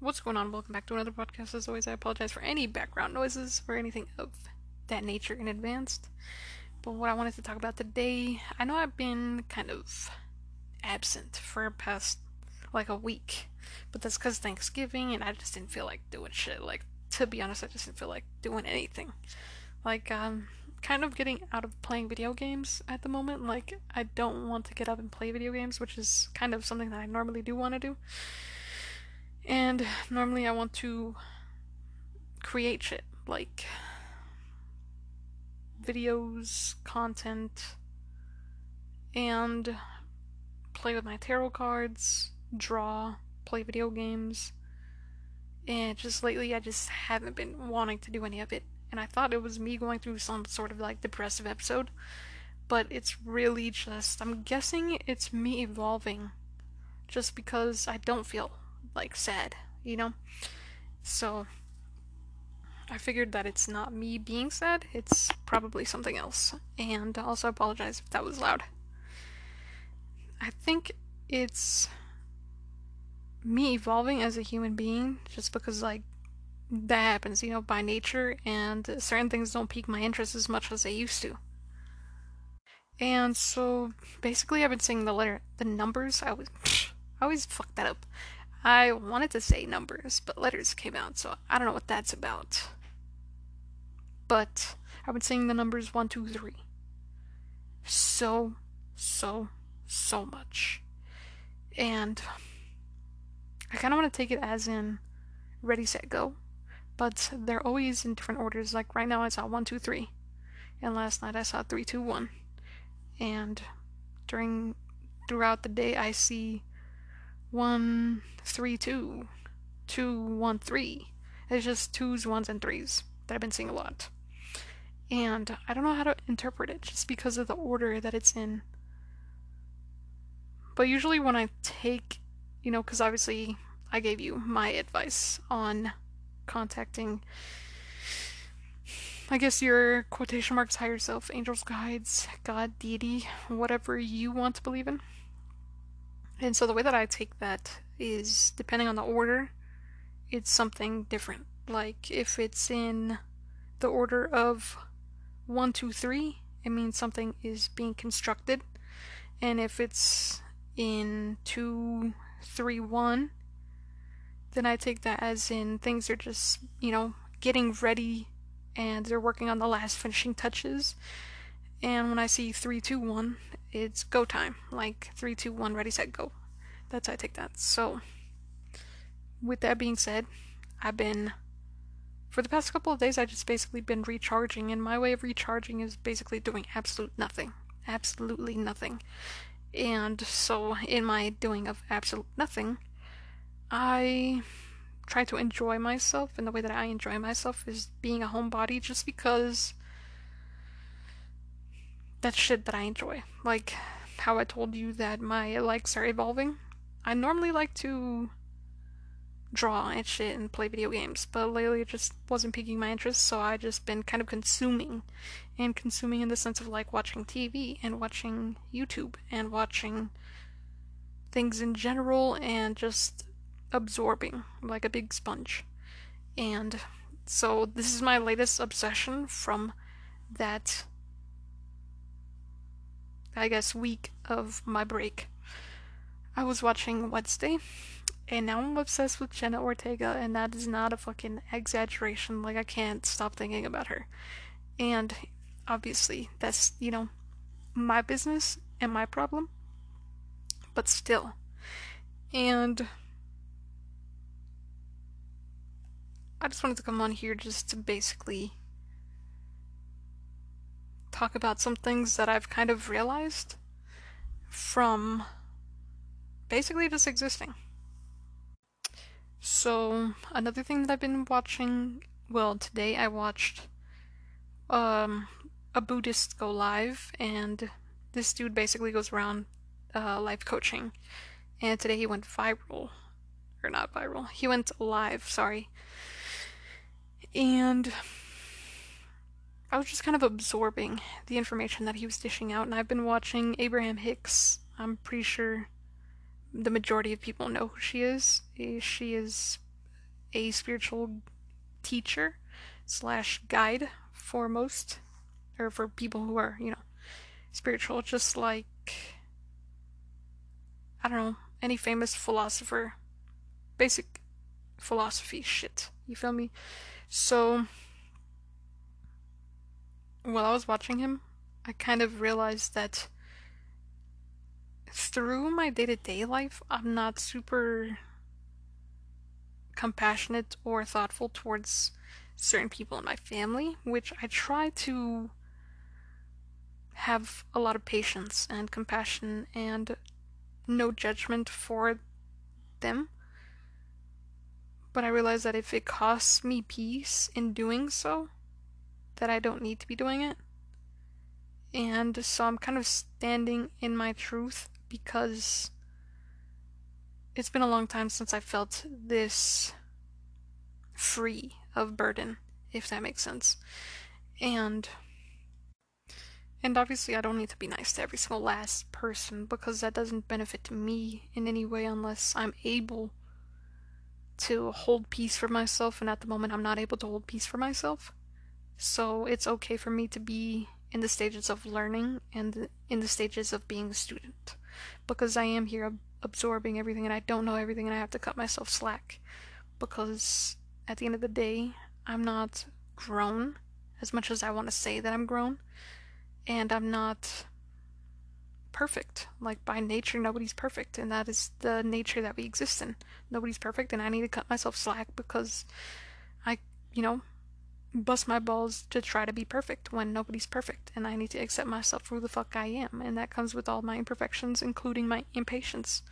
What's 0.00 0.20
going 0.20 0.36
on? 0.36 0.52
Welcome 0.52 0.72
back 0.72 0.86
to 0.86 0.94
another 0.94 1.10
podcast. 1.10 1.56
As 1.56 1.66
always, 1.66 1.88
I 1.88 1.92
apologize 1.92 2.30
for 2.30 2.40
any 2.40 2.68
background 2.68 3.12
noises 3.12 3.62
or 3.66 3.74
anything 3.74 4.06
of 4.16 4.30
that 4.86 5.02
nature 5.02 5.34
in 5.34 5.48
advance. 5.48 5.98
But 6.82 6.92
what 6.92 7.10
I 7.10 7.14
wanted 7.14 7.34
to 7.34 7.42
talk 7.42 7.56
about 7.56 7.76
today, 7.76 8.40
I 8.60 8.64
know 8.64 8.76
I've 8.76 8.96
been 8.96 9.42
kind 9.48 9.72
of 9.72 10.08
absent 10.84 11.34
for 11.34 11.68
past 11.72 12.20
like 12.72 12.88
a 12.88 12.94
week, 12.94 13.48
but 13.90 14.00
that's 14.00 14.16
because 14.16 14.38
Thanksgiving 14.38 15.14
and 15.14 15.24
I 15.24 15.32
just 15.32 15.54
didn't 15.54 15.72
feel 15.72 15.86
like 15.86 16.02
doing 16.12 16.30
shit. 16.30 16.62
Like, 16.62 16.84
to 17.10 17.26
be 17.26 17.42
honest, 17.42 17.64
I 17.64 17.66
just 17.66 17.86
didn't 17.86 17.98
feel 17.98 18.06
like 18.06 18.22
doing 18.40 18.66
anything. 18.66 19.12
Like, 19.84 20.12
um, 20.12 20.46
kind 20.80 21.02
of 21.02 21.16
getting 21.16 21.40
out 21.52 21.64
of 21.64 21.82
playing 21.82 22.08
video 22.08 22.34
games 22.34 22.84
at 22.86 23.02
the 23.02 23.08
moment. 23.08 23.48
Like, 23.48 23.80
I 23.96 24.04
don't 24.04 24.48
want 24.48 24.64
to 24.66 24.74
get 24.74 24.88
up 24.88 25.00
and 25.00 25.10
play 25.10 25.32
video 25.32 25.50
games, 25.50 25.80
which 25.80 25.98
is 25.98 26.28
kind 26.34 26.54
of 26.54 26.64
something 26.64 26.90
that 26.90 27.00
I 27.00 27.06
normally 27.06 27.42
do 27.42 27.56
want 27.56 27.74
to 27.74 27.80
do. 27.80 27.96
And 29.48 29.86
normally 30.10 30.46
I 30.46 30.52
want 30.52 30.74
to 30.74 31.16
create 32.42 32.82
shit 32.82 33.02
like 33.26 33.64
videos, 35.82 36.74
content, 36.84 37.74
and 39.14 39.74
play 40.74 40.94
with 40.94 41.04
my 41.04 41.16
tarot 41.16 41.50
cards, 41.50 42.32
draw, 42.54 43.14
play 43.46 43.62
video 43.62 43.88
games. 43.88 44.52
And 45.66 45.96
just 45.96 46.22
lately, 46.22 46.54
I 46.54 46.60
just 46.60 46.90
haven't 46.90 47.34
been 47.34 47.68
wanting 47.68 47.98
to 48.00 48.10
do 48.10 48.26
any 48.26 48.40
of 48.40 48.52
it. 48.52 48.64
And 48.92 49.00
I 49.00 49.06
thought 49.06 49.32
it 49.32 49.42
was 49.42 49.58
me 49.58 49.78
going 49.78 49.98
through 49.98 50.18
some 50.18 50.44
sort 50.44 50.70
of 50.70 50.78
like 50.78 51.00
depressive 51.00 51.46
episode. 51.46 51.90
But 52.68 52.86
it's 52.90 53.16
really 53.24 53.70
just, 53.70 54.20
I'm 54.20 54.42
guessing 54.42 54.98
it's 55.06 55.32
me 55.32 55.62
evolving 55.62 56.32
just 57.06 57.34
because 57.34 57.88
I 57.88 57.96
don't 57.96 58.26
feel 58.26 58.50
like 58.98 59.16
sad, 59.16 59.54
you 59.84 59.96
know? 59.96 60.12
So 61.02 61.46
I 62.90 62.98
figured 62.98 63.32
that 63.32 63.46
it's 63.46 63.68
not 63.68 63.92
me 63.92 64.18
being 64.18 64.50
sad, 64.50 64.86
it's 64.92 65.30
probably 65.46 65.84
something 65.84 66.16
else. 66.16 66.54
And 66.78 67.16
also 67.16 67.48
apologize 67.48 68.02
if 68.04 68.10
that 68.10 68.24
was 68.24 68.40
loud. 68.40 68.64
I 70.40 70.50
think 70.50 70.92
it's 71.28 71.88
me 73.44 73.74
evolving 73.74 74.22
as 74.22 74.36
a 74.36 74.42
human 74.42 74.74
being 74.74 75.18
just 75.28 75.52
because 75.52 75.82
like 75.82 76.02
that 76.70 77.00
happens, 77.00 77.42
you 77.42 77.50
know, 77.50 77.62
by 77.62 77.82
nature 77.82 78.36
and 78.44 78.88
certain 78.98 79.30
things 79.30 79.52
don't 79.52 79.70
pique 79.70 79.88
my 79.88 80.00
interest 80.00 80.34
as 80.34 80.48
much 80.48 80.72
as 80.72 80.82
they 80.82 80.92
used 80.92 81.22
to. 81.22 81.38
And 83.00 83.36
so 83.36 83.92
basically 84.20 84.64
I've 84.64 84.70
been 84.70 84.80
saying 84.80 85.04
the 85.04 85.12
letter 85.12 85.40
the 85.58 85.64
numbers 85.64 86.22
I 86.22 86.32
was 86.32 86.48
I 87.20 87.24
always 87.24 87.46
fuck 87.46 87.74
that 87.74 87.86
up. 87.86 88.06
I 88.64 88.92
wanted 88.92 89.30
to 89.30 89.40
say 89.40 89.66
numbers, 89.66 90.20
but 90.24 90.38
letters 90.38 90.74
came 90.74 90.96
out, 90.96 91.18
so 91.18 91.36
I 91.48 91.58
don't 91.58 91.66
know 91.66 91.72
what 91.72 91.86
that's 91.86 92.12
about. 92.12 92.68
But 94.26 94.76
I've 95.06 95.14
been 95.14 95.22
saying 95.22 95.46
the 95.46 95.54
numbers 95.54 95.94
one, 95.94 96.08
two, 96.08 96.26
three. 96.26 96.56
So, 97.84 98.54
so, 98.94 99.48
so 99.86 100.26
much. 100.26 100.82
And 101.76 102.20
I 103.72 103.76
kind 103.76 103.94
of 103.94 103.98
want 103.98 104.12
to 104.12 104.16
take 104.16 104.30
it 104.30 104.40
as 104.42 104.68
in 104.68 104.98
ready, 105.62 105.84
set, 105.84 106.08
go. 106.08 106.34
But 106.96 107.30
they're 107.32 107.64
always 107.64 108.04
in 108.04 108.14
different 108.14 108.40
orders. 108.40 108.74
Like 108.74 108.94
right 108.94 109.08
now, 109.08 109.22
I 109.22 109.28
saw 109.28 109.46
one, 109.46 109.64
two, 109.64 109.78
three. 109.78 110.10
And 110.82 110.94
last 110.94 111.22
night, 111.22 111.36
I 111.36 111.42
saw 111.42 111.62
three, 111.62 111.84
two, 111.84 112.02
one. 112.02 112.30
And 113.20 113.62
during 114.26 114.74
throughout 115.28 115.62
the 115.62 115.68
day, 115.68 115.96
I 115.96 116.10
see 116.10 116.62
one, 117.50 118.22
three, 118.44 118.76
two, 118.76 119.28
two, 119.86 120.20
one, 120.20 120.58
three. 120.58 121.08
It's 121.50 121.64
just 121.64 121.94
twos, 121.94 122.26
ones, 122.26 122.48
and 122.48 122.60
threes 122.60 123.04
that 123.26 123.34
I've 123.34 123.40
been 123.40 123.50
seeing 123.50 123.70
a 123.70 123.74
lot. 123.74 124.08
And 125.10 125.56
I 125.66 125.74
don't 125.74 125.84
know 125.84 125.94
how 125.94 126.04
to 126.04 126.16
interpret 126.26 126.68
it 126.68 126.82
just 126.82 127.08
because 127.08 127.38
of 127.38 127.46
the 127.46 127.54
order 127.54 128.00
that 128.00 128.14
it's 128.14 128.36
in. 128.36 128.62
But 130.74 130.88
usually, 130.88 131.18
when 131.18 131.36
I 131.36 131.48
take, 131.62 132.20
you 132.62 132.70
know, 132.70 132.82
because 132.82 133.00
obviously 133.00 133.56
I 133.90 134.00
gave 134.00 134.20
you 134.20 134.36
my 134.36 134.68
advice 134.68 135.40
on 135.50 135.92
contacting, 136.46 137.22
I 139.30 139.38
guess, 139.38 139.62
your 139.62 140.04
quotation 140.04 140.56
marks 140.56 140.76
higher 140.76 140.98
self, 140.98 141.30
angels, 141.32 141.62
guides, 141.62 142.28
God, 142.44 142.78
deity, 142.78 143.26
whatever 143.48 143.98
you 143.98 144.30
want 144.30 144.56
to 144.56 144.62
believe 144.62 144.86
in. 144.86 145.00
And 146.40 146.56
so 146.56 146.66
the 146.66 146.72
way 146.72 146.82
that 146.82 146.94
I 146.94 147.06
take 147.06 147.38
that 147.40 147.80
is 147.98 148.52
depending 148.56 148.88
on 148.88 148.96
the 148.96 149.02
order, 149.02 149.50
it's 150.30 150.50
something 150.50 151.04
different. 151.04 151.46
Like 151.68 152.10
if 152.10 152.38
it's 152.38 152.70
in 152.70 153.18
the 153.80 153.88
order 153.88 154.24
of 154.26 154.76
one, 155.46 155.72
two, 155.72 155.92
three, 155.92 156.38
it 156.64 156.70
means 156.70 156.96
something 156.96 157.34
is 157.42 157.68
being 157.68 157.94
constructed. 157.94 158.62
And 159.40 159.60
if 159.60 159.80
it's 159.80 160.42
in 160.76 161.38
two, 161.44 162.12
three, 162.42 162.80
one, 162.80 163.30
then 164.52 164.66
I 164.66 164.76
take 164.76 165.02
that 165.02 165.22
as 165.22 165.50
in 165.50 165.78
things 165.78 166.08
are 166.10 166.16
just, 166.16 166.60
you 166.80 166.90
know, 166.90 167.14
getting 167.40 167.72
ready 167.72 168.28
and 168.76 169.06
they're 169.06 169.20
working 169.20 169.50
on 169.50 169.58
the 169.58 169.68
last 169.68 169.96
finishing 169.96 170.34
touches. 170.34 170.94
And 171.82 172.08
when 172.08 172.18
I 172.18 172.26
see 172.26 172.52
three, 172.52 172.80
two, 172.80 172.98
one, 172.98 173.36
it's 173.72 174.04
go 174.04 174.24
time. 174.24 174.56
Like 174.70 175.10
three, 175.14 175.34
two, 175.34 175.52
one, 175.52 175.74
ready, 175.74 175.90
set, 175.90 176.12
go. 176.12 176.32
That's 176.90 177.06
how 177.06 177.14
I 177.14 177.16
take 177.16 177.34
that. 177.34 177.58
So, 177.58 178.00
with 179.42 179.60
that 179.60 179.78
being 179.78 179.96
said, 179.96 180.26
I've 180.82 180.96
been 180.96 181.32
for 182.30 182.42
the 182.42 182.48
past 182.48 182.72
couple 182.72 182.92
of 182.92 182.98
days. 182.98 183.18
I 183.18 183.24
just 183.24 183.46
basically 183.46 183.80
been 183.80 184.02
recharging, 184.02 184.70
and 184.70 184.82
my 184.82 184.98
way 184.98 185.12
of 185.12 185.22
recharging 185.22 185.80
is 185.80 185.96
basically 185.96 186.40
doing 186.40 186.66
absolute 186.74 187.12
nothing, 187.16 187.52
absolutely 187.86 188.56
nothing. 188.56 189.02
And 189.74 190.20
so, 190.20 190.76
in 190.86 191.04
my 191.04 191.30
doing 191.30 191.68
of 191.68 191.82
absolute 191.90 192.26
nothing, 192.36 192.78
I 193.70 194.42
try 195.06 195.24
to 195.24 195.36
enjoy 195.36 195.78
myself, 195.78 196.32
and 196.38 196.46
the 196.46 196.52
way 196.52 196.60
that 196.60 196.70
I 196.70 196.84
enjoy 196.84 197.18
myself 197.18 197.64
is 197.66 197.88
being 198.00 198.22
a 198.22 198.28
homebody, 198.28 198.80
just 198.80 199.04
because 199.04 199.74
that's 202.20 202.36
shit 202.36 202.64
that 202.64 202.74
I 202.74 202.82
enjoy. 202.82 203.22
Like 203.44 203.74
how 204.18 204.38
I 204.38 204.44
told 204.44 204.74
you 204.74 204.92
that 204.94 205.20
my 205.20 205.58
likes 205.58 205.96
are 205.96 206.04
evolving. 206.04 206.56
I 207.04 207.14
normally 207.14 207.52
like 207.52 207.74
to 207.74 208.30
draw 209.52 209.88
and 209.88 210.06
shit 210.06 210.36
and 210.36 210.52
play 210.52 210.68
video 210.68 210.90
games, 210.90 211.26
but 211.30 211.52
lately 211.52 211.80
it 211.80 211.88
just 211.88 212.12
wasn't 212.28 212.54
piquing 212.54 212.78
my 212.78 212.90
interest, 212.90 213.24
so 213.24 213.40
I 213.40 213.56
just 213.56 213.86
been 213.86 214.02
kind 214.02 214.20
of 214.20 214.26
consuming. 214.26 215.02
And 215.58 215.74
consuming 215.74 216.20
in 216.20 216.28
the 216.28 216.36
sense 216.36 216.60
of 216.60 216.68
like 216.68 216.92
watching 216.92 217.24
TV 217.24 217.78
and 217.82 218.00
watching 218.00 218.56
YouTube 218.72 219.14
and 219.30 219.50
watching 219.50 220.10
things 221.32 221.60
in 221.60 221.74
general 221.74 222.36
and 222.40 222.76
just 222.76 223.24
absorbing 223.72 224.44
like 224.62 224.84
a 224.84 224.90
big 224.90 225.12
sponge. 225.12 225.64
And 226.36 226.78
so 227.26 227.66
this 227.66 227.94
is 227.94 228.02
my 228.02 228.18
latest 228.18 228.60
obsession 228.60 229.26
from 229.26 229.72
that 230.30 230.84
I 233.38 233.48
guess 233.48 233.74
week 233.74 234.12
of 234.28 234.62
my 234.64 234.84
break. 234.84 235.28
I 236.36 236.44
was 236.44 236.62
watching 236.62 237.10
Wednesday, 237.10 237.58
and 238.28 238.46
now 238.46 238.60
I'm 238.60 238.76
obsessed 238.76 239.20
with 239.20 239.30
Jenna 239.30 239.62
Ortega, 239.62 240.16
and 240.18 240.34
that 240.36 240.54
is 240.54 240.68
not 240.68 240.92
a 240.92 240.96
fucking 240.96 241.42
exaggeration. 241.52 242.42
Like, 242.42 242.56
I 242.56 242.64
can't 242.64 243.06
stop 243.06 243.36
thinking 243.36 243.64
about 243.64 243.88
her. 243.88 244.06
And 244.78 245.14
obviously, 245.66 246.30
that's, 246.38 246.72
you 246.78 246.90
know, 246.90 247.08
my 247.74 248.02
business 248.02 248.58
and 248.80 248.92
my 248.92 249.06
problem, 249.06 249.48
but 250.74 250.88
still. 250.88 251.34
And 252.32 252.86
I 256.40 256.48
just 256.48 256.62
wanted 256.62 256.76
to 256.76 256.82
come 256.82 257.00
on 257.00 257.12
here 257.12 257.34
just 257.34 257.68
to 257.70 257.76
basically 257.76 258.52
talk 261.18 261.34
about 261.34 261.60
some 261.60 261.74
things 261.74 262.16
that 262.16 262.28
I've 262.28 262.48
kind 262.48 262.70
of 262.70 262.88
realized 262.88 263.56
from 264.48 265.24
basically 266.48 266.88
just 266.88 267.08
existing. 267.08 267.54
So, 269.40 270.12
another 270.32 270.62
thing 270.62 270.82
that 270.82 270.92
I've 270.92 271.00
been 271.00 271.26
watching, 271.28 272.04
well, 272.30 272.54
today 272.56 272.94
I 272.94 273.08
watched 273.08 273.66
um, 274.70 275.26
a 275.74 275.80
Buddhist 275.80 276.38
go 276.38 276.52
live, 276.52 277.10
and 277.18 277.68
this 278.12 278.32
dude 278.32 278.54
basically 278.54 278.92
goes 278.92 279.12
around 279.12 279.46
uh, 279.96 280.20
life 280.20 280.44
coaching. 280.44 280.92
And 281.60 281.80
today 281.80 281.96
he 281.96 282.06
went 282.06 282.26
viral. 282.26 282.90
Or 283.64 283.70
not 283.70 283.92
viral. 283.92 284.30
He 284.30 284.46
went 284.46 284.70
live, 284.78 285.24
sorry. 285.28 285.68
And 287.34 287.92
I 289.70 289.76
was 289.76 289.86
just 289.86 290.02
kind 290.02 290.14
of 290.16 290.22
absorbing 290.22 291.00
the 291.26 291.36
information 291.36 291.84
that 291.84 291.96
he 291.96 292.06
was 292.06 292.18
dishing 292.18 292.52
out, 292.52 292.66
and 292.66 292.74
I've 292.74 292.88
been 292.88 293.04
watching 293.04 293.54
Abraham 293.58 293.98
Hicks. 293.98 294.60
I'm 294.78 294.96
pretty 294.98 295.22
sure 295.22 295.68
the 296.54 296.70
majority 296.70 297.12
of 297.12 297.20
people 297.20 297.48
know 297.48 297.68
who 297.68 297.80
she 297.80 298.02
is. 298.02 298.42
Eh, 298.58 298.80
she 298.80 299.14
is 299.14 299.58
a 300.32 300.50
spiritual 300.52 301.20
teacher 301.82 302.36
slash 302.86 303.42
guide 303.48 303.88
for 304.12 304.48
most, 304.48 305.00
or 305.58 305.70
for 305.70 305.86
people 305.86 306.24
who 306.24 306.36
are, 306.36 306.56
you 306.58 306.70
know, 306.70 306.82
spiritual, 307.52 308.00
just 308.00 308.36
like, 308.36 308.66
I 311.04 311.08
don't 311.08 311.18
know, 311.18 311.36
any 311.60 311.76
famous 311.76 312.14
philosopher. 312.14 312.94
Basic 313.76 314.20
philosophy 314.78 315.42
shit. 315.42 315.90
You 316.06 316.16
feel 316.16 316.32
me? 316.32 316.50
So, 317.10 317.66
while 320.34 320.44
I 320.44 320.52
was 320.52 320.68
watching 320.68 320.98
him, 320.98 321.20
I 321.64 321.72
kind 321.72 322.02
of 322.02 322.20
realized 322.20 322.74
that 322.74 323.08
through 324.92 325.50
my 325.50 325.70
day 325.70 325.86
to 325.86 325.96
day 325.96 326.24
life, 326.24 326.62
I'm 326.70 326.94
not 326.94 327.18
super 327.18 327.98
compassionate 329.74 330.56
or 330.64 330.84
thoughtful 330.84 331.30
towards 331.32 331.92
certain 332.36 332.68
people 332.68 332.98
in 332.98 333.04
my 333.04 333.16
family, 333.16 333.76
which 333.84 334.12
I 334.22 334.26
try 334.26 334.70
to 334.70 335.30
have 336.94 337.44
a 337.54 337.60
lot 337.60 337.76
of 337.76 337.84
patience 337.84 338.46
and 338.50 338.70
compassion 338.70 339.46
and 339.54 339.96
no 340.66 340.90
judgment 340.90 341.48
for 341.48 342.00
them. 342.80 343.08
But 344.92 345.04
I 345.04 345.08
realize 345.08 345.44
that 345.44 345.54
if 345.54 345.72
it 345.72 345.84
costs 345.84 346.42
me 346.42 346.62
peace 346.62 347.30
in 347.34 347.52
doing 347.52 347.88
so, 347.88 348.28
that 349.18 349.30
I 349.30 349.38
don't 349.38 349.62
need 349.62 349.80
to 349.80 349.86
be 349.86 349.96
doing 349.96 350.22
it. 350.22 350.36
And 351.74 352.24
so 352.24 352.44
I'm 352.44 352.58
kind 352.58 352.78
of 352.78 352.86
standing 352.86 353.70
in 353.80 353.96
my 353.96 354.12
truth 354.12 354.68
because 354.88 355.70
it's 357.36 357.50
been 357.50 357.62
a 357.62 357.68
long 357.68 357.86
time 357.86 358.08
since 358.08 358.32
I 358.32 358.40
felt 358.40 358.84
this 358.88 359.72
free 360.94 361.52
of 361.76 361.96
burden, 361.96 362.38
if 362.72 362.88
that 362.88 363.02
makes 363.02 363.22
sense. 363.22 363.56
And 364.40 364.88
and 366.62 366.76
obviously 366.76 367.14
I 367.14 367.20
don't 367.20 367.38
need 367.38 367.50
to 367.50 367.56
be 367.56 367.68
nice 367.68 367.92
to 367.94 368.02
every 368.02 368.18
single 368.18 368.40
last 368.40 368.90
person 368.90 369.44
because 369.44 369.80
that 369.80 369.94
doesn't 369.94 370.26
benefit 370.26 370.70
me 370.70 371.28
in 371.34 371.46
any 371.46 371.64
way 371.64 371.84
unless 371.84 372.34
I'm 372.34 372.54
able 372.64 373.10
to 374.38 374.72
hold 374.72 375.10
peace 375.10 375.36
for 375.36 375.48
myself 375.48 376.00
and 376.00 376.10
at 376.10 376.20
the 376.20 376.26
moment 376.26 376.52
I'm 376.52 376.62
not 376.62 376.78
able 376.78 376.96
to 376.98 377.06
hold 377.06 377.26
peace 377.26 377.46
for 377.46 377.58
myself. 377.58 378.12
So 378.78 379.26
it's 379.26 379.46
okay 379.46 379.76
for 379.76 379.90
me 379.90 380.06
to 380.08 380.20
be 380.20 380.68
in 380.92 381.00
the 381.00 381.08
stages 381.08 381.50
of 381.50 381.66
learning 381.66 382.20
and 382.32 382.68
in 382.88 383.00
the 383.00 383.08
stages 383.08 383.52
of 383.52 383.68
being 383.68 383.90
a 383.90 383.94
student 383.94 384.56
because 385.06 385.36
I 385.36 385.44
am 385.44 385.66
here 385.66 385.92
absorbing 386.22 386.78
everything 386.78 387.04
and 387.04 387.12
I 387.12 387.20
don't 387.20 387.44
know 387.44 387.56
everything 387.56 387.86
and 387.86 387.94
I 387.94 387.98
have 387.98 388.10
to 388.10 388.18
cut 388.18 388.36
myself 388.36 388.68
slack 388.68 389.18
because 389.78 390.56
at 390.86 390.98
the 390.98 391.06
end 391.06 391.16
of 391.16 391.20
the 391.20 391.28
day, 391.28 391.72
I'm 392.06 392.22
not 392.22 392.64
grown 392.96 393.56
as 394.00 394.12
much 394.12 394.30
as 394.30 394.42
I 394.42 394.50
want 394.50 394.68
to 394.68 394.72
say 394.72 395.00
that 395.00 395.12
I'm 395.12 395.26
grown 395.26 395.58
and 396.46 396.72
I'm 396.72 396.90
not 396.90 397.44
perfect. 398.70 399.26
Like 399.40 399.64
by 399.64 399.80
nature, 399.80 400.20
nobody's 400.20 400.52
perfect, 400.52 400.98
and 400.98 401.10
that 401.10 401.28
is 401.28 401.50
the 401.58 401.82
nature 401.82 402.22
that 402.22 402.36
we 402.36 402.44
exist 402.44 402.80
in. 402.80 402.94
Nobody's 403.30 403.58
perfect, 403.58 403.92
and 403.92 404.00
I 404.00 404.08
need 404.08 404.22
to 404.22 404.28
cut 404.28 404.48
myself 404.48 404.76
slack 404.76 405.08
because 405.16 405.64
I, 406.46 406.58
you 406.92 407.02
know, 407.02 407.20
bust 407.94 408.28
my 408.28 408.38
balls 408.38 408.84
to 408.90 409.00
try 409.00 409.24
to 409.24 409.32
be 409.32 409.44
perfect 409.44 409.92
when 409.92 410.12
nobody's 410.12 410.46
perfect, 410.46 410.92
and 410.94 411.06
I 411.06 411.16
need 411.16 411.30
to 411.30 411.38
accept 411.38 411.68
myself 411.68 412.02
for 412.02 412.16
who 412.16 412.20
the 412.20 412.28
fuck 412.28 412.54
I 412.54 412.66
am, 412.66 413.02
and 413.04 413.16
that 413.16 413.30
comes 413.30 413.54
with 413.54 413.68
all 413.68 413.82
my 413.82 413.96
imperfections, 413.96 414.62
including 414.62 415.08
my 415.08 415.24
impatience, 415.34 416.02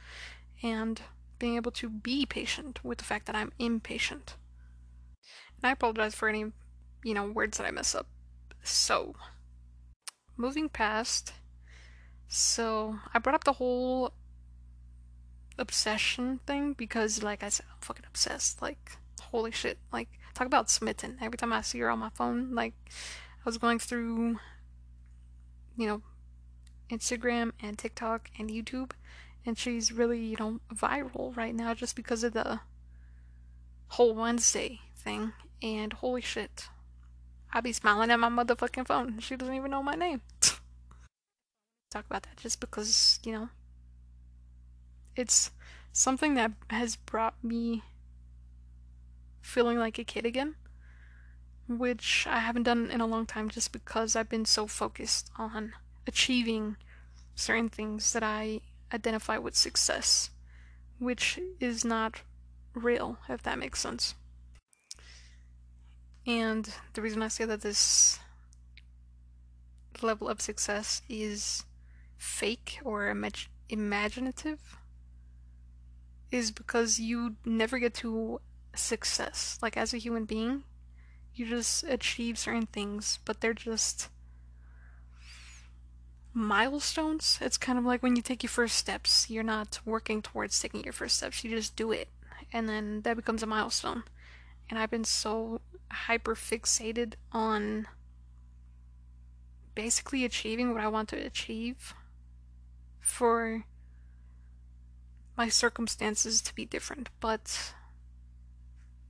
and 0.63 1.03
being 1.39 1.57
able 1.57 1.71
to 1.73 1.89
be 1.89 2.25
patient 2.25 2.83
with 2.83 2.99
the 2.99 3.05
fact 3.05 3.27
that 3.27 3.37
I'm 3.37 3.53
impatient. 3.59 4.37
And 5.61 5.69
I 5.69 5.73
apologize 5.73 6.15
for 6.15 6.29
any, 6.29 6.53
you 7.05 7.15
know, 7.15 7.31
words 7.31 7.59
that 7.59 7.67
I 7.67 7.71
mess 7.71 7.95
up. 7.95 8.07
So, 8.63 9.15
moving 10.37 10.69
past, 10.69 11.35
so 12.29 12.99
I 13.15 13.19
brought 13.19 13.35
up 13.35 13.45
the 13.45 13.55
whole 13.55 14.13
obsession 15.59 16.41
thing 16.47 16.73
because, 16.73 17.23
like 17.23 17.43
I 17.43 17.49
said, 17.49 17.67
I'm 17.71 17.81
fucking 17.81 18.07
obsessed. 18.07 18.61
Like, 18.61 18.99
holy 19.21 19.51
shit. 19.51 19.79
Like, 19.93 20.09
talk 20.37 20.47
about 20.47 20.71
smitten. 20.71 21.17
Every 21.21 21.39
time 21.39 21.53
I 21.53 21.63
see 21.63 21.79
her 21.81 21.91
on 21.91 21.99
my 21.99 22.11
phone, 22.11 22.55
like, 22.55 22.75
I 22.89 23.45
was 23.45 23.57
going 23.59 23.79
through, 23.79 24.39
you 25.77 25.87
know, 25.87 26.03
Instagram 26.91 27.53
and 27.61 27.79
TikTok 27.79 28.31
and 28.39 28.51
YouTube, 28.51 28.93
and 29.47 29.57
she's 29.57 29.93
really, 29.93 30.21
you 30.21 30.37
know, 30.39 30.61
viral 30.75 31.35
right 31.37 31.55
now 31.55 31.73
just 31.73 31.97
because 31.97 32.23
of 32.23 32.35
the 32.35 32.61
whole 33.89 34.15
Wednesday 34.15 34.81
thing. 34.95 35.33
And 35.63 35.93
holy 35.95 36.21
shit, 36.21 36.69
I 37.53 37.63
be 37.63 37.73
smiling 37.73 38.11
at 38.11 38.21
my 38.21 38.29
motherfucking 38.29 38.87
phone. 38.87 39.19
She 39.21 39.37
doesn't 39.37 39.55
even 39.55 39.71
know 39.71 39.83
my 39.83 39.95
name. 39.95 40.21
Talk 41.91 42.05
about 42.05 42.25
that 42.25 42.37
just 42.37 42.61
because, 42.61 43.21
you 43.25 43.33
know, 43.33 43.49
it's 45.15 45.51
something 45.93 46.35
that 46.35 46.53
has 46.69 46.97
brought 46.97 47.43
me 47.43 47.83
feeling 49.47 49.79
like 49.79 49.99
a 49.99 50.05
kid 50.05 50.27
again, 50.27 50.57
which 51.69 52.27
I 52.29 52.41
haven't 52.41 52.65
done 52.65 52.91
in 52.91 53.01
a 53.01 53.07
long 53.07 53.27
time 53.27 53.49
just 53.49 53.73
because 53.73 54.17
I've 54.17 54.29
been 54.29 54.45
so 54.45 54.67
focused 54.67 55.31
on 55.39 55.73
achieving 56.07 56.77
certain 57.35 57.69
things 57.69 58.13
that 58.13 58.23
I 58.23 58.61
identify 58.93 59.39
with 59.39 59.55
success, 59.55 60.31
which 60.99 61.39
is 61.61 61.85
not 61.85 62.23
real, 62.75 63.19
if 63.29 63.43
that 63.45 63.59
makes 63.59 63.81
sense. 63.81 64.15
And 66.27 66.69
the 66.95 67.03
reason 67.03 67.23
I 67.23 67.29
say 67.29 67.45
that 67.45 67.61
this 67.61 68.19
level 70.03 70.29
of 70.29 70.41
success 70.41 71.03
is 71.09 71.65
fake 72.19 72.81
or 72.85 73.05
imag- 73.05 73.49
imaginative 73.69 74.77
is 76.33 76.51
because 76.51 76.99
you 76.99 77.37
never 77.45 77.79
get 77.79 77.95
to 77.95 78.41
success. 78.79 79.59
Like, 79.63 79.77
as 79.77 79.93
a 79.93 79.99
human 79.99 80.25
being, 80.25 80.65
you 81.35 81.47
just 81.47 81.85
achieve 81.85 82.39
certain 82.39 82.67
things, 82.67 83.19
but 83.25 83.41
they're 83.41 83.55
just 83.55 84.09
milestones. 86.33 87.39
It's 87.41 87.57
kind 87.57 87.79
of 87.79 87.85
like 87.85 88.03
when 88.03 88.15
you 88.15 88.23
take 88.23 88.43
your 88.43 88.51
first 88.51 88.77
steps, 88.77 89.31
you're 89.31 89.43
not 89.43 89.81
working 89.85 90.23
towards 90.23 90.61
taking 90.61 90.85
your 90.85 90.93
first 90.93 91.17
steps, 91.17 91.43
you 91.43 91.51
just 91.51 91.77
do 91.77 91.93
it. 91.93 92.09
And 92.53 92.69
then 92.69 93.03
that 93.03 93.17
becomes 93.17 93.43
a 93.43 93.47
milestone. 93.47 94.05
And 94.69 94.79
I've 94.79 94.91
been 94.91 95.05
so 95.05 95.61
hyper 95.91 96.35
fixated 96.35 97.15
on 97.33 97.87
basically 99.75 100.25
achieving 100.25 100.73
what 100.73 100.83
I 100.83 100.89
want 100.89 101.09
to 101.11 101.17
achieve 101.17 101.95
for 103.01 103.65
my 105.37 105.49
circumstances 105.49 106.41
to 106.43 106.55
be 106.55 106.65
different, 106.65 107.09
but 107.21 107.75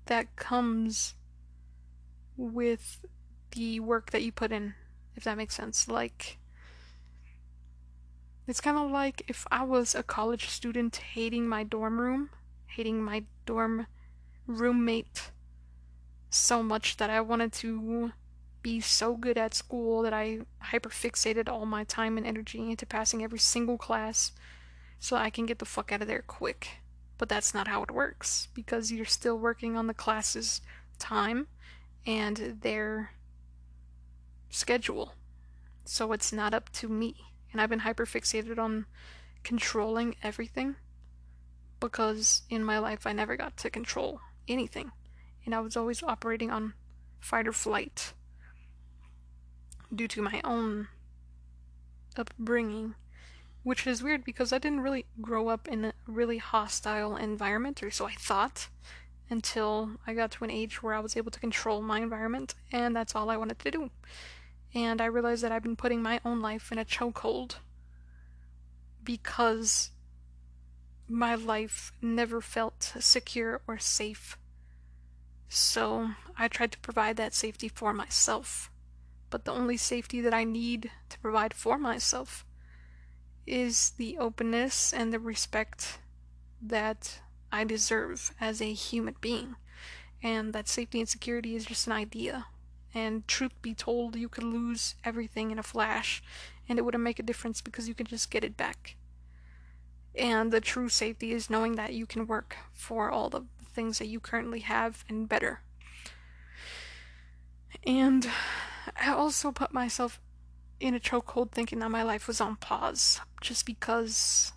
that 0.06 0.34
comes 0.36 1.14
with 2.36 3.04
the 3.52 3.80
work 3.80 4.10
that 4.10 4.22
you 4.22 4.32
put 4.32 4.52
in, 4.52 4.74
if 5.14 5.24
that 5.24 5.36
makes 5.36 5.54
sense. 5.54 5.88
Like, 5.88 6.38
it's 8.46 8.60
kind 8.60 8.78
of 8.78 8.90
like 8.90 9.22
if 9.28 9.46
I 9.50 9.64
was 9.64 9.94
a 9.94 10.02
college 10.02 10.48
student 10.48 10.96
hating 10.96 11.48
my 11.48 11.64
dorm 11.64 12.00
room, 12.00 12.30
hating 12.66 13.02
my 13.02 13.24
dorm 13.44 13.86
roommate 14.46 15.30
so 16.30 16.62
much 16.62 16.96
that 16.98 17.10
I 17.10 17.20
wanted 17.20 17.52
to 17.54 18.12
be 18.62 18.80
so 18.80 19.16
good 19.16 19.38
at 19.38 19.54
school 19.54 20.02
that 20.02 20.12
I 20.12 20.40
hyperfixated 20.72 21.48
all 21.48 21.66
my 21.66 21.84
time 21.84 22.18
and 22.18 22.26
energy 22.26 22.70
into 22.70 22.84
passing 22.84 23.22
every 23.22 23.38
single 23.38 23.78
class 23.78 24.32
so 24.98 25.16
I 25.16 25.30
can 25.30 25.46
get 25.46 25.58
the 25.58 25.64
fuck 25.64 25.92
out 25.92 26.02
of 26.02 26.08
there 26.08 26.24
quick. 26.26 26.68
But 27.18 27.28
that's 27.28 27.54
not 27.54 27.68
how 27.68 27.82
it 27.82 27.90
works 27.90 28.48
because 28.54 28.92
you're 28.92 29.06
still 29.06 29.38
working 29.38 29.76
on 29.76 29.86
the 29.86 29.94
class's 29.94 30.60
time 30.98 31.46
and 32.06 32.58
their 32.62 33.12
schedule. 34.50 35.14
So 35.84 36.12
it's 36.12 36.32
not 36.32 36.54
up 36.54 36.70
to 36.74 36.88
me. 36.88 37.16
And 37.52 37.60
I've 37.60 37.70
been 37.70 37.80
hyperfixated 37.80 38.58
on 38.58 38.86
controlling 39.42 40.16
everything 40.22 40.76
because 41.80 42.42
in 42.50 42.64
my 42.64 42.78
life 42.78 43.06
I 43.06 43.12
never 43.12 43.36
got 43.36 43.56
to 43.58 43.70
control 43.70 44.20
anything. 44.48 44.92
And 45.44 45.54
I 45.54 45.60
was 45.60 45.76
always 45.76 46.02
operating 46.02 46.50
on 46.50 46.74
fight 47.20 47.46
or 47.46 47.52
flight 47.52 48.12
due 49.94 50.08
to 50.08 50.22
my 50.22 50.40
own 50.44 50.88
upbringing, 52.16 52.94
which 53.66 53.84
is 53.84 54.00
weird 54.00 54.24
because 54.24 54.52
I 54.52 54.58
didn't 54.58 54.82
really 54.82 55.06
grow 55.20 55.48
up 55.48 55.66
in 55.66 55.86
a 55.86 55.92
really 56.06 56.38
hostile 56.38 57.16
environment, 57.16 57.82
or 57.82 57.90
so 57.90 58.06
I 58.06 58.12
thought, 58.12 58.68
until 59.28 59.98
I 60.06 60.14
got 60.14 60.30
to 60.32 60.44
an 60.44 60.52
age 60.52 60.84
where 60.84 60.94
I 60.94 61.00
was 61.00 61.16
able 61.16 61.32
to 61.32 61.40
control 61.40 61.82
my 61.82 61.98
environment, 61.98 62.54
and 62.70 62.94
that's 62.94 63.16
all 63.16 63.28
I 63.28 63.36
wanted 63.36 63.58
to 63.58 63.70
do. 63.72 63.90
And 64.72 65.00
I 65.00 65.06
realized 65.06 65.42
that 65.42 65.50
I've 65.50 65.64
been 65.64 65.74
putting 65.74 66.00
my 66.00 66.20
own 66.24 66.40
life 66.40 66.70
in 66.70 66.78
a 66.78 66.84
chokehold 66.84 67.56
because 69.02 69.90
my 71.08 71.34
life 71.34 71.90
never 72.00 72.40
felt 72.40 72.94
secure 73.00 73.62
or 73.66 73.78
safe 73.78 74.38
So 75.48 76.10
I 76.38 76.48
tried 76.48 76.72
to 76.72 76.78
provide 76.78 77.16
that 77.16 77.34
safety 77.34 77.68
for 77.68 77.92
myself. 77.92 78.70
But 79.30 79.44
the 79.44 79.52
only 79.52 79.76
safety 79.76 80.20
that 80.20 80.34
I 80.34 80.44
need 80.44 80.90
to 81.08 81.18
provide 81.18 81.52
for 81.54 81.78
myself 81.78 82.44
is 83.46 83.90
the 83.90 84.18
openness 84.18 84.92
and 84.92 85.12
the 85.12 85.18
respect 85.18 85.98
that 86.60 87.20
I 87.52 87.64
deserve 87.64 88.32
as 88.40 88.60
a 88.60 88.72
human 88.72 89.16
being. 89.20 89.56
And 90.22 90.52
that 90.52 90.68
safety 90.68 91.00
and 91.00 91.08
security 91.08 91.54
is 91.54 91.66
just 91.66 91.86
an 91.86 91.92
idea. 91.92 92.46
And 92.94 93.26
truth 93.28 93.52
be 93.62 93.74
told, 93.74 94.16
you 94.16 94.28
could 94.28 94.44
lose 94.44 94.94
everything 95.04 95.50
in 95.50 95.58
a 95.58 95.62
flash, 95.62 96.22
and 96.68 96.78
it 96.78 96.82
wouldn't 96.82 97.04
make 97.04 97.18
a 97.18 97.22
difference 97.22 97.60
because 97.60 97.88
you 97.88 97.94
could 97.94 98.08
just 98.08 98.30
get 98.30 98.42
it 98.42 98.56
back. 98.56 98.96
And 100.14 100.50
the 100.50 100.60
true 100.60 100.88
safety 100.88 101.32
is 101.32 101.50
knowing 101.50 101.76
that 101.76 101.92
you 101.92 102.06
can 102.06 102.26
work 102.26 102.56
for 102.72 103.10
all 103.10 103.28
the 103.28 103.44
things 103.72 103.98
that 103.98 104.06
you 104.06 104.18
currently 104.18 104.60
have 104.60 105.04
and 105.08 105.28
better. 105.28 105.60
And 107.86 108.28
I 109.00 109.12
also 109.12 109.52
put 109.52 109.74
myself 109.74 110.18
in 110.80 110.94
a 110.94 111.00
chokehold 111.00 111.50
thinking 111.50 111.78
that 111.78 111.90
my 111.90 112.02
life 112.02 112.26
was 112.26 112.40
on 112.40 112.56
pause 112.56 113.20
just 113.40 113.64
because 113.64 114.52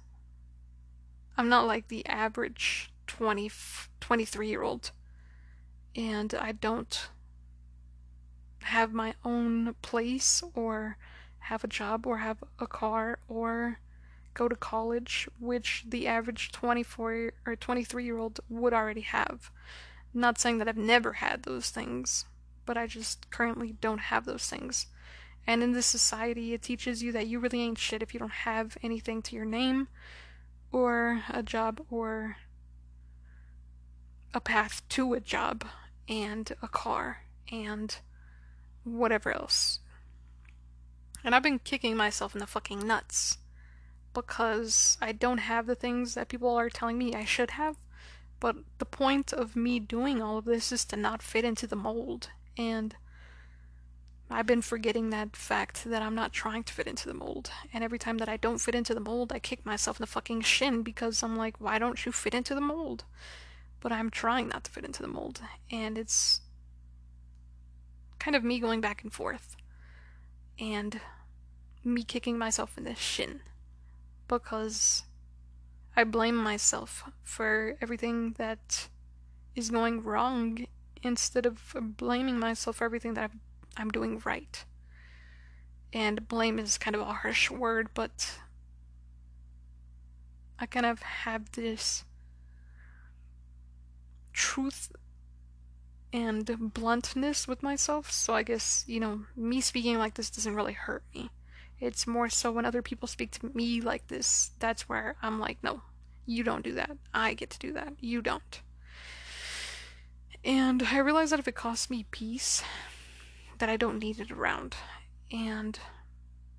I'm 1.38 1.50
not 1.50 1.68
like 1.68 1.88
the 1.88 2.06
average 2.06 2.92
20, 3.08 3.50
23 4.00 4.48
year 4.48 4.62
old. 4.62 4.92
And 5.96 6.34
I 6.34 6.52
don't 6.52 7.10
have 8.64 8.94
my 8.94 9.14
own 9.24 9.76
place 9.82 10.44
or 10.54 10.98
have 11.40 11.64
a 11.64 11.68
job 11.68 12.06
or 12.06 12.18
have 12.18 12.44
a 12.60 12.68
car 12.68 13.20
or 13.28 13.80
go 14.34 14.48
to 14.48 14.56
college, 14.56 15.28
which 15.40 15.86
the 15.88 16.08
average 16.08 16.52
24 16.52 17.32
or 17.46 17.56
23 17.56 18.06
year 18.06 18.18
old 18.18 18.40
would 18.50 18.74
already 18.74 19.02
have. 19.02 19.50
Not 20.14 20.40
saying 20.40 20.58
that 20.58 20.68
I've 20.68 20.78
never 20.78 21.14
had 21.14 21.44
those 21.44 21.70
things, 21.70 22.26
but 22.66 22.78
I 22.78 22.88
just 22.88 23.30
currently 23.32 23.74
don't 23.80 24.00
have 24.00 24.26
those 24.26 24.48
things. 24.48 24.88
And 25.50 25.64
in 25.64 25.72
this 25.72 25.88
society, 25.88 26.54
it 26.54 26.62
teaches 26.62 27.02
you 27.02 27.12
that 27.14 27.26
you 27.26 27.40
really 27.40 27.62
ain't 27.62 27.80
shit 27.80 28.04
if 28.04 28.14
you 28.14 28.20
don't 28.20 28.30
have 28.30 28.78
anything 28.84 29.24
to 29.24 29.36
your 29.36 29.46
name, 29.46 29.88
or 30.72 31.24
a 31.28 31.42
job, 31.42 31.82
or 31.90 32.38
a 34.32 34.40
path 34.40 34.88
to 34.90 35.16
a 35.16 35.20
job, 35.20 35.66
and 36.08 36.52
a 36.62 36.68
car, 36.68 37.24
and 37.52 37.98
whatever 38.84 39.32
else. 39.32 39.80
And 41.24 41.34
I've 41.34 41.42
been 41.42 41.58
kicking 41.58 41.98
myself 41.98 42.36
in 42.36 42.40
the 42.42 42.46
fucking 42.46 42.86
nuts 42.86 43.40
because 44.14 45.00
I 45.02 45.14
don't 45.14 45.40
have 45.40 45.66
the 45.66 45.74
things 45.74 46.14
that 46.14 46.30
people 46.30 46.56
are 46.56 46.70
telling 46.70 47.00
me 47.00 47.16
I 47.16 47.26
should 47.26 47.50
have. 47.52 47.76
But 48.40 48.58
the 48.78 48.86
point 48.86 49.34
of 49.34 49.56
me 49.56 49.80
doing 49.80 50.22
all 50.22 50.38
of 50.38 50.46
this 50.46 50.72
is 50.72 50.86
to 50.86 50.96
not 50.96 51.24
fit 51.24 51.44
into 51.44 51.66
the 51.66 51.76
mold. 51.76 52.30
And 52.56 52.96
I've 54.32 54.46
been 54.46 54.62
forgetting 54.62 55.10
that 55.10 55.36
fact 55.36 55.86
that 55.86 56.04
I'm 56.04 56.14
not 56.14 56.32
trying 56.32 56.64
to 56.64 56.74
fit 56.74 56.88
into 56.88 57.08
the 57.08 57.16
mold. 57.16 57.50
And 57.74 57.84
every 57.84 57.98
time 57.98 58.20
that 58.20 58.30
I 58.30 58.38
don't 58.38 58.60
fit 58.60 58.76
into 58.76 58.94
the 58.94 59.00
mold, 59.00 59.32
I 59.32 59.40
kick 59.40 59.66
myself 59.66 60.00
in 60.00 60.04
the 60.04 60.08
fucking 60.08 60.42
shin 60.42 60.84
because 60.84 61.24
I'm 61.24 61.36
like, 61.36 61.56
why 61.60 61.80
don't 61.80 62.06
you 62.06 62.12
fit 62.12 62.36
into 62.36 62.54
the 62.54 62.62
mold? 62.62 63.06
But 63.80 63.92
I'm 63.92 64.12
trying 64.12 64.48
not 64.50 64.66
to 64.66 64.72
fit 64.72 64.86
into 64.86 65.02
the 65.02 65.08
mold. 65.08 65.42
And 65.72 65.98
it's 65.98 66.42
kind 68.20 68.36
of 68.36 68.44
me 68.44 68.60
going 68.60 68.82
back 68.82 69.02
and 69.02 69.12
forth. 69.12 69.56
And 70.60 71.00
me 71.84 72.04
kicking 72.04 72.38
myself 72.38 72.78
in 72.78 72.84
the 72.84 72.94
shin 72.94 73.40
because 74.28 75.04
I 75.96 76.04
blame 76.04 76.36
myself 76.36 77.04
for 77.24 77.78
everything 77.82 78.36
that 78.38 78.90
is 79.56 79.72
going 79.72 80.04
wrong 80.04 80.68
instead 81.02 81.46
of 81.46 81.76
blaming 81.98 82.38
myself 82.38 82.78
for 82.78 82.86
everything 82.86 83.16
that 83.16 83.32
I'm 83.80 83.90
doing 83.90 84.22
right. 84.26 84.64
And 85.92 86.28
blame 86.28 86.60
is 86.60 86.78
kind 86.78 86.96
of 86.96 87.02
a 87.02 87.06
harsh 87.06 87.50
word, 87.50 87.90
but 87.94 88.40
I 90.60 90.66
kind 90.66 90.86
of 90.86 91.02
have 91.02 91.52
this 91.54 92.04
truth 94.34 94.92
and 96.12 96.74
bluntness 96.74 97.48
with 97.48 97.64
myself, 97.64 98.12
so 98.12 98.34
I 98.34 98.44
guess, 98.44 98.84
you 98.88 99.00
know, 99.00 99.22
me 99.36 99.62
speaking 99.62 99.98
like 99.98 100.16
this 100.16 100.30
doesn't 100.30 100.56
really 100.56 100.74
hurt 100.74 101.04
me. 101.14 101.30
It's 101.80 102.08
more 102.08 102.30
so 102.30 102.52
when 102.52 102.66
other 102.66 102.82
people 102.82 103.08
speak 103.08 103.32
to 103.32 103.52
me 103.54 103.80
like 103.80 104.08
this, 104.08 104.52
that's 104.60 104.90
where 104.90 105.16
I'm 105.22 105.40
like, 105.40 105.58
no, 105.64 105.82
you 106.26 106.44
don't 106.44 106.64
do 106.64 106.74
that. 106.74 106.92
I 107.14 107.34
get 107.34 107.52
to 107.52 107.60
do 107.60 107.74
that. 107.74 107.94
You 108.00 108.22
don't. 108.22 108.62
And 110.44 110.84
I 110.84 110.98
realize 111.00 111.30
that 111.30 111.40
if 111.40 111.48
it 111.48 111.56
costs 111.56 111.90
me 111.90 112.06
peace, 112.12 112.64
that 113.60 113.70
I 113.70 113.78
don't 113.78 114.00
need 114.00 114.20
it 114.20 114.32
around. 114.32 114.76
And 115.32 115.80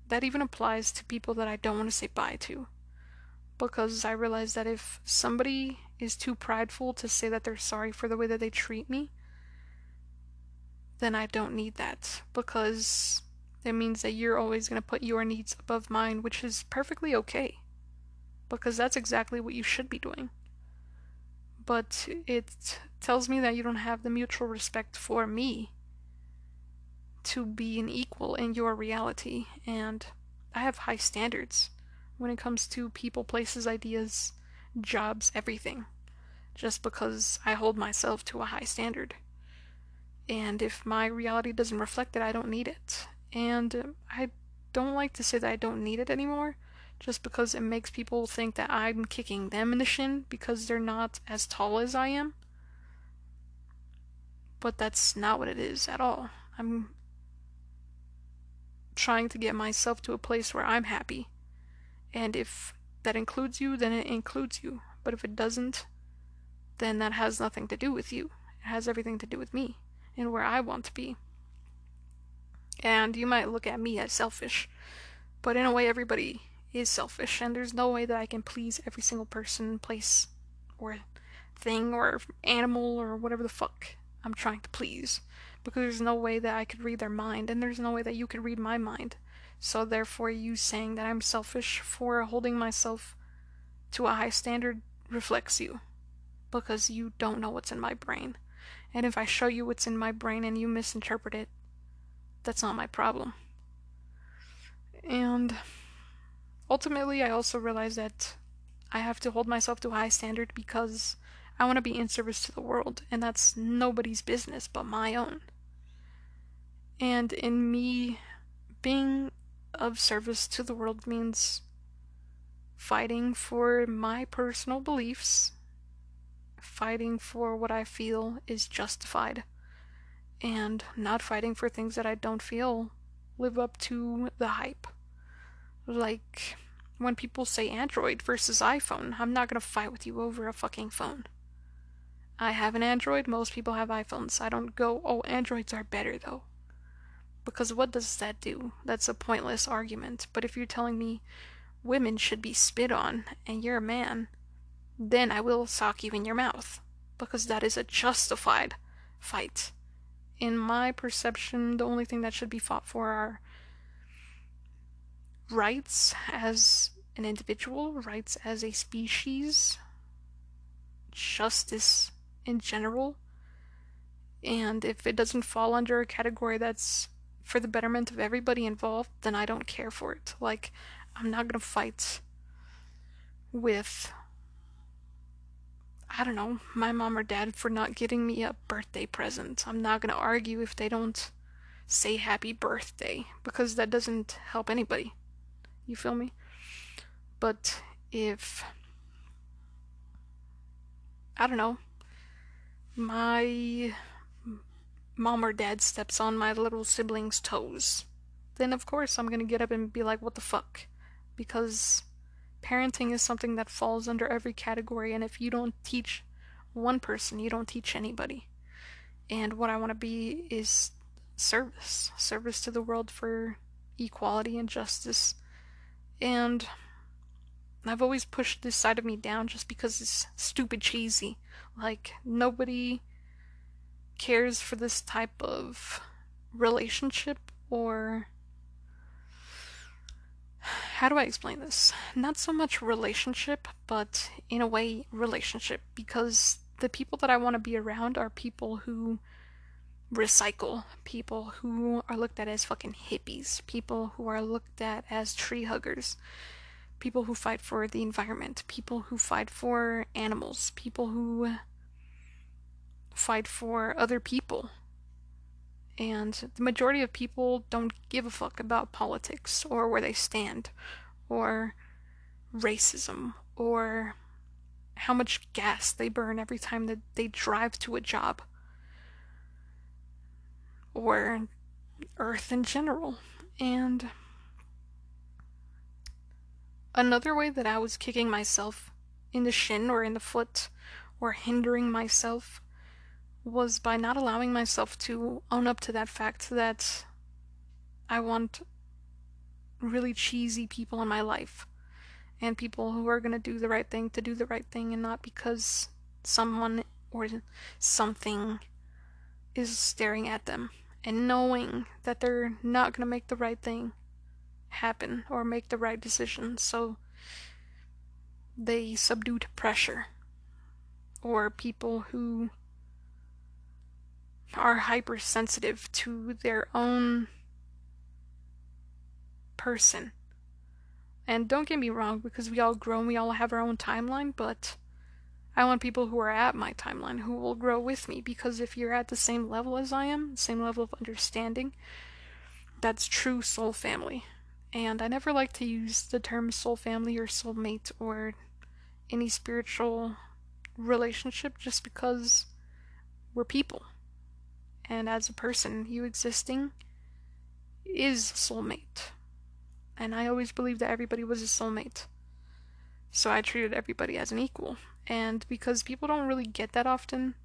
that 0.07 0.23
even 0.23 0.41
applies 0.41 0.91
to 0.93 1.05
people 1.05 1.33
that 1.35 1.47
I 1.47 1.57
don't 1.57 1.77
want 1.77 1.89
to 1.89 1.95
say 1.95 2.07
bye 2.13 2.37
to. 2.41 2.67
Because 3.57 4.05
I 4.05 4.11
realize 4.11 4.53
that 4.53 4.67
if 4.67 5.01
somebody 5.03 5.79
is 5.99 6.15
too 6.15 6.33
prideful 6.33 6.93
to 6.93 7.07
say 7.07 7.29
that 7.29 7.43
they're 7.43 7.57
sorry 7.57 7.91
for 7.91 8.07
the 8.07 8.17
way 8.17 8.27
that 8.27 8.39
they 8.39 8.49
treat 8.49 8.89
me, 8.89 9.11
then 10.99 11.13
I 11.13 11.27
don't 11.27 11.55
need 11.55 11.75
that. 11.75 12.21
Because 12.33 13.21
it 13.63 13.73
means 13.73 14.01
that 14.01 14.13
you're 14.13 14.37
always 14.37 14.67
going 14.67 14.81
to 14.81 14.87
put 14.87 15.03
your 15.03 15.23
needs 15.23 15.55
above 15.59 15.89
mine, 15.89 16.21
which 16.21 16.43
is 16.43 16.65
perfectly 16.69 17.13
okay. 17.15 17.57
Because 18.49 18.77
that's 18.77 18.95
exactly 18.95 19.39
what 19.39 19.53
you 19.53 19.63
should 19.63 19.89
be 19.89 19.99
doing. 19.99 20.29
But 21.63 22.07
it 22.27 22.79
tells 22.99 23.29
me 23.29 23.39
that 23.39 23.55
you 23.55 23.63
don't 23.63 23.75
have 23.75 24.03
the 24.03 24.09
mutual 24.09 24.47
respect 24.47 24.97
for 24.97 25.27
me 25.27 25.71
to 27.23 27.45
be 27.45 27.79
an 27.79 27.89
equal 27.89 28.35
in 28.35 28.53
your 28.53 28.75
reality, 28.75 29.45
and 29.65 30.05
I 30.53 30.59
have 30.59 30.79
high 30.79 30.97
standards 30.97 31.69
when 32.17 32.31
it 32.31 32.37
comes 32.37 32.67
to 32.67 32.89
people, 32.89 33.23
places, 33.23 33.65
ideas, 33.67 34.33
jobs, 34.79 35.31
everything, 35.33 35.85
just 36.55 36.83
because 36.83 37.39
I 37.45 37.53
hold 37.53 37.77
myself 37.77 38.23
to 38.25 38.41
a 38.41 38.45
high 38.45 38.65
standard. 38.65 39.15
And 40.29 40.61
if 40.61 40.85
my 40.85 41.07
reality 41.07 41.51
doesn't 41.51 41.79
reflect 41.79 42.15
it, 42.15 42.21
I 42.21 42.31
don't 42.31 42.49
need 42.49 42.67
it. 42.67 43.07
And 43.33 43.95
I 44.09 44.29
don't 44.73 44.93
like 44.93 45.13
to 45.13 45.23
say 45.23 45.39
that 45.39 45.51
I 45.51 45.55
don't 45.55 45.83
need 45.83 45.99
it 45.99 46.09
anymore, 46.09 46.57
just 46.99 47.23
because 47.23 47.55
it 47.55 47.61
makes 47.61 47.89
people 47.89 48.27
think 48.27 48.55
that 48.55 48.69
I'm 48.69 49.05
kicking 49.05 49.49
them 49.49 49.73
in 49.73 49.79
the 49.79 49.85
shin 49.85 50.25
because 50.29 50.67
they're 50.67 50.79
not 50.79 51.19
as 51.27 51.47
tall 51.47 51.79
as 51.79 51.95
I 51.95 52.07
am. 52.07 52.33
But 54.59 54.77
that's 54.77 55.15
not 55.15 55.39
what 55.39 55.47
it 55.47 55.57
is 55.57 55.87
at 55.87 55.99
all. 55.99 56.29
I'm 56.57 56.89
trying 58.95 59.29
to 59.29 59.37
get 59.37 59.55
myself 59.55 60.01
to 60.03 60.13
a 60.13 60.17
place 60.17 60.53
where 60.53 60.65
I'm 60.65 60.85
happy. 60.85 61.27
And 62.13 62.35
if 62.35 62.73
that 63.03 63.15
includes 63.15 63.61
you, 63.61 63.77
then 63.77 63.93
it 63.93 64.05
includes 64.05 64.63
you. 64.63 64.81
But 65.03 65.13
if 65.13 65.23
it 65.23 65.35
doesn't, 65.35 65.85
then 66.77 66.99
that 66.99 67.13
has 67.13 67.39
nothing 67.39 67.67
to 67.69 67.77
do 67.77 67.91
with 67.91 68.11
you. 68.11 68.31
It 68.63 68.67
has 68.67 68.87
everything 68.87 69.17
to 69.19 69.25
do 69.25 69.37
with 69.37 69.53
me 69.53 69.77
and 70.17 70.31
where 70.31 70.43
I 70.43 70.59
want 70.59 70.85
to 70.85 70.93
be. 70.93 71.15
And 72.83 73.15
you 73.15 73.27
might 73.27 73.49
look 73.49 73.67
at 73.67 73.79
me 73.79 73.99
as 73.99 74.11
selfish, 74.11 74.69
but 75.41 75.55
in 75.55 75.65
a 75.65 75.71
way, 75.71 75.87
everybody 75.87 76.41
is 76.73 76.89
selfish, 76.89 77.41
and 77.41 77.55
there's 77.55 77.73
no 77.73 77.89
way 77.89 78.05
that 78.05 78.17
I 78.17 78.25
can 78.25 78.41
please 78.41 78.81
every 78.87 79.03
single 79.03 79.25
person, 79.25 79.77
place, 79.77 80.27
or 80.79 80.99
thing, 81.55 81.93
or 81.93 82.19
animal, 82.43 82.97
or 82.97 83.15
whatever 83.15 83.43
the 83.43 83.49
fuck 83.49 83.95
I'm 84.23 84.33
trying 84.33 84.61
to 84.61 84.69
please. 84.69 85.21
Because 85.63 85.81
there's 85.81 86.01
no 86.01 86.15
way 86.15 86.39
that 86.39 86.55
I 86.55 86.65
could 86.65 86.83
read 86.83 86.99
their 86.99 87.09
mind, 87.09 87.49
and 87.49 87.61
there's 87.61 87.79
no 87.79 87.91
way 87.91 88.01
that 88.01 88.15
you 88.15 88.27
could 88.27 88.43
read 88.43 88.59
my 88.59 88.77
mind. 88.77 89.15
So, 89.59 89.85
therefore, 89.85 90.31
you 90.31 90.55
saying 90.55 90.95
that 90.95 91.05
I'm 91.05 91.21
selfish 91.21 91.79
for 91.79 92.23
holding 92.23 92.57
myself 92.57 93.15
to 93.91 94.07
a 94.07 94.13
high 94.13 94.29
standard 94.29 94.81
reflects 95.09 95.59
you. 95.59 95.81
Because 96.49 96.89
you 96.89 97.13
don't 97.19 97.39
know 97.39 97.49
what's 97.49 97.71
in 97.71 97.79
my 97.79 97.93
brain. 97.93 98.37
And 98.93 99.05
if 99.05 99.17
I 99.17 99.25
show 99.25 99.47
you 99.47 99.65
what's 99.65 99.87
in 99.87 99.97
my 99.97 100.11
brain 100.11 100.43
and 100.43 100.57
you 100.57 100.67
misinterpret 100.67 101.35
it, 101.35 101.47
that's 102.43 102.63
not 102.63 102.75
my 102.75 102.87
problem. 102.87 103.33
And 105.07 105.55
ultimately, 106.69 107.23
I 107.23 107.29
also 107.29 107.59
realize 107.59 107.95
that 107.95 108.35
I 108.91 108.99
have 108.99 109.19
to 109.21 109.31
hold 109.31 109.47
myself 109.47 109.79
to 109.81 109.89
a 109.89 109.95
high 109.95 110.09
standard 110.09 110.51
because 110.53 111.15
I 111.59 111.65
want 111.65 111.77
to 111.77 111.81
be 111.81 111.97
in 111.97 112.07
service 112.07 112.41
to 112.43 112.51
the 112.51 112.61
world, 112.61 113.03
and 113.11 113.21
that's 113.21 113.55
nobody's 113.55 114.21
business 114.21 114.67
but 114.67 114.83
my 114.83 115.15
own. 115.15 115.41
And 117.01 117.33
in 117.33 117.71
me 117.71 118.19
being 118.83 119.31
of 119.73 119.99
service 119.99 120.47
to 120.49 120.61
the 120.61 120.75
world 120.75 121.07
means 121.07 121.61
fighting 122.77 123.33
for 123.33 123.87
my 123.87 124.25
personal 124.25 124.79
beliefs, 124.79 125.53
fighting 126.61 127.17
for 127.17 127.55
what 127.55 127.71
I 127.71 127.85
feel 127.85 128.37
is 128.45 128.67
justified 128.67 129.43
and 130.43 130.83
not 130.95 131.23
fighting 131.23 131.55
for 131.55 131.69
things 131.69 131.95
that 131.95 132.05
I 132.05 132.13
don't 132.13 132.41
feel 132.41 132.91
live 133.39 133.57
up 133.57 133.77
to 133.77 134.29
the 134.37 134.49
hype. 134.49 134.85
Like 135.87 136.55
when 136.99 137.15
people 137.15 137.45
say 137.45 137.67
Android 137.67 138.21
versus 138.21 138.61
iPhone, 138.61 139.15
I'm 139.19 139.33
not 139.33 139.47
gonna 139.47 139.59
fight 139.59 139.91
with 139.91 140.05
you 140.05 140.21
over 140.21 140.47
a 140.47 140.53
fucking 140.53 140.91
phone. 140.91 141.25
I 142.37 142.51
have 142.51 142.75
an 142.75 142.83
Android, 142.83 143.27
most 143.27 143.53
people 143.53 143.73
have 143.73 143.89
iPhones. 143.89 144.39
I 144.39 144.49
don't 144.49 144.75
go, 144.75 145.01
oh, 145.03 145.21
Androids 145.21 145.73
are 145.73 145.83
better 145.83 146.19
though. 146.19 146.43
Because 147.51 147.73
what 147.73 147.91
does 147.91 148.15
that 148.17 148.39
do? 148.39 148.71
That's 148.85 149.09
a 149.09 149.13
pointless 149.13 149.67
argument. 149.67 150.27
But 150.31 150.45
if 150.45 150.55
you're 150.55 150.65
telling 150.65 150.97
me 150.97 151.21
women 151.83 152.15
should 152.15 152.41
be 152.41 152.53
spit 152.53 152.93
on 152.93 153.25
and 153.45 153.61
you're 153.61 153.77
a 153.77 153.81
man, 153.81 154.29
then 154.97 155.31
I 155.31 155.41
will 155.41 155.67
sock 155.67 156.01
you 156.01 156.11
in 156.11 156.23
your 156.23 156.35
mouth. 156.35 156.79
Because 157.17 157.47
that 157.47 157.61
is 157.61 157.75
a 157.75 157.83
justified 157.83 158.75
fight. 159.19 159.73
In 160.39 160.57
my 160.57 160.93
perception, 160.93 161.75
the 161.75 161.83
only 161.83 162.05
thing 162.05 162.21
that 162.21 162.33
should 162.33 162.49
be 162.49 162.57
fought 162.57 162.87
for 162.87 163.09
are 163.09 163.41
rights 165.51 166.15
as 166.31 166.91
an 167.17 167.25
individual, 167.25 168.01
rights 168.01 168.37
as 168.45 168.63
a 168.63 168.71
species, 168.71 169.77
justice 171.11 172.11
in 172.45 172.61
general. 172.61 173.17
And 174.41 174.85
if 174.85 175.05
it 175.05 175.17
doesn't 175.17 175.43
fall 175.43 175.73
under 175.73 175.99
a 175.99 176.05
category 176.05 176.57
that's 176.57 177.09
for 177.43 177.59
the 177.59 177.67
betterment 177.67 178.11
of 178.11 178.19
everybody 178.19 178.65
involved, 178.65 179.09
then 179.21 179.35
I 179.35 179.45
don't 179.45 179.67
care 179.67 179.91
for 179.91 180.13
it. 180.13 180.35
Like, 180.39 180.71
I'm 181.15 181.29
not 181.29 181.47
gonna 181.47 181.59
fight 181.59 182.21
with, 183.51 184.11
I 186.09 186.23
don't 186.23 186.35
know, 186.35 186.59
my 186.73 186.91
mom 186.91 187.17
or 187.17 187.23
dad 187.23 187.55
for 187.55 187.69
not 187.69 187.95
getting 187.95 188.25
me 188.25 188.43
a 188.43 188.55
birthday 188.67 189.05
present. 189.05 189.67
I'm 189.67 189.81
not 189.81 190.01
gonna 190.01 190.13
argue 190.13 190.61
if 190.61 190.75
they 190.75 190.89
don't 190.89 191.31
say 191.87 192.15
happy 192.15 192.53
birthday, 192.53 193.25
because 193.43 193.75
that 193.75 193.89
doesn't 193.89 194.37
help 194.51 194.69
anybody. 194.69 195.13
You 195.85 195.95
feel 195.95 196.15
me? 196.15 196.31
But 197.39 197.81
if 198.11 198.63
I 201.35 201.47
don't 201.47 201.57
know, 201.57 201.77
my 202.95 203.93
mom 205.15 205.43
or 205.43 205.53
dad 205.53 205.81
steps 205.81 206.19
on 206.19 206.37
my 206.37 206.53
little 206.53 206.83
sibling's 206.83 207.39
toes, 207.39 208.05
then 208.55 208.73
of 208.73 208.85
course 208.85 209.17
I'm 209.17 209.27
gonna 209.27 209.43
get 209.43 209.61
up 209.61 209.71
and 209.71 209.91
be 209.91 210.03
like, 210.03 210.21
what 210.21 210.35
the 210.35 210.41
fuck? 210.41 210.87
Because 211.35 212.03
parenting 212.61 213.11
is 213.11 213.21
something 213.21 213.55
that 213.55 213.69
falls 213.69 214.07
under 214.07 214.27
every 214.27 214.53
category, 214.53 215.13
and 215.13 215.23
if 215.23 215.41
you 215.41 215.49
don't 215.49 215.75
teach 215.83 216.23
one 216.73 216.99
person, 216.99 217.39
you 217.39 217.49
don't 217.49 217.67
teach 217.67 217.95
anybody. 217.95 218.47
And 219.29 219.53
what 219.53 219.69
I 219.69 219.77
want 219.77 219.89
to 219.89 219.95
be 219.95 220.45
is 220.49 220.91
service 221.35 222.11
service 222.17 222.61
to 222.61 222.69
the 222.71 222.81
world 222.81 223.09
for 223.09 223.57
equality 223.97 224.59
and 224.59 224.69
justice 224.69 225.33
and 226.21 226.67
I've 227.85 228.01
always 228.01 228.25
pushed 228.25 228.61
this 228.61 228.75
side 228.75 228.99
of 228.99 229.05
me 229.05 229.15
down 229.15 229.47
just 229.47 229.67
because 229.67 230.01
it's 230.01 230.27
stupid 230.35 230.81
cheesy. 230.81 231.37
Like, 231.75 232.11
nobody 232.23 233.01
cares 234.21 234.61
for 234.61 234.75
this 234.75 235.01
type 235.01 235.41
of 235.41 235.99
relationship 236.55 237.39
or. 237.69 238.27
How 240.59 241.09
do 241.09 241.17
I 241.17 241.23
explain 241.23 241.59
this? 241.59 241.91
Not 242.15 242.37
so 242.37 242.53
much 242.53 242.83
relationship, 242.83 243.67
but 243.87 244.29
in 244.47 244.61
a 244.61 244.67
way, 244.67 245.07
relationship. 245.11 245.81
Because 245.95 246.59
the 246.79 246.89
people 246.89 247.17
that 247.17 247.31
I 247.31 247.37
want 247.37 247.55
to 247.55 247.59
be 247.59 247.75
around 247.75 248.15
are 248.15 248.29
people 248.29 248.77
who 248.77 249.17
recycle, 250.13 250.83
people 251.03 251.53
who 251.61 252.03
are 252.07 252.15
looked 252.15 252.39
at 252.39 252.47
as 252.47 252.63
fucking 252.63 252.95
hippies, 253.09 253.65
people 253.65 254.13
who 254.17 254.27
are 254.27 254.41
looked 254.41 254.81
at 254.81 255.03
as 255.09 255.33
tree 255.33 255.63
huggers, 255.63 256.15
people 256.99 257.23
who 257.23 257.33
fight 257.33 257.61
for 257.61 257.87
the 257.87 258.03
environment, 258.03 258.63
people 258.67 258.99
who 259.07 259.17
fight 259.17 259.49
for 259.49 260.05
animals, 260.13 260.71
people 260.75 261.07
who 261.07 261.55
fight 263.13 263.47
for 263.47 263.97
other 263.97 264.19
people. 264.19 264.69
And 265.97 266.51
the 266.55 266.63
majority 266.63 267.01
of 267.01 267.13
people 267.13 267.65
don't 267.69 267.93
give 268.09 268.25
a 268.25 268.31
fuck 268.31 268.59
about 268.59 268.91
politics 268.91 269.65
or 269.65 269.87
where 269.87 270.01
they 270.01 270.13
stand 270.13 270.71
or 271.29 271.75
racism 272.55 273.33
or 273.55 274.15
how 274.95 275.13
much 275.13 275.51
gas 275.53 275.91
they 275.91 276.09
burn 276.09 276.39
every 276.39 276.59
time 276.59 276.87
that 276.87 276.99
they 277.15 277.27
drive 277.27 277.77
to 277.79 277.95
a 277.95 278.01
job 278.01 278.41
or 280.93 281.47
Earth 282.17 282.51
in 282.51 282.63
general. 282.63 283.15
And 283.59 284.09
another 286.95 287.35
way 287.35 287.49
that 287.49 287.67
I 287.67 287.77
was 287.77 287.97
kicking 287.97 288.29
myself 288.29 288.91
in 289.33 289.43
the 289.43 289.51
shin 289.51 289.89
or 289.89 290.03
in 290.03 290.13
the 290.13 290.19
foot 290.19 290.69
or 291.19 291.33
hindering 291.33 291.91
myself 291.91 292.61
was 293.43 293.79
by 293.79 293.97
not 293.97 294.17
allowing 294.17 294.53
myself 294.53 294.97
to 294.97 295.41
own 295.51 295.67
up 295.67 295.79
to 295.81 295.91
that 295.91 296.09
fact 296.09 296.49
that 296.49 297.05
I 298.09 298.19
want 298.19 298.65
really 299.79 300.13
cheesy 300.13 300.67
people 300.67 301.01
in 301.01 301.07
my 301.07 301.21
life 301.21 301.65
and 302.39 302.57
people 302.57 302.91
who 302.91 303.07
are 303.07 303.19
going 303.19 303.31
to 303.31 303.39
do 303.39 303.57
the 303.57 303.69
right 303.69 303.89
thing 303.89 304.09
to 304.11 304.21
do 304.21 304.35
the 304.35 304.45
right 304.45 304.65
thing 304.65 304.93
and 304.93 305.01
not 305.01 305.21
because 305.21 305.89
someone 306.23 306.83
or 307.11 307.27
something 307.79 308.59
is 309.55 309.77
staring 309.77 310.27
at 310.27 310.45
them 310.45 310.69
and 311.03 311.27
knowing 311.27 311.85
that 312.03 312.19
they're 312.19 312.57
not 312.61 312.93
going 312.93 313.05
to 313.05 313.09
make 313.09 313.27
the 313.27 313.35
right 313.35 313.59
thing 313.59 313.91
happen 314.69 315.23
or 315.29 315.43
make 315.43 315.69
the 315.69 315.77
right 315.77 315.99
decision. 315.99 316.57
So 316.57 316.97
they 318.57 318.95
subdue 318.95 319.39
to 319.39 319.49
pressure. 319.49 320.07
Or 321.21 321.49
people 321.49 322.01
who 322.11 322.49
are 324.55 324.75
hypersensitive 324.75 325.91
to 325.93 326.33
their 326.41 326.67
own 326.73 327.27
person. 329.57 330.11
And 331.27 331.47
don't 331.47 331.67
get 331.67 331.79
me 331.79 331.89
wrong, 331.89 332.19
because 332.19 332.49
we 332.49 332.59
all 332.59 332.75
grow 332.75 332.99
and 332.99 333.07
we 333.07 333.17
all 333.17 333.31
have 333.31 333.53
our 333.53 333.59
own 333.59 333.77
timeline, 333.77 334.33
but 334.35 334.75
I 335.55 335.65
want 335.65 335.81
people 335.81 336.07
who 336.07 336.19
are 336.19 336.29
at 336.29 336.55
my 336.55 336.73
timeline 336.73 337.21
who 337.21 337.35
will 337.35 337.55
grow 337.55 337.79
with 337.79 338.07
me 338.07 338.21
because 338.21 338.59
if 338.59 338.77
you're 338.77 338.93
at 338.93 339.09
the 339.09 339.15
same 339.15 339.49
level 339.49 339.77
as 339.77 339.91
I 339.91 340.05
am, 340.05 340.35
same 340.37 340.61
level 340.61 340.83
of 340.83 340.93
understanding, 340.93 341.73
that's 342.79 343.05
true 343.05 343.41
soul 343.41 343.73
family. 343.73 344.23
And 344.73 345.01
I 345.01 345.09
never 345.09 345.33
like 345.33 345.51
to 345.53 345.65
use 345.65 346.03
the 346.03 346.19
term 346.19 346.51
soul 346.51 346.77
family 346.77 347.17
or 347.17 347.27
soulmate 347.27 347.91
or 347.99 348.33
any 349.09 349.27
spiritual 349.27 350.15
relationship 350.77 351.57
just 351.57 351.83
because 351.83 352.45
we're 353.33 353.43
people. 353.43 353.83
And 354.85 355.07
as 355.07 355.29
a 355.29 355.33
person, 355.33 355.85
you 355.89 356.03
existing 356.03 356.71
is 357.85 358.23
soulmate. 358.23 359.11
And 359.97 360.15
I 360.15 360.27
always 360.27 360.51
believed 360.51 360.79
that 360.79 360.91
everybody 360.91 361.23
was 361.23 361.41
a 361.41 361.45
soulmate. 361.45 362.05
So 363.11 363.29
I 363.29 363.41
treated 363.41 363.73
everybody 363.73 364.17
as 364.17 364.31
an 364.31 364.39
equal. 364.39 364.77
And 365.07 365.45
because 365.49 365.83
people 365.83 366.07
don't 366.07 366.27
really 366.27 366.45
get 366.45 366.71
that 366.71 366.87
often, 366.87 367.35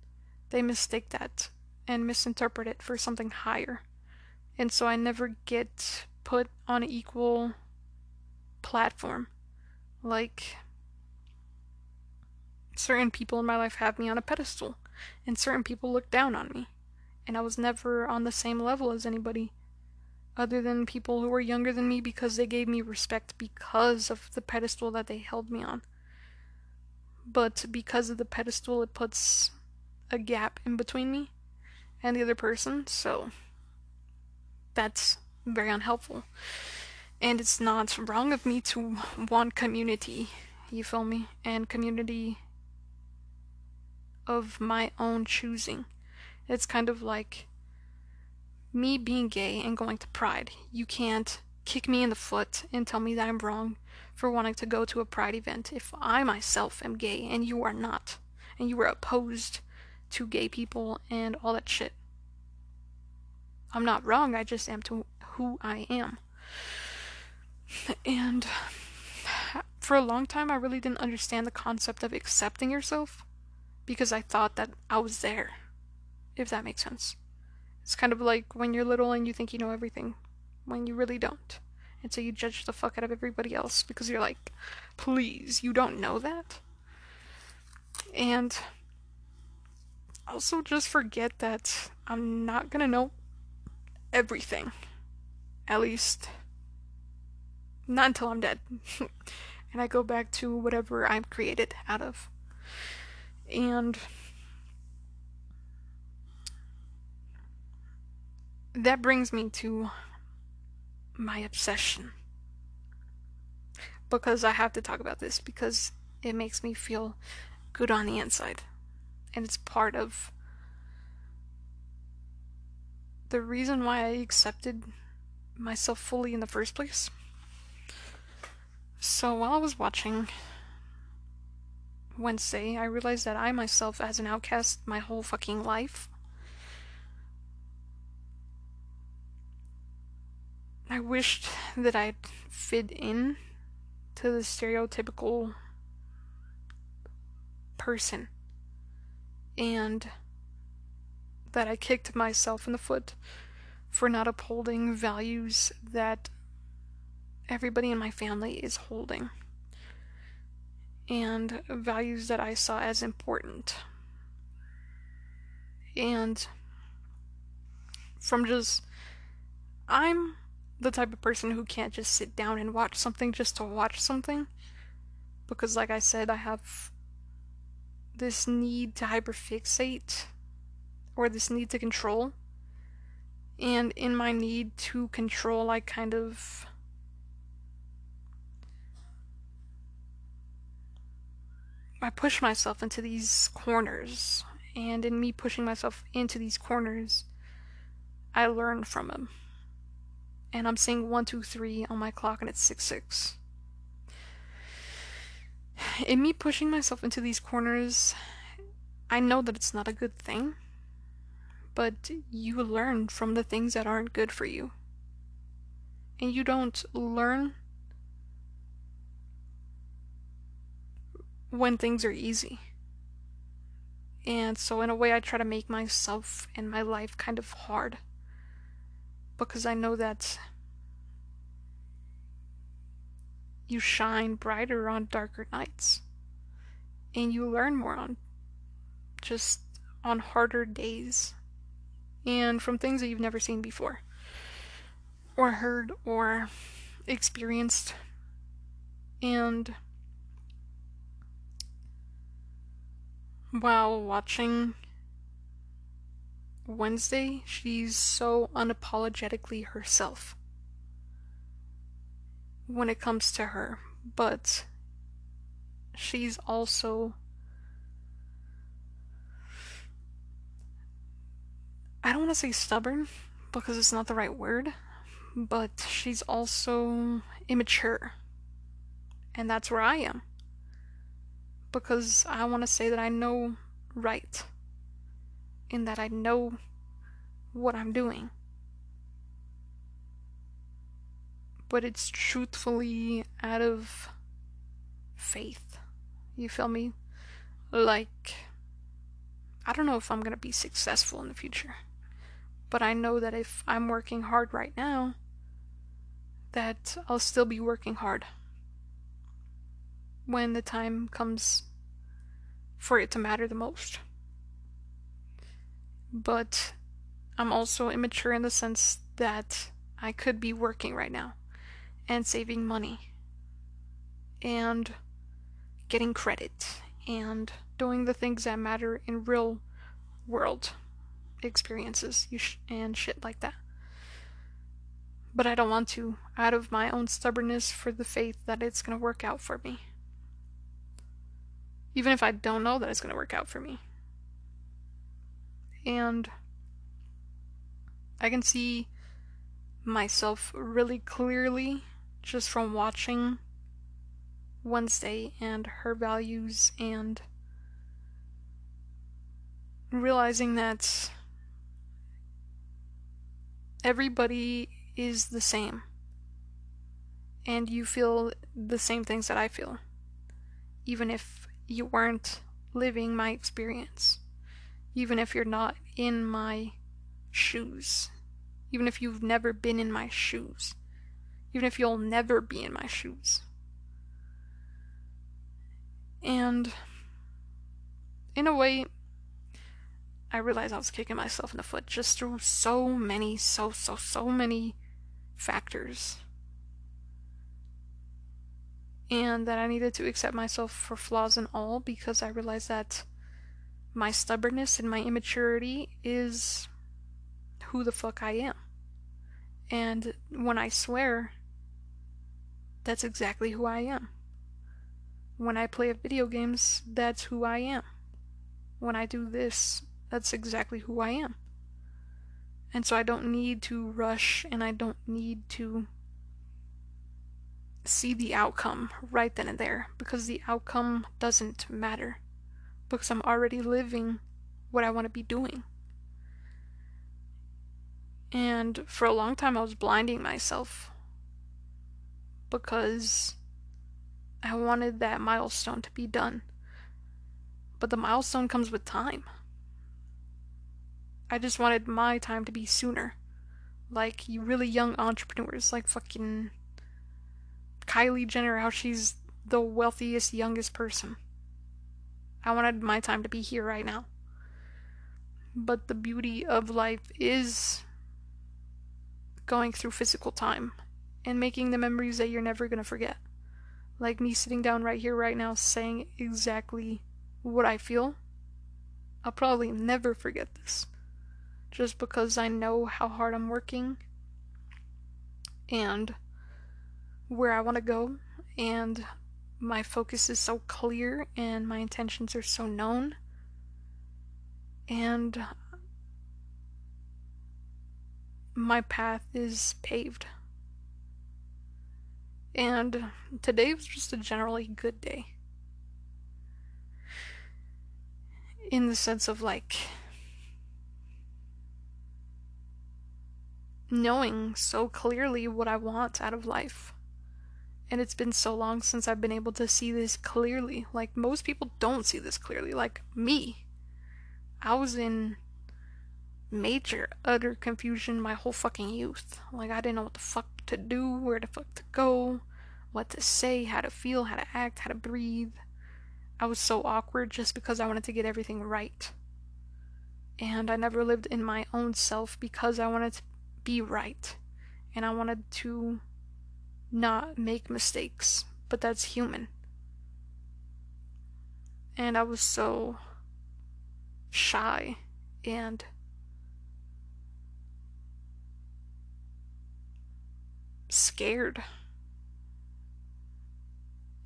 they 0.51 0.63
mistake 0.63 1.11
that 1.11 1.51
and 1.89 2.07
misinterpret 2.07 2.69
it 2.69 2.83
for 2.83 2.97
something 2.97 3.31
higher. 3.31 3.83
And 4.59 4.73
so 4.73 4.87
I 4.87 4.97
never 4.97 5.37
get 5.45 6.07
put 6.25 6.49
on 6.67 6.83
an 6.83 6.91
equal 6.91 7.53
platform. 8.63 9.29
Like, 10.03 10.57
certain 12.77 13.11
people 13.11 13.39
in 13.39 13.47
my 13.47 13.57
life 13.57 13.77
have 13.77 13.99
me 13.99 14.09
on 14.09 14.19
a 14.19 14.23
pedestal, 14.23 14.77
and 15.27 15.37
certain 15.37 15.65
people 15.65 15.93
look 15.93 16.11
down 16.11 16.35
on 16.35 16.51
me. 16.55 16.69
And 17.27 17.37
I 17.37 17.41
was 17.41 17.59
never 17.59 18.07
on 18.07 18.25
the 18.25 18.33
same 18.33 18.61
level 18.61 18.93
as 18.93 19.05
anybody, 19.05 19.53
other 20.37 20.63
than 20.63 20.87
people 20.87 21.21
who 21.21 21.29
were 21.29 21.41
younger 21.41 21.73
than 21.73 21.89
me 21.89 22.01
because 22.01 22.37
they 22.37 22.47
gave 22.47 22.69
me 22.69 22.83
respect 22.83 23.37
because 23.39 24.11
of 24.11 24.31
the 24.35 24.43
pedestal 24.43 24.91
that 24.93 25.07
they 25.07 25.19
held 25.19 25.51
me 25.51 25.63
on 25.63 25.83
but 27.27 27.67
because 27.71 28.09
of 28.09 28.19
the 28.19 28.25
pedestal, 28.25 28.83
it 28.83 28.95
puts 28.95 29.51
a 30.11 30.19
gap 30.19 30.61
in 30.65 30.77
between 30.77 31.11
me 31.11 31.31
and 32.03 32.15
the 32.15 32.23
other 32.23 32.35
person, 32.35 32.87
so 32.87 33.31
that's 34.75 35.19
very 35.45 35.71
unhelpful. 35.71 36.25
And 37.21 37.41
it's 37.41 37.61
not 37.61 37.99
wrong 37.99 38.33
of 38.33 38.47
me 38.47 38.61
to 38.63 38.99
want 39.29 39.55
community, 39.55 40.29
you 40.71 40.85
feel 40.85 41.05
me? 41.05 41.29
And 41.45 41.69
community 41.69 42.39
of 44.27 44.61
my 44.61 44.91
own 44.99 45.25
choosing. 45.25 45.87
It's 46.49 46.67
kind 46.67 46.89
of 46.89 47.03
like 47.03 47.47
me 48.73 48.99
being 48.99 49.29
gay 49.29 49.61
and 49.63 49.77
going 49.77 49.99
to 49.99 50.09
Pride. 50.09 50.51
You 50.73 50.87
can't 50.87 51.41
kick 51.65 51.89
me 51.89 52.03
in 52.03 52.11
the 52.11 52.15
foot 52.15 52.65
and 52.73 52.87
tell 52.87 53.01
me 53.01 53.15
that 53.15 53.29
I'm 53.29 53.39
wrong 53.39 53.77
for 54.15 54.31
wanting 54.31 54.55
to 54.55 54.67
go 54.67 54.85
to 54.87 55.01
a 55.01 55.05
pride 55.05 55.35
event 55.35 55.73
if 55.73 55.93
I 56.01 56.25
myself 56.25 56.81
am 56.85 56.97
gay 56.97 57.29
and 57.31 57.45
you 57.45 57.63
are 57.65 57.75
not, 57.75 58.19
and 58.59 58.71
you 58.71 58.81
are 58.81 58.87
opposed 58.87 59.61
to 60.11 60.27
gay 60.27 60.49
people 60.49 61.01
and 61.11 61.37
all 61.43 61.53
that 61.53 61.69
shit. 61.69 61.93
I'm 63.73 63.85
not 63.85 64.05
wrong, 64.05 64.35
I 64.35 64.45
just 64.45 64.69
am 64.69 64.81
to 64.83 65.05
who 65.33 65.59
I 65.61 65.87
am. 65.91 66.19
And 68.07 68.47
for 69.81 69.97
a 69.97 70.01
long 70.01 70.25
time, 70.25 70.51
I 70.51 70.55
really 70.55 70.81
didn't 70.81 70.99
understand 70.99 71.47
the 71.47 71.51
concept 71.51 72.03
of 72.03 72.13
accepting 72.13 72.71
yourself 72.71 73.25
because 73.85 74.13
I 74.13 74.23
thought 74.23 74.57
that 74.57 74.71
I 74.89 74.99
was 74.99 75.21
there, 75.21 75.51
if 76.37 76.51
that 76.51 76.65
makes 76.65 76.83
sense. 76.85 77.17
It's 77.83 77.97
kind 77.97 78.13
of 78.13 78.21
like 78.21 78.55
when 78.55 78.75
you're 78.75 78.85
little 78.85 79.13
and 79.13 79.27
you 79.27 79.33
think 79.33 79.53
you 79.53 79.59
know 79.59 79.71
everything, 79.71 80.15
when 80.65 80.87
you 80.87 80.95
really 80.95 81.19
don't. 81.19 81.59
And 82.03 82.13
so 82.13 82.21
you 82.21 82.33
judge 82.33 82.65
the 82.65 82.73
fuck 82.73 82.99
out 82.99 83.05
of 83.05 83.13
everybody 83.13 83.55
else 83.55 83.83
because 83.83 84.11
you're 84.11 84.21
like, 84.21 84.53
please, 84.97 85.63
you 85.63 85.73
don't 85.73 85.99
know 86.01 86.19
that? 86.19 86.61
And 88.15 88.57
also 90.29 90.63
just 90.63 90.89
forget 90.89 91.33
that 91.39 91.91
I'm 92.07 92.45
not 92.45 92.71
gonna 92.71 92.89
know 92.89 93.11
everything. 94.13 94.73
At 95.69 95.81
least, 95.81 96.29
not 97.89 98.07
until 98.07 98.29
I'm 98.29 98.41
dead. 98.41 98.61
and 99.73 99.83
I 99.83 99.87
go 99.87 100.03
back 100.03 100.31
to 100.33 100.57
whatever 100.57 101.11
I'm 101.11 101.25
created 101.25 101.75
out 101.89 102.03
of. 102.03 102.31
And 103.53 103.99
that 108.77 109.01
brings 109.01 109.33
me 109.33 109.49
to 109.49 109.91
my 111.17 111.39
obsession. 111.39 112.13
Because 114.11 114.45
I 114.45 114.51
have 114.51 114.73
to 114.75 114.83
talk 114.83 115.01
about 115.01 115.19
this 115.19 115.41
because 115.41 115.93
it 116.23 116.35
makes 116.35 116.63
me 116.63 116.75
feel 116.75 117.17
good 117.73 117.91
on 117.91 118.07
the 118.07 118.19
inside. 118.19 118.63
And 119.35 119.45
it's 119.45 119.57
part 119.57 119.97
of 119.97 120.31
the 123.31 123.41
reason 123.41 123.85
why 123.85 124.05
I 124.05 124.09
accepted 124.09 124.85
myself 125.59 125.99
fully 125.99 126.35
in 126.35 126.41
the 126.41 126.47
first 126.47 126.75
place. 126.75 127.11
So 129.01 129.35
while 129.35 129.53
I 129.53 129.59
was 129.59 129.79
watching 129.79 130.29
Wednesday, 132.19 132.77
I 132.77 132.85
realized 132.85 133.25
that 133.25 133.37
I 133.37 133.53
myself, 133.53 134.01
as 134.01 134.21
an 134.21 134.27
outcast, 134.27 134.81
my 134.87 134.99
whole 134.99 135.23
fucking 135.23 135.65
life, 135.65 136.09
I 140.89 141.01
wished 141.01 141.49
that 141.77 141.97
I'd 141.97 142.15
fit 142.49 142.91
in 142.91 143.37
to 144.17 144.31
the 144.31 144.39
stereotypical 144.39 145.55
person 147.77 148.29
and 149.59 150.09
that 151.53 151.69
I 151.69 151.77
kicked 151.77 152.15
myself 152.15 152.67
in 152.67 152.73
the 152.73 152.79
foot 152.79 153.15
for 153.91 154.09
not 154.09 154.29
upholding 154.29 154.95
values 154.95 155.73
that 155.93 156.29
everybody 157.49 157.91
in 157.91 157.99
my 157.99 158.11
family 158.11 158.55
is 158.55 158.77
holding 158.77 159.31
and 161.09 161.63
values 161.69 162.29
that 162.29 162.41
I 162.41 162.55
saw 162.55 162.81
as 162.81 163.03
important. 163.03 163.77
And 165.97 166.47
from 168.19 168.45
just, 168.45 168.83
I'm 169.89 170.37
the 170.81 170.91
type 170.91 171.13
of 171.13 171.21
person 171.21 171.53
who 171.53 171.65
can't 171.65 171.93
just 171.93 172.13
sit 172.13 172.37
down 172.37 172.59
and 172.59 172.75
watch 172.75 172.97
something 172.97 173.33
just 173.33 173.57
to 173.57 173.65
watch 173.65 174.01
something. 174.01 174.47
Because, 175.47 175.77
like 175.77 175.91
I 175.91 175.99
said, 175.99 176.29
I 176.29 176.37
have 176.37 176.91
this 178.17 178.47
need 178.47 178.95
to 178.97 179.07
hyperfixate 179.07 180.25
or 181.15 181.29
this 181.29 181.51
need 181.51 181.71
to 181.71 181.79
control. 181.79 182.33
And 183.59 183.93
in 183.93 184.15
my 184.15 184.33
need 184.33 184.77
to 184.79 185.09
control, 185.09 185.71
I 185.71 185.81
kind 185.81 186.15
of 186.15 186.67
I 192.03 192.11
push 192.11 192.43
myself 192.43 192.83
into 192.83 193.01
these 193.01 193.49
corners, 193.55 194.45
and 194.77 195.05
in 195.05 195.19
me 195.19 195.33
pushing 195.33 195.65
myself 195.65 196.05
into 196.13 196.39
these 196.39 196.59
corners, 196.59 197.25
I 198.35 198.47
learn 198.47 198.85
from 198.85 199.09
them. 199.09 199.29
And 200.57 200.67
I'm 200.67 200.79
seeing 200.79 201.11
one, 201.11 201.27
two, 201.27 201.43
three 201.43 201.85
on 201.91 201.99
my 201.99 202.11
clock, 202.11 202.41
and 202.41 202.49
it's 202.49 202.63
six, 202.63 202.83
six. 202.83 203.37
In 206.07 206.23
me 206.23 206.33
pushing 206.33 206.71
myself 206.71 207.05
into 207.05 207.21
these 207.21 207.41
corners, 207.41 208.15
I 209.11 209.21
know 209.21 209.43
that 209.43 209.55
it's 209.55 209.75
not 209.75 209.87
a 209.87 209.93
good 209.93 210.17
thing, 210.17 210.55
but 211.75 212.11
you 212.31 212.63
learn 212.63 213.09
from 213.09 213.35
the 213.35 213.43
things 213.43 213.75
that 213.75 213.87
aren't 213.87 214.15
good 214.15 214.33
for 214.33 214.47
you. 214.47 214.71
And 216.23 216.33
you 216.33 216.43
don't 216.43 216.83
learn 216.95 217.53
when 221.51 221.77
things 221.77 222.03
are 222.03 222.11
easy. 222.11 222.61
And 224.25 224.57
so, 224.57 224.81
in 224.81 224.89
a 224.89 224.95
way, 224.95 225.13
I 225.13 225.21
try 225.21 225.37
to 225.37 225.45
make 225.45 225.69
myself 225.69 226.49
and 226.57 226.71
my 226.71 226.81
life 226.81 227.15
kind 227.19 227.39
of 227.39 227.53
hard. 227.53 227.99
Because 229.39 229.67
I 229.67 229.75
know 229.75 229.97
that 229.97 230.39
you 233.69 233.81
shine 233.81 234.35
brighter 234.35 234.89
on 234.89 235.09
darker 235.11 235.47
nights. 235.53 236.03
And 237.15 237.33
you 237.33 237.49
learn 237.49 237.77
more 237.77 237.97
on 237.97 238.17
just 239.23 239.61
on 240.05 240.21
harder 240.21 240.65
days. 240.65 241.35
And 242.25 242.63
from 242.63 242.79
things 242.79 243.01
that 243.01 243.09
you've 243.09 243.21
never 243.21 243.39
seen 243.39 243.63
before, 243.63 244.01
or 245.37 245.53
heard, 245.53 245.93
or 246.05 246.51
experienced. 247.07 247.95
And 249.23 249.75
while 253.53 254.03
watching 254.03 254.75
Wednesday, 256.67 257.43
she's 257.45 257.97
so 257.97 258.51
unapologetically 258.55 259.67
herself 259.67 260.37
when 262.67 262.89
it 262.89 263.01
comes 263.01 263.31
to 263.33 263.47
her, 263.47 263.79
but 264.17 264.67
she's 265.95 266.39
also 266.47 267.15
I 272.03 272.11
don't 272.11 272.21
want 272.21 272.31
to 272.31 272.37
say 272.37 272.53
stubborn 272.53 273.09
because 273.51 273.77
it's 273.77 273.93
not 273.93 274.07
the 274.07 274.15
right 274.15 274.33
word, 274.33 274.73
but 275.35 275.85
she's 275.89 276.23
also 276.23 277.23
immature. 277.49 278.13
And 279.35 279.51
that's 279.51 279.73
where 279.73 279.81
I 279.81 279.97
am 279.97 280.23
because 281.73 282.25
I 282.29 282.45
want 282.45 282.63
to 282.63 282.69
say 282.69 282.91
that 282.91 282.99
I 283.01 283.09
know 283.09 283.57
right 283.95 284.43
in 285.71 285.85
that 285.85 285.99
I 285.99 286.09
know 286.09 286.55
what 287.53 287.75
I'm 287.75 287.93
doing. 287.93 288.31
But 291.69 291.85
it's 291.85 292.09
truthfully 292.09 293.25
out 293.43 293.61
of 293.61 294.09
faith. 295.17 295.79
You 296.37 296.49
feel 296.49 296.69
me? 296.69 296.93
Like, 297.73 298.35
I 299.67 299.73
don't 299.73 299.87
know 299.87 299.97
if 299.97 300.11
I'm 300.11 300.23
gonna 300.23 300.37
be 300.37 300.53
successful 300.53 301.21
in 301.21 301.29
the 301.29 301.35
future. 301.35 301.77
But 302.71 302.83
I 302.83 302.93
know 302.93 303.21
that 303.21 303.35
if 303.35 303.65
I'm 303.67 303.89
working 303.89 304.23
hard 304.23 304.53
right 304.53 304.73
now, 304.77 305.15
that 306.53 306.97
I'll 307.09 307.19
still 307.19 307.45
be 307.45 307.61
working 307.61 307.97
hard 307.97 308.25
when 310.25 310.53
the 310.53 310.63
time 310.63 311.09
comes 311.09 311.65
for 312.79 312.99
it 312.99 313.11
to 313.13 313.19
matter 313.19 313.47
the 313.47 313.55
most. 313.55 313.99
But 316.13 316.73
I'm 317.39 317.53
also 317.53 317.91
immature 317.91 318.33
in 318.33 318.43
the 318.43 318.51
sense 318.51 318.99
that 319.17 319.71
I 320.01 320.13
could 320.13 320.41
be 320.41 320.53
working 320.53 320.95
right 320.95 321.13
now 321.13 321.35
and 322.09 322.27
saving 322.27 322.67
money 322.67 323.13
and 324.43 324.95
getting 325.89 326.15
credit 326.15 326.81
and 327.07 327.53
doing 327.79 328.05
the 328.05 328.15
things 328.15 328.45
that 328.45 328.59
matter 328.59 329.01
in 329.07 329.25
real 329.25 329.59
world 330.27 330.73
experiences 331.43 332.29
and 332.69 332.97
shit 332.97 333.23
like 333.23 333.41
that. 333.41 333.55
But 335.35 335.47
I 335.47 335.55
don't 335.55 335.71
want 335.71 335.89
to, 335.89 336.17
out 336.39 336.55
of 336.55 336.73
my 336.73 336.89
own 336.91 337.09
stubbornness 337.09 337.71
for 337.71 337.93
the 337.93 338.05
faith 338.05 338.39
that 338.47 338.63
it's 338.63 338.83
to 338.99 339.03
work 339.03 339.23
out 339.23 339.41
for 339.41 339.61
me 339.63 339.81
even 341.97 342.13
if 342.13 342.23
I 342.23 342.31
don't 342.31 342.63
know 342.63 342.79
that 342.79 342.91
it's 342.91 343.01
to 343.11 343.17
work 343.17 343.35
out 343.35 343.49
for 343.49 343.59
me. 343.59 343.81
And 345.87 346.29
I 348.21 348.29
can 348.29 348.43
see 348.43 348.89
myself 349.85 350.53
really 350.55 350.99
clearly 350.99 351.85
just 352.23 352.51
from 352.51 352.75
watching 352.75 353.39
Wednesday 354.65 355.33
and 355.41 355.67
her 355.69 355.95
values 355.95 356.73
and 356.79 357.23
realizing 359.93 360.57
that 360.57 361.11
everybody 363.85 364.69
is 364.97 365.27
the 365.27 365.41
same 365.41 365.85
and 367.47 367.71
you 367.71 367.85
feel 367.85 368.33
the 368.57 368.79
same 368.79 369.05
things 369.05 369.29
that 369.29 369.37
I 369.37 369.47
feel 369.47 369.79
even 370.87 371.11
if 371.11 371.49
you 371.67 371.85
weren't 371.85 372.41
living 372.73 373.15
my 373.15 373.31
experience. 373.31 374.21
Even 374.97 375.19
if 375.19 375.35
you're 375.35 375.45
not 375.45 375.77
in 375.95 376.25
my 376.25 376.73
shoes. 377.31 378.11
Even 378.73 378.89
if 378.89 379.03
you've 379.03 379.23
never 379.23 379.53
been 379.53 379.79
in 379.79 379.93
my 379.93 380.09
shoes. 380.09 380.75
Even 381.53 381.67
if 381.67 381.79
you'll 381.79 381.99
never 381.99 382.41
be 382.41 382.65
in 382.65 382.73
my 382.73 382.87
shoes. 382.87 383.43
And 386.23 386.73
in 388.35 388.47
a 388.47 388.57
way, 388.57 388.87
I 390.33 390.39
realized 390.39 390.73
I 390.73 390.79
was 390.79 390.91
kicking 390.91 391.17
myself 391.17 391.53
in 391.53 391.59
the 391.59 391.63
foot 391.63 391.87
just 391.87 392.19
through 392.19 392.39
so 392.39 392.89
many, 392.89 393.37
so, 393.37 393.71
so, 393.71 393.97
so 393.97 394.31
many 394.31 394.75
factors. 395.37 396.17
And 399.11 399.47
that 399.47 399.59
I 399.59 399.67
needed 399.67 399.93
to 399.95 400.07
accept 400.09 400.35
myself 400.35 400.73
for 400.73 400.97
flaws 400.97 401.37
and 401.37 401.49
all 401.53 401.81
because 401.81 402.23
I 402.23 402.29
realized 402.29 402.69
that 402.69 403.05
my 403.97 404.11
stubbornness 404.11 404.79
and 404.79 404.91
my 404.91 405.01
immaturity 405.01 405.89
is 406.05 406.69
who 407.69 407.83
the 407.83 407.91
fuck 407.91 408.23
I 408.23 408.33
am. 408.33 408.55
And 409.71 410.13
when 410.31 410.59
I 410.59 410.69
swear, 410.69 411.33
that's 412.85 413.03
exactly 413.03 413.53
who 413.53 413.65
I 413.65 413.81
am. 413.81 414.11
When 415.39 415.57
I 415.57 415.67
play 415.67 415.91
video 415.93 416.27
games, 416.27 416.83
that's 416.87 417.25
who 417.25 417.45
I 417.45 417.59
am. 417.59 417.83
When 418.81 418.95
I 418.95 419.07
do 419.07 419.31
this, 419.31 419.83
that's 420.11 420.35
exactly 420.35 420.81
who 420.81 421.01
I 421.01 421.11
am. 421.11 421.35
And 422.75 422.85
so 422.85 422.97
I 422.97 423.03
don't 423.03 423.33
need 423.33 423.63
to 423.63 423.91
rush 423.93 424.45
and 424.53 424.63
I 424.63 424.73
don't 424.73 424.99
need 425.07 425.49
to 425.51 425.87
see 427.87 428.13
the 428.13 428.35
outcome 428.35 428.91
right 429.11 429.35
then 429.35 429.49
and 429.49 429.59
there 429.59 429.89
because 429.97 430.27
the 430.27 430.43
outcome 430.47 431.07
doesn't 431.19 431.71
matter 431.71 432.19
because 432.89 433.11
I'm 433.11 433.23
already 433.23 433.63
living 433.63 434.21
what 434.71 434.85
I 434.85 434.91
want 434.91 435.05
to 435.05 435.11
be 435.11 435.23
doing. 435.23 435.63
And 438.33 438.85
for 438.87 439.07
a 439.07 439.13
long 439.13 439.37
time, 439.37 439.57
I 439.57 439.63
was 439.63 439.75
blinding 439.75 440.23
myself 440.23 440.91
because 442.51 443.35
I 444.43 444.55
wanted 444.55 445.01
that 445.01 445.21
milestone 445.21 445.83
to 445.83 445.91
be 445.93 446.07
done. 446.07 446.43
But 447.79 447.91
the 447.91 447.97
milestone 447.97 448.49
comes 448.49 448.71
with 448.71 448.85
time. 448.85 449.25
I 451.31 451.39
just 451.39 451.59
wanted 451.59 451.89
my 451.89 452.19
time 452.19 452.45
to 452.45 452.53
be 452.53 452.67
sooner. 452.67 453.17
Like 453.91 454.29
you 454.29 454.41
really 454.41 454.67
young 454.67 454.95
entrepreneurs, 454.99 455.73
like 455.73 455.89
fucking 455.89 456.51
Kylie 457.87 458.27
Jenner, 458.27 458.59
how 458.59 458.71
she's 458.71 459.15
the 459.45 459.61
wealthiest, 459.61 460.33
youngest 460.33 460.73
person. 460.73 461.17
I 462.47 462.53
wanted 462.53 462.81
my 462.81 463.01
time 463.01 463.25
to 463.25 463.29
be 463.29 463.41
here 463.43 463.65
right 463.65 463.85
now. 463.85 464.07
But 465.55 465.89
the 465.89 465.95
beauty 465.95 466.47
of 466.47 466.71
life 466.71 467.11
is 467.19 467.83
going 469.47 469.73
through 469.73 469.91
physical 469.91 470.31
time 470.31 470.73
and 471.25 471.41
making 471.41 471.73
the 471.73 471.79
memories 471.79 472.19
that 472.19 472.29
you're 472.29 472.41
never 472.41 472.69
going 472.69 472.79
to 472.79 472.85
forget. 472.85 473.17
Like 473.99 474.21
me 474.21 474.33
sitting 474.33 474.63
down 474.63 474.85
right 474.85 475.01
here, 475.01 475.17
right 475.17 475.37
now, 475.37 475.55
saying 475.55 476.07
exactly 476.19 477.03
what 477.43 477.65
I 477.65 477.79
feel. 477.79 478.15
I'll 479.25 479.33
probably 479.33 479.73
never 479.73 480.15
forget 480.15 480.55
this 480.55 480.87
just 481.73 481.99
because 481.99 482.39
I 482.39 482.47
know 482.47 482.87
how 482.87 483.09
hard 483.09 483.35
I'm 483.35 483.49
working 483.49 483.97
and 485.69 486.15
where 487.29 487.53
I 487.53 487.61
want 487.61 487.75
to 487.75 487.81
go, 487.81 488.17
and 488.57 489.05
my 489.59 489.83
focus 489.83 490.29
is 490.29 490.39
so 490.39 490.61
clear 490.67 491.27
and 491.37 491.67
my 491.67 491.79
intentions 491.79 492.35
are 492.35 492.43
so 492.43 492.67
known. 492.67 493.17
And 494.89 495.45
my 498.55 498.81
path 498.83 499.27
is 499.35 499.75
paved. 499.83 500.27
And 502.55 503.07
today 503.43 503.75
was 503.75 503.87
just 503.87 504.13
a 504.13 504.17
generally 504.17 504.67
good 504.67 505.01
day. 505.01 505.27
In 508.71 508.89
the 508.89 508.97
sense 508.97 509.29
of 509.29 509.43
like, 509.43 509.77
knowing 513.91 514.55
so 514.55 514.89
clearly 514.89 515.47
what 515.47 515.69
I 515.69 515.77
want 515.77 516.21
out 516.21 516.35
of 516.35 516.47
life. 516.47 516.93
And 517.91 518.01
it's 518.01 518.15
been 518.15 518.33
so 518.33 518.55
long 518.55 518.83
since 518.83 519.07
I've 519.07 519.21
been 519.21 519.33
able 519.33 519.53
to 519.53 519.69
see 519.69 519.93
this 519.93 520.17
clearly. 520.17 520.87
Like, 520.93 521.17
most 521.17 521.45
people 521.45 521.71
don't 521.79 522.05
see 522.05 522.19
this 522.19 522.39
clearly. 522.39 522.73
Like, 522.73 523.03
me. 523.15 523.65
I 524.61 524.75
was 524.75 524.97
in 524.97 525.37
major, 526.51 527.09
utter 527.25 527.55
confusion 527.55 528.21
my 528.21 528.35
whole 528.35 528.53
fucking 528.53 528.91
youth. 528.91 529.41
Like, 529.53 529.71
I 529.71 529.81
didn't 529.81 529.97
know 529.97 530.05
what 530.05 530.15
the 530.15 530.21
fuck 530.21 530.47
to 530.67 530.77
do, 530.77 531.17
where 531.17 531.39
the 531.39 531.47
fuck 531.47 531.73
to 531.77 531.83
go, 531.93 532.41
what 532.93 533.11
to 533.11 533.21
say, 533.21 533.65
how 533.65 533.83
to 533.83 533.91
feel, 533.91 534.25
how 534.25 534.37
to 534.37 534.47
act, 534.53 534.81
how 534.81 534.89
to 534.89 534.95
breathe. 534.95 535.53
I 536.41 536.47
was 536.47 536.59
so 536.59 536.83
awkward 536.83 537.31
just 537.31 537.55
because 537.55 537.79
I 537.79 537.87
wanted 537.87 538.05
to 538.05 538.13
get 538.13 538.27
everything 538.27 538.63
right. 538.63 539.13
And 540.39 540.71
I 540.71 540.77
never 540.77 541.05
lived 541.05 541.27
in 541.27 541.43
my 541.43 541.67
own 541.73 541.95
self 541.95 542.39
because 542.41 542.79
I 542.79 542.89
wanted 542.89 543.15
to 543.15 543.23
be 543.65 543.81
right. 543.81 544.37
And 544.95 545.07
I 545.07 545.15
wanted 545.15 545.51
to 545.53 546.01
not 546.91 547.39
make 547.39 547.71
mistakes, 547.71 548.45
but 548.69 548.81
that's 548.81 549.05
human. 549.05 549.49
And 551.97 552.17
I 552.17 552.23
was 552.23 552.41
so 552.41 552.99
shy 554.31 554.97
and 555.45 555.85
scared. 560.89 561.63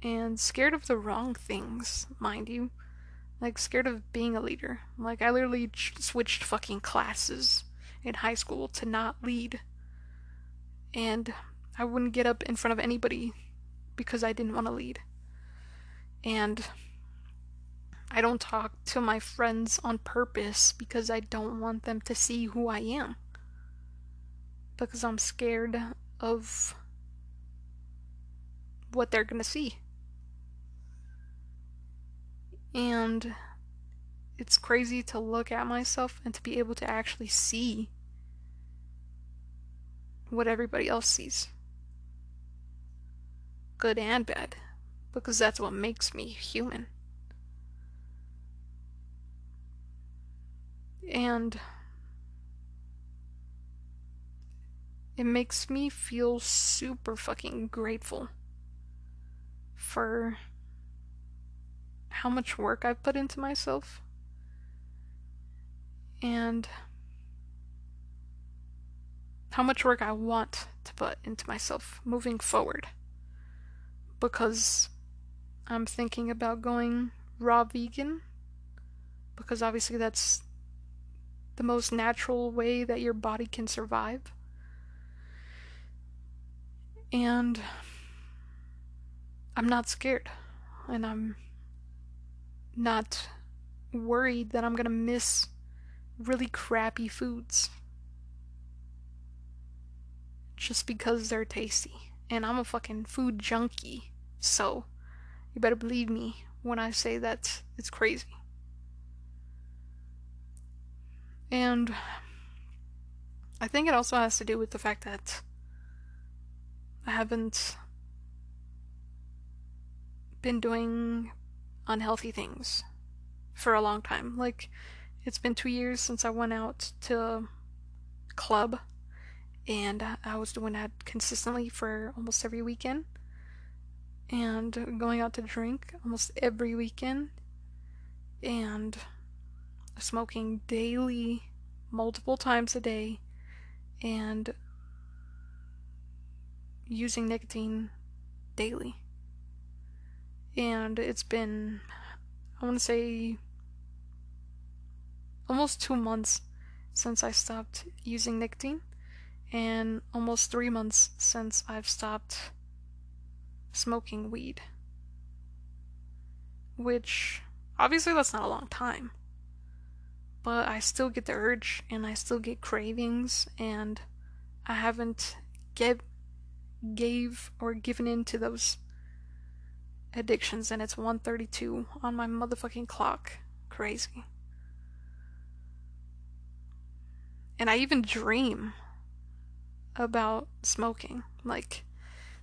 And 0.02 0.40
scared 0.40 0.72
of 0.72 0.86
the 0.86 0.96
wrong 0.96 1.34
things, 1.34 2.06
mind 2.18 2.48
you. 2.48 2.70
Like, 3.40 3.58
scared 3.58 3.86
of 3.86 4.12
being 4.12 4.36
a 4.36 4.40
leader. 4.40 4.80
Like, 4.98 5.22
I 5.22 5.30
literally 5.30 5.68
ch- 5.68 5.94
switched 5.98 6.42
fucking 6.42 6.80
classes 6.80 7.64
in 8.02 8.14
high 8.14 8.34
school 8.34 8.68
to 8.68 8.86
not 8.86 9.16
lead. 9.22 9.60
And 10.92 11.32
I 11.80 11.84
wouldn't 11.84 12.12
get 12.12 12.26
up 12.26 12.42
in 12.42 12.56
front 12.56 12.72
of 12.72 12.78
anybody 12.78 13.32
because 13.96 14.22
I 14.22 14.34
didn't 14.34 14.54
want 14.54 14.66
to 14.66 14.72
lead. 14.72 14.98
And 16.22 16.62
I 18.10 18.20
don't 18.20 18.38
talk 18.38 18.72
to 18.84 19.00
my 19.00 19.18
friends 19.18 19.80
on 19.82 19.96
purpose 19.96 20.72
because 20.72 21.08
I 21.08 21.20
don't 21.20 21.58
want 21.58 21.84
them 21.84 22.02
to 22.02 22.14
see 22.14 22.44
who 22.44 22.68
I 22.68 22.80
am. 22.80 23.16
Because 24.76 25.02
I'm 25.02 25.16
scared 25.16 25.80
of 26.20 26.74
what 28.92 29.10
they're 29.10 29.24
going 29.24 29.40
to 29.40 29.48
see. 29.48 29.76
And 32.74 33.34
it's 34.36 34.58
crazy 34.58 35.02
to 35.04 35.18
look 35.18 35.50
at 35.50 35.66
myself 35.66 36.20
and 36.26 36.34
to 36.34 36.42
be 36.42 36.58
able 36.58 36.74
to 36.74 36.90
actually 36.90 37.28
see 37.28 37.88
what 40.28 40.46
everybody 40.46 40.86
else 40.86 41.06
sees. 41.06 41.48
Good 43.80 43.98
and 43.98 44.26
bad. 44.26 44.56
Because 45.12 45.38
that's 45.38 45.58
what 45.58 45.72
makes 45.72 46.14
me 46.14 46.28
human. 46.28 46.86
And 51.10 51.58
it 55.16 55.24
makes 55.24 55.70
me 55.70 55.88
feel 55.88 56.38
super 56.38 57.16
fucking 57.16 57.68
grateful 57.68 58.28
for 59.74 60.36
how 62.10 62.28
much 62.28 62.58
work 62.58 62.84
I've 62.84 63.02
put 63.02 63.16
into 63.16 63.40
myself 63.40 64.02
and 66.22 66.68
how 69.52 69.62
much 69.62 69.84
work 69.86 70.02
I 70.02 70.12
want 70.12 70.68
to 70.84 70.94
put 70.94 71.16
into 71.24 71.48
myself 71.48 72.00
moving 72.04 72.38
forward. 72.38 72.86
Because 74.20 74.90
I'm 75.66 75.86
thinking 75.86 76.30
about 76.30 76.62
going 76.62 77.10
raw 77.38 77.64
vegan. 77.64 78.22
Because 79.34 79.62
obviously 79.62 79.96
that's 79.96 80.42
the 81.56 81.62
most 81.62 81.92
natural 81.92 82.50
way 82.50 82.84
that 82.84 83.00
your 83.00 83.14
body 83.14 83.46
can 83.46 83.66
survive. 83.66 84.32
And 87.12 87.60
I'm 89.56 89.66
not 89.66 89.88
scared. 89.88 90.30
And 90.88 91.04
I'm 91.04 91.36
not 92.76 93.28
worried 93.92 94.50
that 94.50 94.64
I'm 94.64 94.76
gonna 94.76 94.90
miss 94.90 95.48
really 96.18 96.46
crappy 96.46 97.08
foods 97.08 97.70
just 100.56 100.86
because 100.86 101.28
they're 101.28 101.44
tasty 101.44 102.09
and 102.30 102.46
I'm 102.46 102.58
a 102.58 102.64
fucking 102.64 103.06
food 103.06 103.40
junkie. 103.40 104.12
So, 104.38 104.84
you 105.52 105.60
better 105.60 105.76
believe 105.76 106.08
me 106.08 106.44
when 106.62 106.78
I 106.78 106.92
say 106.92 107.18
that 107.18 107.62
it's 107.76 107.90
crazy. 107.90 108.28
And 111.50 111.92
I 113.60 113.66
think 113.66 113.88
it 113.88 113.94
also 113.94 114.16
has 114.16 114.38
to 114.38 114.44
do 114.44 114.56
with 114.56 114.70
the 114.70 114.78
fact 114.78 115.04
that 115.04 115.42
I 117.06 117.10
haven't 117.10 117.76
been 120.40 120.60
doing 120.60 121.32
unhealthy 121.86 122.30
things 122.30 122.84
for 123.52 123.74
a 123.74 123.82
long 123.82 124.00
time. 124.00 124.38
Like, 124.38 124.70
it's 125.24 125.38
been 125.38 125.54
two 125.54 125.68
years 125.68 126.00
since 126.00 126.24
I 126.24 126.30
went 126.30 126.52
out 126.52 126.92
to 127.02 127.48
club 128.36 128.78
and 129.68 130.02
I 130.24 130.36
was 130.36 130.52
doing 130.52 130.72
that 130.72 131.04
consistently 131.04 131.68
for 131.68 132.12
almost 132.16 132.44
every 132.44 132.62
weekend, 132.62 133.04
and 134.30 134.98
going 134.98 135.20
out 135.20 135.32
to 135.34 135.42
drink 135.42 135.94
almost 136.04 136.30
every 136.42 136.74
weekend, 136.74 137.30
and 138.42 138.96
smoking 139.98 140.60
daily, 140.66 141.44
multiple 141.90 142.36
times 142.36 142.74
a 142.74 142.80
day, 142.80 143.20
and 144.02 144.54
using 146.86 147.26
nicotine 147.26 147.90
daily. 148.56 148.96
And 150.56 150.98
it's 150.98 151.22
been, 151.22 151.80
I 152.60 152.64
want 152.64 152.78
to 152.78 152.84
say, 152.84 153.36
almost 155.48 155.80
two 155.80 155.96
months 155.96 156.40
since 156.92 157.22
I 157.22 157.30
stopped 157.30 157.84
using 158.02 158.38
nicotine, 158.38 158.80
and 159.52 160.00
almost 160.14 160.50
three 160.50 160.70
months 160.70 161.10
since 161.18 161.64
I've 161.68 161.88
stopped 161.88 162.50
smoking 163.72 164.30
weed. 164.30 164.60
Which, 166.76 167.42
obviously, 167.78 168.14
that's 168.14 168.32
not 168.32 168.42
a 168.42 168.48
long 168.48 168.68
time. 168.70 169.10
But 170.42 170.68
I 170.68 170.78
still 170.78 171.10
get 171.10 171.26
the 171.26 171.32
urge, 171.32 171.82
and 171.90 172.06
I 172.06 172.14
still 172.14 172.38
get 172.38 172.60
cravings, 172.60 173.46
and 173.58 174.00
I 174.66 174.74
haven't 174.74 175.36
get, 175.74 176.00
gave 176.94 177.50
or 177.60 177.74
given 177.74 178.06
in 178.06 178.24
to 178.26 178.38
those 178.38 178.78
addictions, 180.14 180.70
and 180.70 180.80
it's 180.80 180.96
132 180.96 181.86
on 182.02 182.14
my 182.14 182.26
motherfucking 182.26 182.88
clock. 182.88 183.32
Crazy. 183.68 184.24
And 187.58 187.68
I 187.68 187.76
even 187.76 188.00
dream 188.00 188.72
about 190.02 190.48
smoking. 190.62 191.22
Like, 191.44 191.84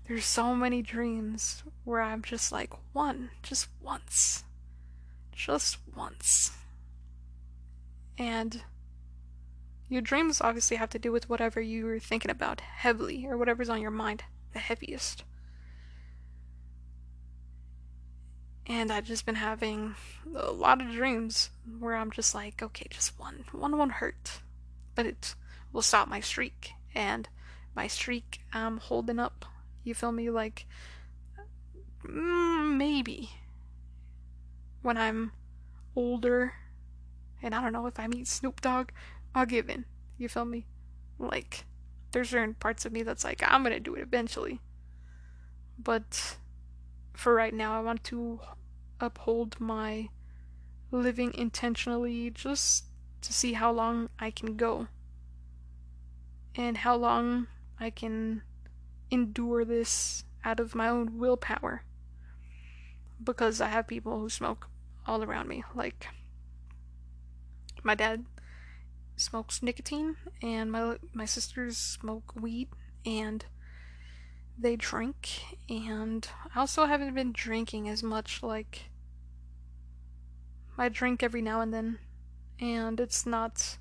there's 0.07 0.25
so 0.25 0.55
many 0.55 0.81
dreams 0.81 1.63
where 1.83 2.01
I'm 2.01 2.21
just 2.21 2.51
like, 2.51 2.71
one, 2.93 3.31
just 3.43 3.67
once. 3.81 4.43
Just 5.31 5.77
once. 5.95 6.51
And 8.17 8.63
your 9.89 10.01
dreams 10.01 10.41
obviously 10.41 10.77
have 10.77 10.89
to 10.91 10.99
do 10.99 11.11
with 11.11 11.29
whatever 11.29 11.61
you're 11.61 11.99
thinking 11.99 12.31
about 12.31 12.61
heavily, 12.61 13.25
or 13.25 13.37
whatever's 13.37 13.69
on 13.69 13.81
your 13.81 13.91
mind 13.91 14.23
the 14.53 14.59
heaviest. 14.59 15.23
And 18.65 18.91
I've 18.91 19.05
just 19.05 19.25
been 19.25 19.35
having 19.35 19.95
a 20.35 20.51
lot 20.51 20.81
of 20.81 20.91
dreams 20.91 21.51
where 21.79 21.95
I'm 21.95 22.11
just 22.11 22.35
like, 22.35 22.61
okay, 22.61 22.87
just 22.89 23.17
one. 23.19 23.45
One 23.51 23.77
won't 23.77 23.93
hurt 23.93 24.41
but 24.97 25.05
it 25.05 25.35
will 25.71 25.83
stop 25.83 26.09
my 26.09 26.19
streak. 26.19 26.71
And 26.93 27.29
my 27.77 27.87
streak 27.87 28.39
I'm 28.51 28.79
holding 28.79 29.19
up. 29.19 29.45
You 29.83 29.93
feel 29.93 30.11
me? 30.11 30.31
Like, 30.31 30.65
mm, 32.03 32.75
maybe 32.75 33.29
when 34.81 34.97
I'm 34.97 35.31
older 35.95 36.53
and 37.41 37.53
I 37.53 37.61
don't 37.61 37.71
know 37.71 37.85
if 37.85 37.99
I 37.99 38.07
meet 38.07 38.27
Snoop 38.27 38.61
Dogg, 38.61 38.89
I'll 39.35 39.45
give 39.45 39.69
in. 39.69 39.85
You 40.17 40.27
feel 40.27 40.43
me? 40.43 40.65
Like, 41.19 41.65
there's 42.11 42.31
certain 42.31 42.55
parts 42.55 42.83
of 42.85 42.91
me 42.91 43.03
that's 43.03 43.23
like, 43.23 43.43
I'm 43.45 43.61
gonna 43.61 43.79
do 43.79 43.93
it 43.93 44.01
eventually. 44.01 44.59
But 45.77 46.37
for 47.13 47.35
right 47.35 47.53
now, 47.53 47.77
I 47.77 47.83
want 47.83 48.03
to 48.05 48.39
uphold 48.99 49.59
my 49.59 50.09
living 50.89 51.31
intentionally 51.35 52.31
just 52.31 52.85
to 53.21 53.31
see 53.31 53.53
how 53.53 53.71
long 53.71 54.09
I 54.17 54.31
can 54.31 54.57
go 54.57 54.87
and 56.55 56.77
how 56.77 56.95
long 56.95 57.47
I 57.79 57.89
can 57.89 58.41
endure 59.11 59.63
this 59.63 60.23
out 60.43 60.59
of 60.59 60.75
my 60.75 60.89
own 60.89 61.17
willpower 61.17 61.83
because 63.23 63.61
I 63.61 63.69
have 63.69 63.87
people 63.87 64.19
who 64.19 64.29
smoke 64.29 64.67
all 65.05 65.23
around 65.23 65.47
me. 65.47 65.63
Like 65.75 66.07
my 67.83 67.95
dad 67.95 68.25
smokes 69.15 69.63
nicotine 69.63 70.15
and 70.41 70.71
my 70.71 70.97
my 71.13 71.25
sisters 71.25 71.77
smoke 71.77 72.33
weed 72.35 72.69
and 73.05 73.45
they 74.57 74.75
drink. 74.75 75.29
And 75.69 76.27
I 76.55 76.59
also 76.59 76.85
haven't 76.85 77.13
been 77.13 77.31
drinking 77.31 77.87
as 77.89 78.03
much 78.03 78.41
like 78.41 78.89
I 80.77 80.89
drink 80.89 81.23
every 81.23 81.41
now 81.41 81.61
and 81.61 81.73
then. 81.73 81.99
And 82.59 82.99
it's 82.99 83.25
not 83.25 83.77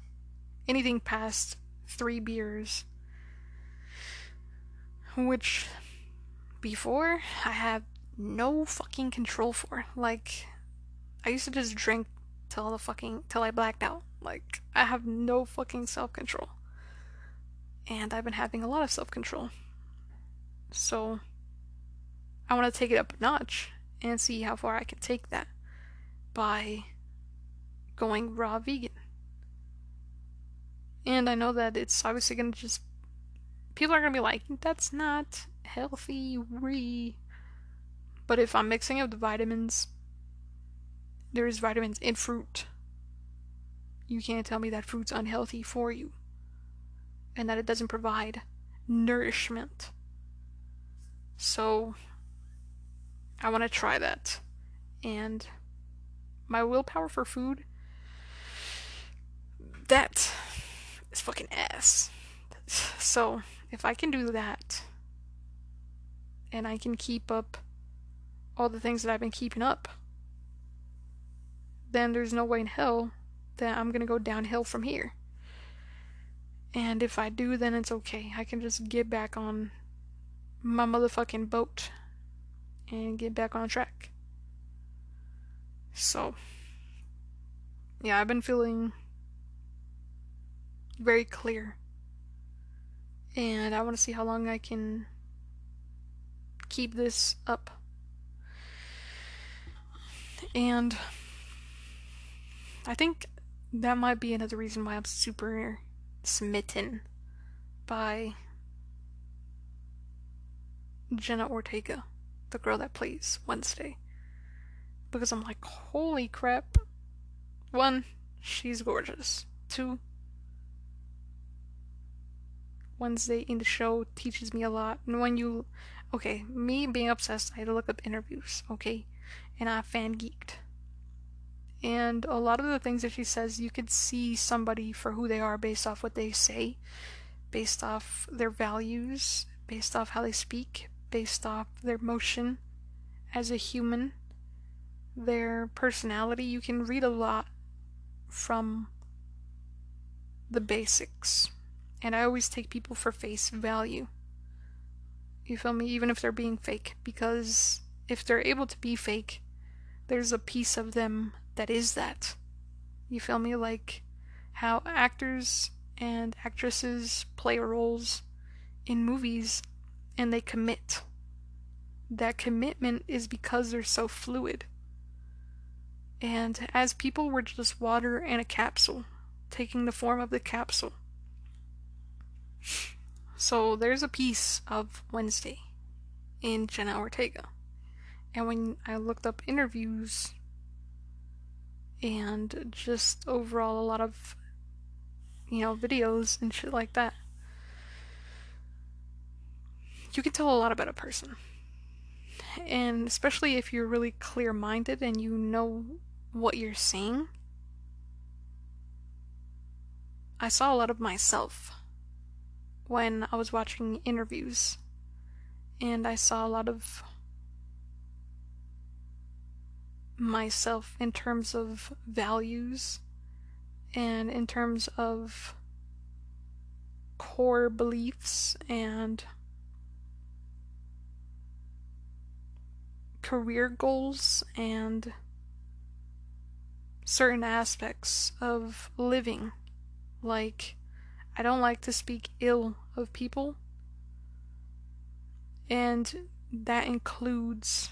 anything 0.69 1.01
past 1.01 1.57
three 1.87 2.21
beers. 2.21 2.85
Which 5.17 5.67
before 6.61 7.23
I 7.45 7.53
had 7.53 7.85
no 8.19 8.65
fucking 8.65 9.11
control 9.11 9.53
for. 9.53 9.87
Like 9.97 10.47
I 11.25 11.31
used 11.31 11.45
to 11.47 11.51
just 11.51 11.75
drink 11.75 12.07
till 12.49 12.71
the 12.71 12.79
fucking 12.79 13.25
till 13.29 13.43
I 13.43 13.51
blacked 13.51 13.83
out. 13.83 14.03
Like 14.21 14.63
I 14.75 14.85
have 14.85 15.07
no 15.07 15.45
fucking 15.45 15.87
self-control. 15.87 16.49
And 17.89 18.13
I've 18.13 18.25
been 18.25 18.33
having 18.33 18.63
a 18.63 18.69
lot 18.69 18.83
of 18.83 18.91
self-control. 18.91 19.51
So 20.73 21.21
I 22.49 22.55
want 22.55 22.73
to 22.73 22.79
take 22.79 22.91
it 22.91 22.97
up 22.97 23.13
a 23.13 23.23
notch 23.23 23.71
and 24.03 24.21
see 24.21 24.43
how 24.43 24.57
far 24.57 24.77
I 24.77 24.85
can 24.85 24.99
take 24.99 25.31
that 25.31 25.47
by 26.35 26.85
going 27.95 28.35
raw 28.35 28.59
vegan. 28.59 28.91
And 31.05 31.31
I 31.31 31.35
know 31.35 31.53
that 31.53 31.77
it's 31.77 32.05
obviously 32.05 32.37
gonna 32.37 32.51
just 32.51 32.83
people 33.77 33.95
are 33.95 34.01
gonna 34.01 34.13
be 34.13 34.19
like, 34.19 34.43
that's 34.61 34.93
not 34.93 35.47
healthy, 35.63 36.37
re. 36.51 37.17
But 38.27 38.41
if 38.41 38.57
I'm 38.57 38.69
mixing 38.69 39.01
up 39.01 39.11
the 39.11 39.17
vitamins, 39.17 39.87
there's 41.33 41.59
vitamins 41.59 41.99
in 42.01 42.17
fruit. 42.17 42.67
You 44.09 44.21
can't 44.21 44.45
tell 44.45 44.59
me 44.59 44.71
that 44.71 44.85
fruit's 44.85 45.13
unhealthy 45.13 45.63
for 45.63 45.93
you. 45.93 46.11
And 47.37 47.49
that 47.49 47.59
it 47.59 47.67
doesn't 47.67 47.89
provide 47.89 48.43
nourishment. 48.89 49.91
So, 51.37 51.95
I 53.41 53.51
want 53.51 53.63
to 53.63 53.69
try 53.69 53.99
that. 53.99 54.41
And 55.05 55.47
my 56.49 56.65
willpower 56.65 57.09
for 57.09 57.25
food 57.25 57.65
that 59.89 60.33
is 61.13 61.21
fucking 61.21 61.49
ass. 61.53 62.11
So, 62.67 63.43
if 63.71 63.85
I 63.85 63.95
can 63.95 64.11
do 64.11 64.31
that, 64.31 64.83
and 66.53 66.67
I 66.67 66.79
can 66.79 66.97
keep 66.97 67.31
up 67.31 67.59
all 68.57 68.69
the 68.69 68.81
things 68.81 69.03
that 69.03 69.13
I've 69.13 69.21
been 69.21 69.31
keeping 69.31 69.63
up, 69.63 69.89
then 71.91 72.13
there's 72.13 72.33
no 72.33 72.45
way 72.45 72.61
in 72.61 72.67
hell 72.67 73.11
that 73.59 73.77
I'm 73.77 73.91
gonna 73.93 74.07
go 74.07 74.19
downhill 74.19 74.65
from 74.65 74.83
here. 74.83 75.15
And 76.75 77.03
if 77.03 77.19
I 77.19 77.29
do, 77.29 77.57
then 77.57 77.75
it's 77.75 77.91
okay. 77.91 78.33
I 78.37 78.45
can 78.45 78.61
just 78.61 78.89
get 78.89 79.09
back 79.09 79.37
on 79.37 79.71
my 80.63 80.85
motherfucking 80.85 81.49
boat 81.49 81.91
and 82.91 83.19
get 83.19 83.35
back 83.35 83.55
on 83.55 83.69
track. 83.69 84.11
So, 85.95 86.35
yeah, 88.03 88.21
I've 88.21 88.27
been 88.27 88.43
feeling 88.43 88.93
very 90.99 91.25
clear. 91.25 91.77
And 93.37 93.75
I 93.75 93.83
want 93.83 93.95
to 93.95 94.03
see 94.03 94.13
how 94.13 94.25
long 94.25 94.49
I 94.49 94.57
can 94.57 95.07
keep 96.71 96.95
this 96.95 97.37
up. 97.47 97.71
And 100.55 100.97
I 102.87 102.95
think 102.95 103.27
that 103.73 103.99
might 103.99 104.21
be 104.21 104.33
another 104.33 104.57
reason 104.57 104.85
why 104.85 104.97
I'm 104.97 105.05
super 105.05 105.81
smitten 106.23 107.03
by 107.87 108.35
Jenna 111.15 111.47
Ortega, 111.47 112.05
the 112.51 112.59
girl 112.59 112.79
that 112.79 112.95
plays 112.95 113.39
Wednesday. 113.47 113.99
Because 115.11 115.31
I'm 115.31 115.43
like, 115.43 115.63
holy 115.65 116.27
crap. 116.29 116.79
One, 117.71 118.05
she's 118.41 118.83
gorgeous. 118.83 119.47
Two, 119.69 119.99
Wednesday 122.99 123.41
in 123.41 123.59
the 123.59 123.65
show 123.65 124.05
teaches 124.15 124.55
me 124.55 124.63
a 124.63 124.71
lot. 124.71 124.99
And 125.07 125.21
when 125.21 125.37
you, 125.37 125.65
okay, 126.15 126.45
me 126.49 126.87
being 126.87 127.09
obsessed, 127.09 127.53
I 127.55 127.61
had 127.61 127.67
to 127.67 127.75
look 127.75 127.89
up 127.89 128.01
interviews, 128.05 128.63
okay, 128.71 129.07
and 129.59 129.69
I 129.69 129.83
fan 129.83 130.17
geeked. 130.17 130.57
And 131.83 132.25
a 132.25 132.39
lot 132.39 132.61
of 132.61 132.67
the 132.67 132.79
things 132.79 133.03
that 133.03 133.13
she 133.13 133.25
says, 133.25 133.61
you 133.61 133.71
could 133.71 133.91
see 133.91 134.35
somebody 134.35 134.93
for 134.93 135.13
who 135.13 135.29
they 135.29 135.41
are 135.41 135.59
based 135.59 135.87
off 135.87 136.03
what 136.03 136.15
they 136.15 136.33
say, 136.33 136.79
based 137.51 137.85
off 137.85 138.29
their 138.33 138.51
values, 138.51 139.47
based 139.67 139.95
off 139.95 140.11
how 140.11 140.23
they 140.23 140.33
speak, 140.33 140.89
based 141.11 141.45
off 141.45 141.67
their 141.83 141.99
motion 141.99 142.59
as 143.35 143.51
a 143.51 143.57
human, 143.57 144.13
their 145.17 145.69
personality. 145.75 146.45
You 146.45 146.61
can 146.61 146.85
read 146.85 147.05
a 147.05 147.11
lot 147.11 147.47
from 148.29 148.89
the 150.51 150.61
basics. 150.61 151.51
And 152.03 152.15
I 152.15 152.23
always 152.23 152.49
take 152.49 152.71
people 152.71 152.95
for 152.95 153.13
face 153.13 153.51
value. 153.51 154.07
You 155.45 155.57
feel 155.57 155.73
me? 155.73 155.87
Even 155.87 156.11
if 156.11 156.21
they're 156.21 156.33
being 156.33 156.57
fake. 156.57 156.97
Because 157.05 157.81
if 158.09 158.25
they're 158.25 158.47
able 158.47 158.67
to 158.67 158.79
be 158.81 158.97
fake, 158.97 159.43
there's 160.09 160.33
a 160.33 160.39
piece 160.39 160.77
of 160.77 160.93
them 160.93 161.33
that 161.57 161.71
is 161.71 161.95
that. 161.95 162.35
You 163.09 163.21
feel 163.21 163.39
me? 163.39 163.57
Like 163.57 164.03
how 164.55 164.83
actors 164.87 165.71
and 165.99 166.37
actresses 166.45 167.27
play 167.37 167.59
roles 167.59 168.23
in 168.87 169.05
movies 169.05 169.63
and 170.19 170.33
they 170.33 170.41
commit. 170.41 171.03
That 172.11 172.39
commitment 172.39 173.05
is 173.09 173.27
because 173.27 173.71
they're 173.71 173.83
so 173.83 174.09
fluid. 174.09 174.65
And 176.21 176.69
as 176.73 176.93
people 176.95 177.31
were 177.31 177.43
just 177.43 177.81
water 177.81 178.19
in 178.19 178.41
a 178.41 178.45
capsule, 178.45 179.05
taking 179.51 179.85
the 179.85 179.93
form 179.93 180.21
of 180.21 180.31
the 180.31 180.41
capsule. 180.41 180.93
So 183.37 183.77
there's 183.77 184.03
a 184.03 184.09
piece 184.09 184.63
of 184.67 185.03
Wednesday 185.13 185.59
in 186.41 186.67
Jenna 186.67 186.99
Ortega. 186.99 187.45
And 188.35 188.47
when 188.47 188.77
I 188.87 188.97
looked 188.97 189.27
up 189.27 189.43
interviews 189.47 190.35
and 192.03 192.69
just 192.71 193.27
overall 193.29 193.79
a 193.79 193.85
lot 193.85 194.01
of, 194.01 194.37
you 195.49 195.61
know, 195.61 195.77
videos 195.77 196.41
and 196.41 196.53
shit 196.53 196.73
like 196.73 196.95
that, 196.95 197.15
you 200.13 200.23
can 200.23 200.33
tell 200.33 200.51
a 200.51 200.57
lot 200.59 200.73
about 200.73 200.89
a 200.89 200.93
person. 200.93 201.37
And 202.67 203.07
especially 203.07 203.57
if 203.57 203.73
you're 203.73 203.87
really 203.87 204.13
clear 204.13 204.53
minded 204.53 205.03
and 205.03 205.21
you 205.21 205.37
know 205.37 205.85
what 206.33 206.57
you're 206.57 206.75
saying, 206.75 207.29
I 210.41 210.49
saw 210.49 210.73
a 210.73 210.77
lot 210.77 210.91
of 210.91 211.01
myself 211.01 211.73
when 212.89 213.27
I 213.33 213.37
was 213.37 213.53
watching 213.53 214.01
interviews, 214.05 214.79
and 215.81 216.07
I 216.07 216.15
saw 216.15 216.47
a 216.47 216.49
lot 216.49 216.69
of 216.69 217.03
myself 220.19 220.97
in 220.99 221.13
terms 221.13 221.55
of 221.55 221.93
values 222.07 223.01
and 223.95 224.31
in 224.31 224.47
terms 224.47 224.89
of 224.97 225.55
core 227.19 227.69
beliefs 227.69 228.57
and 228.69 229.25
career 233.23 233.69
goals 233.69 234.45
and 234.57 235.13
certain 237.05 237.43
aspects 237.43 238.33
of 238.41 238.91
living. 238.97 239.53
Like, 240.23 240.77
I 241.37 241.43
don't 241.43 241.61
like 241.61 241.81
to 241.83 241.93
speak 241.93 242.31
ill 242.41 242.77
of 242.97 243.13
people. 243.13 243.57
And 245.69 246.29
that 246.53 246.87
includes 246.87 247.91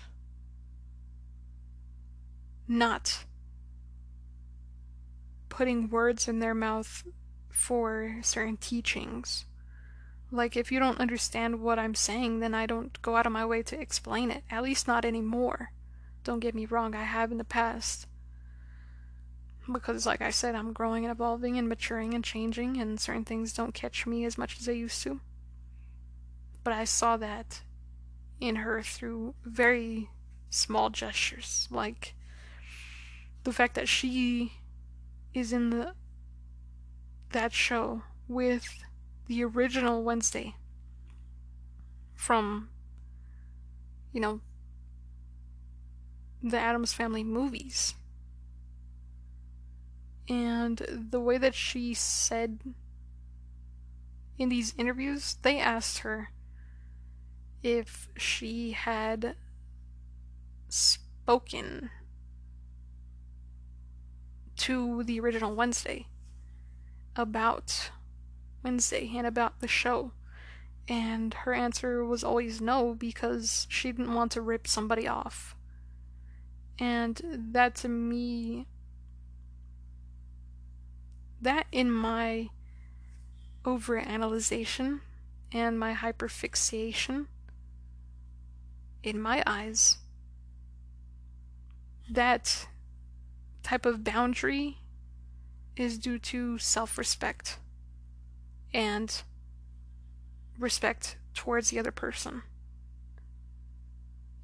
not 2.67 3.25
putting 5.49 5.91
words 5.91 6.27
in 6.27 6.39
their 6.39 6.55
mouth 6.55 7.05
for 7.51 8.17
certain 8.23 8.57
teachings. 8.57 9.45
Like, 10.31 10.57
if 10.57 10.73
you 10.73 10.81
don't 10.81 10.99
understand 10.99 11.61
what 11.61 11.79
I'm 11.79 11.95
saying, 11.95 12.41
then 12.41 12.55
I 12.55 12.67
don't 12.67 13.01
go 13.03 13.17
out 13.17 13.27
of 13.27 13.33
my 13.33 13.45
way 13.45 13.63
to 13.65 13.81
explain 13.81 14.31
it. 14.31 14.43
At 14.51 14.63
least 14.63 14.89
not 14.89 15.05
anymore. 15.05 15.71
Don't 16.25 16.41
get 16.41 16.55
me 16.55 16.67
wrong, 16.67 16.95
I 16.95 17.05
have 17.05 17.31
in 17.31 17.39
the 17.39 17.45
past. 17.45 18.07
Because, 19.71 20.05
like 20.05 20.21
I 20.21 20.31
said, 20.31 20.55
I'm 20.55 20.73
growing 20.73 21.05
and 21.05 21.13
evolving 21.13 21.57
and 21.57 21.69
maturing 21.69 22.13
and 22.13 22.23
changing, 22.23 22.77
and 22.77 23.01
certain 23.01 23.25
things 23.25 23.53
don't 23.53 23.73
catch 23.73 24.07
me 24.07 24.25
as 24.25 24.37
much 24.37 24.59
as 24.59 24.67
they 24.67 24.75
used 24.75 25.03
to. 25.05 25.21
But 26.63 26.75
I 26.75 26.85
saw 26.85 27.17
that 27.17 27.63
in 28.41 28.57
her 28.57 28.83
through 28.83 29.35
very 29.45 30.11
small 30.51 30.91
gestures. 30.91 31.67
Like, 31.71 32.15
the 33.45 33.53
fact 33.53 33.75
that 33.75 33.89
she 33.89 34.53
is 35.33 35.53
in 35.53 35.71
the 35.71 35.95
that 37.31 37.53
show 37.53 38.03
with 38.29 38.85
the 39.27 39.43
original 39.45 40.03
Wednesday 40.03 40.55
from, 42.15 42.69
you 44.13 44.21
know, 44.21 44.41
the 46.43 46.59
Addams 46.59 46.93
Family 46.93 47.25
movies. 47.25 47.95
And 50.29 51.09
the 51.11 51.21
way 51.21 51.39
that 51.39 51.55
she 51.55 51.93
said 51.95 52.61
in 54.39 54.49
these 54.49 54.75
interviews, 54.79 55.37
they 55.43 55.59
asked 55.59 55.99
her 55.99 56.31
if 57.63 58.09
she 58.17 58.73
had 58.73 59.37
spoken 60.69 61.91
to 64.57 65.03
the 65.03 65.21
original 65.21 65.55
Wednesday 65.55 66.07
about 67.17 67.91
Wednesday 68.63 69.11
and 69.17 69.27
about 69.27 69.61
the 69.61 69.69
show. 69.69 70.13
And 70.89 71.33
her 71.33 71.55
answer 71.55 72.05
was 72.05 72.23
always 72.25 72.61
no 72.61 72.95
because 72.95 73.67
she 73.71 73.93
didn't 73.93 74.15
want 74.15 74.33
to 74.33 74.41
rip 74.41 74.67
somebody 74.67 75.09
off. 75.09 75.57
And 76.79 77.21
that 77.53 77.75
to 77.77 77.89
me, 77.89 78.67
that 81.45 81.67
in 81.71 81.91
my 81.91 82.49
overanalyzation 83.65 85.01
and 85.53 85.79
my 85.79 85.95
hyperfixation, 85.95 87.27
in 89.03 89.21
my 89.21 89.43
eyes, 89.47 89.99
that 92.11 92.67
type 93.63 93.85
of 93.85 94.03
boundary 94.03 94.79
is 95.77 95.99
due 95.99 96.19
to 96.19 96.59
self 96.59 96.97
respect 96.97 97.59
and 98.73 99.23
respect 100.59 101.17
towards 101.35 101.71
the 101.71 101.79
other 101.79 101.93
person. 101.93 102.43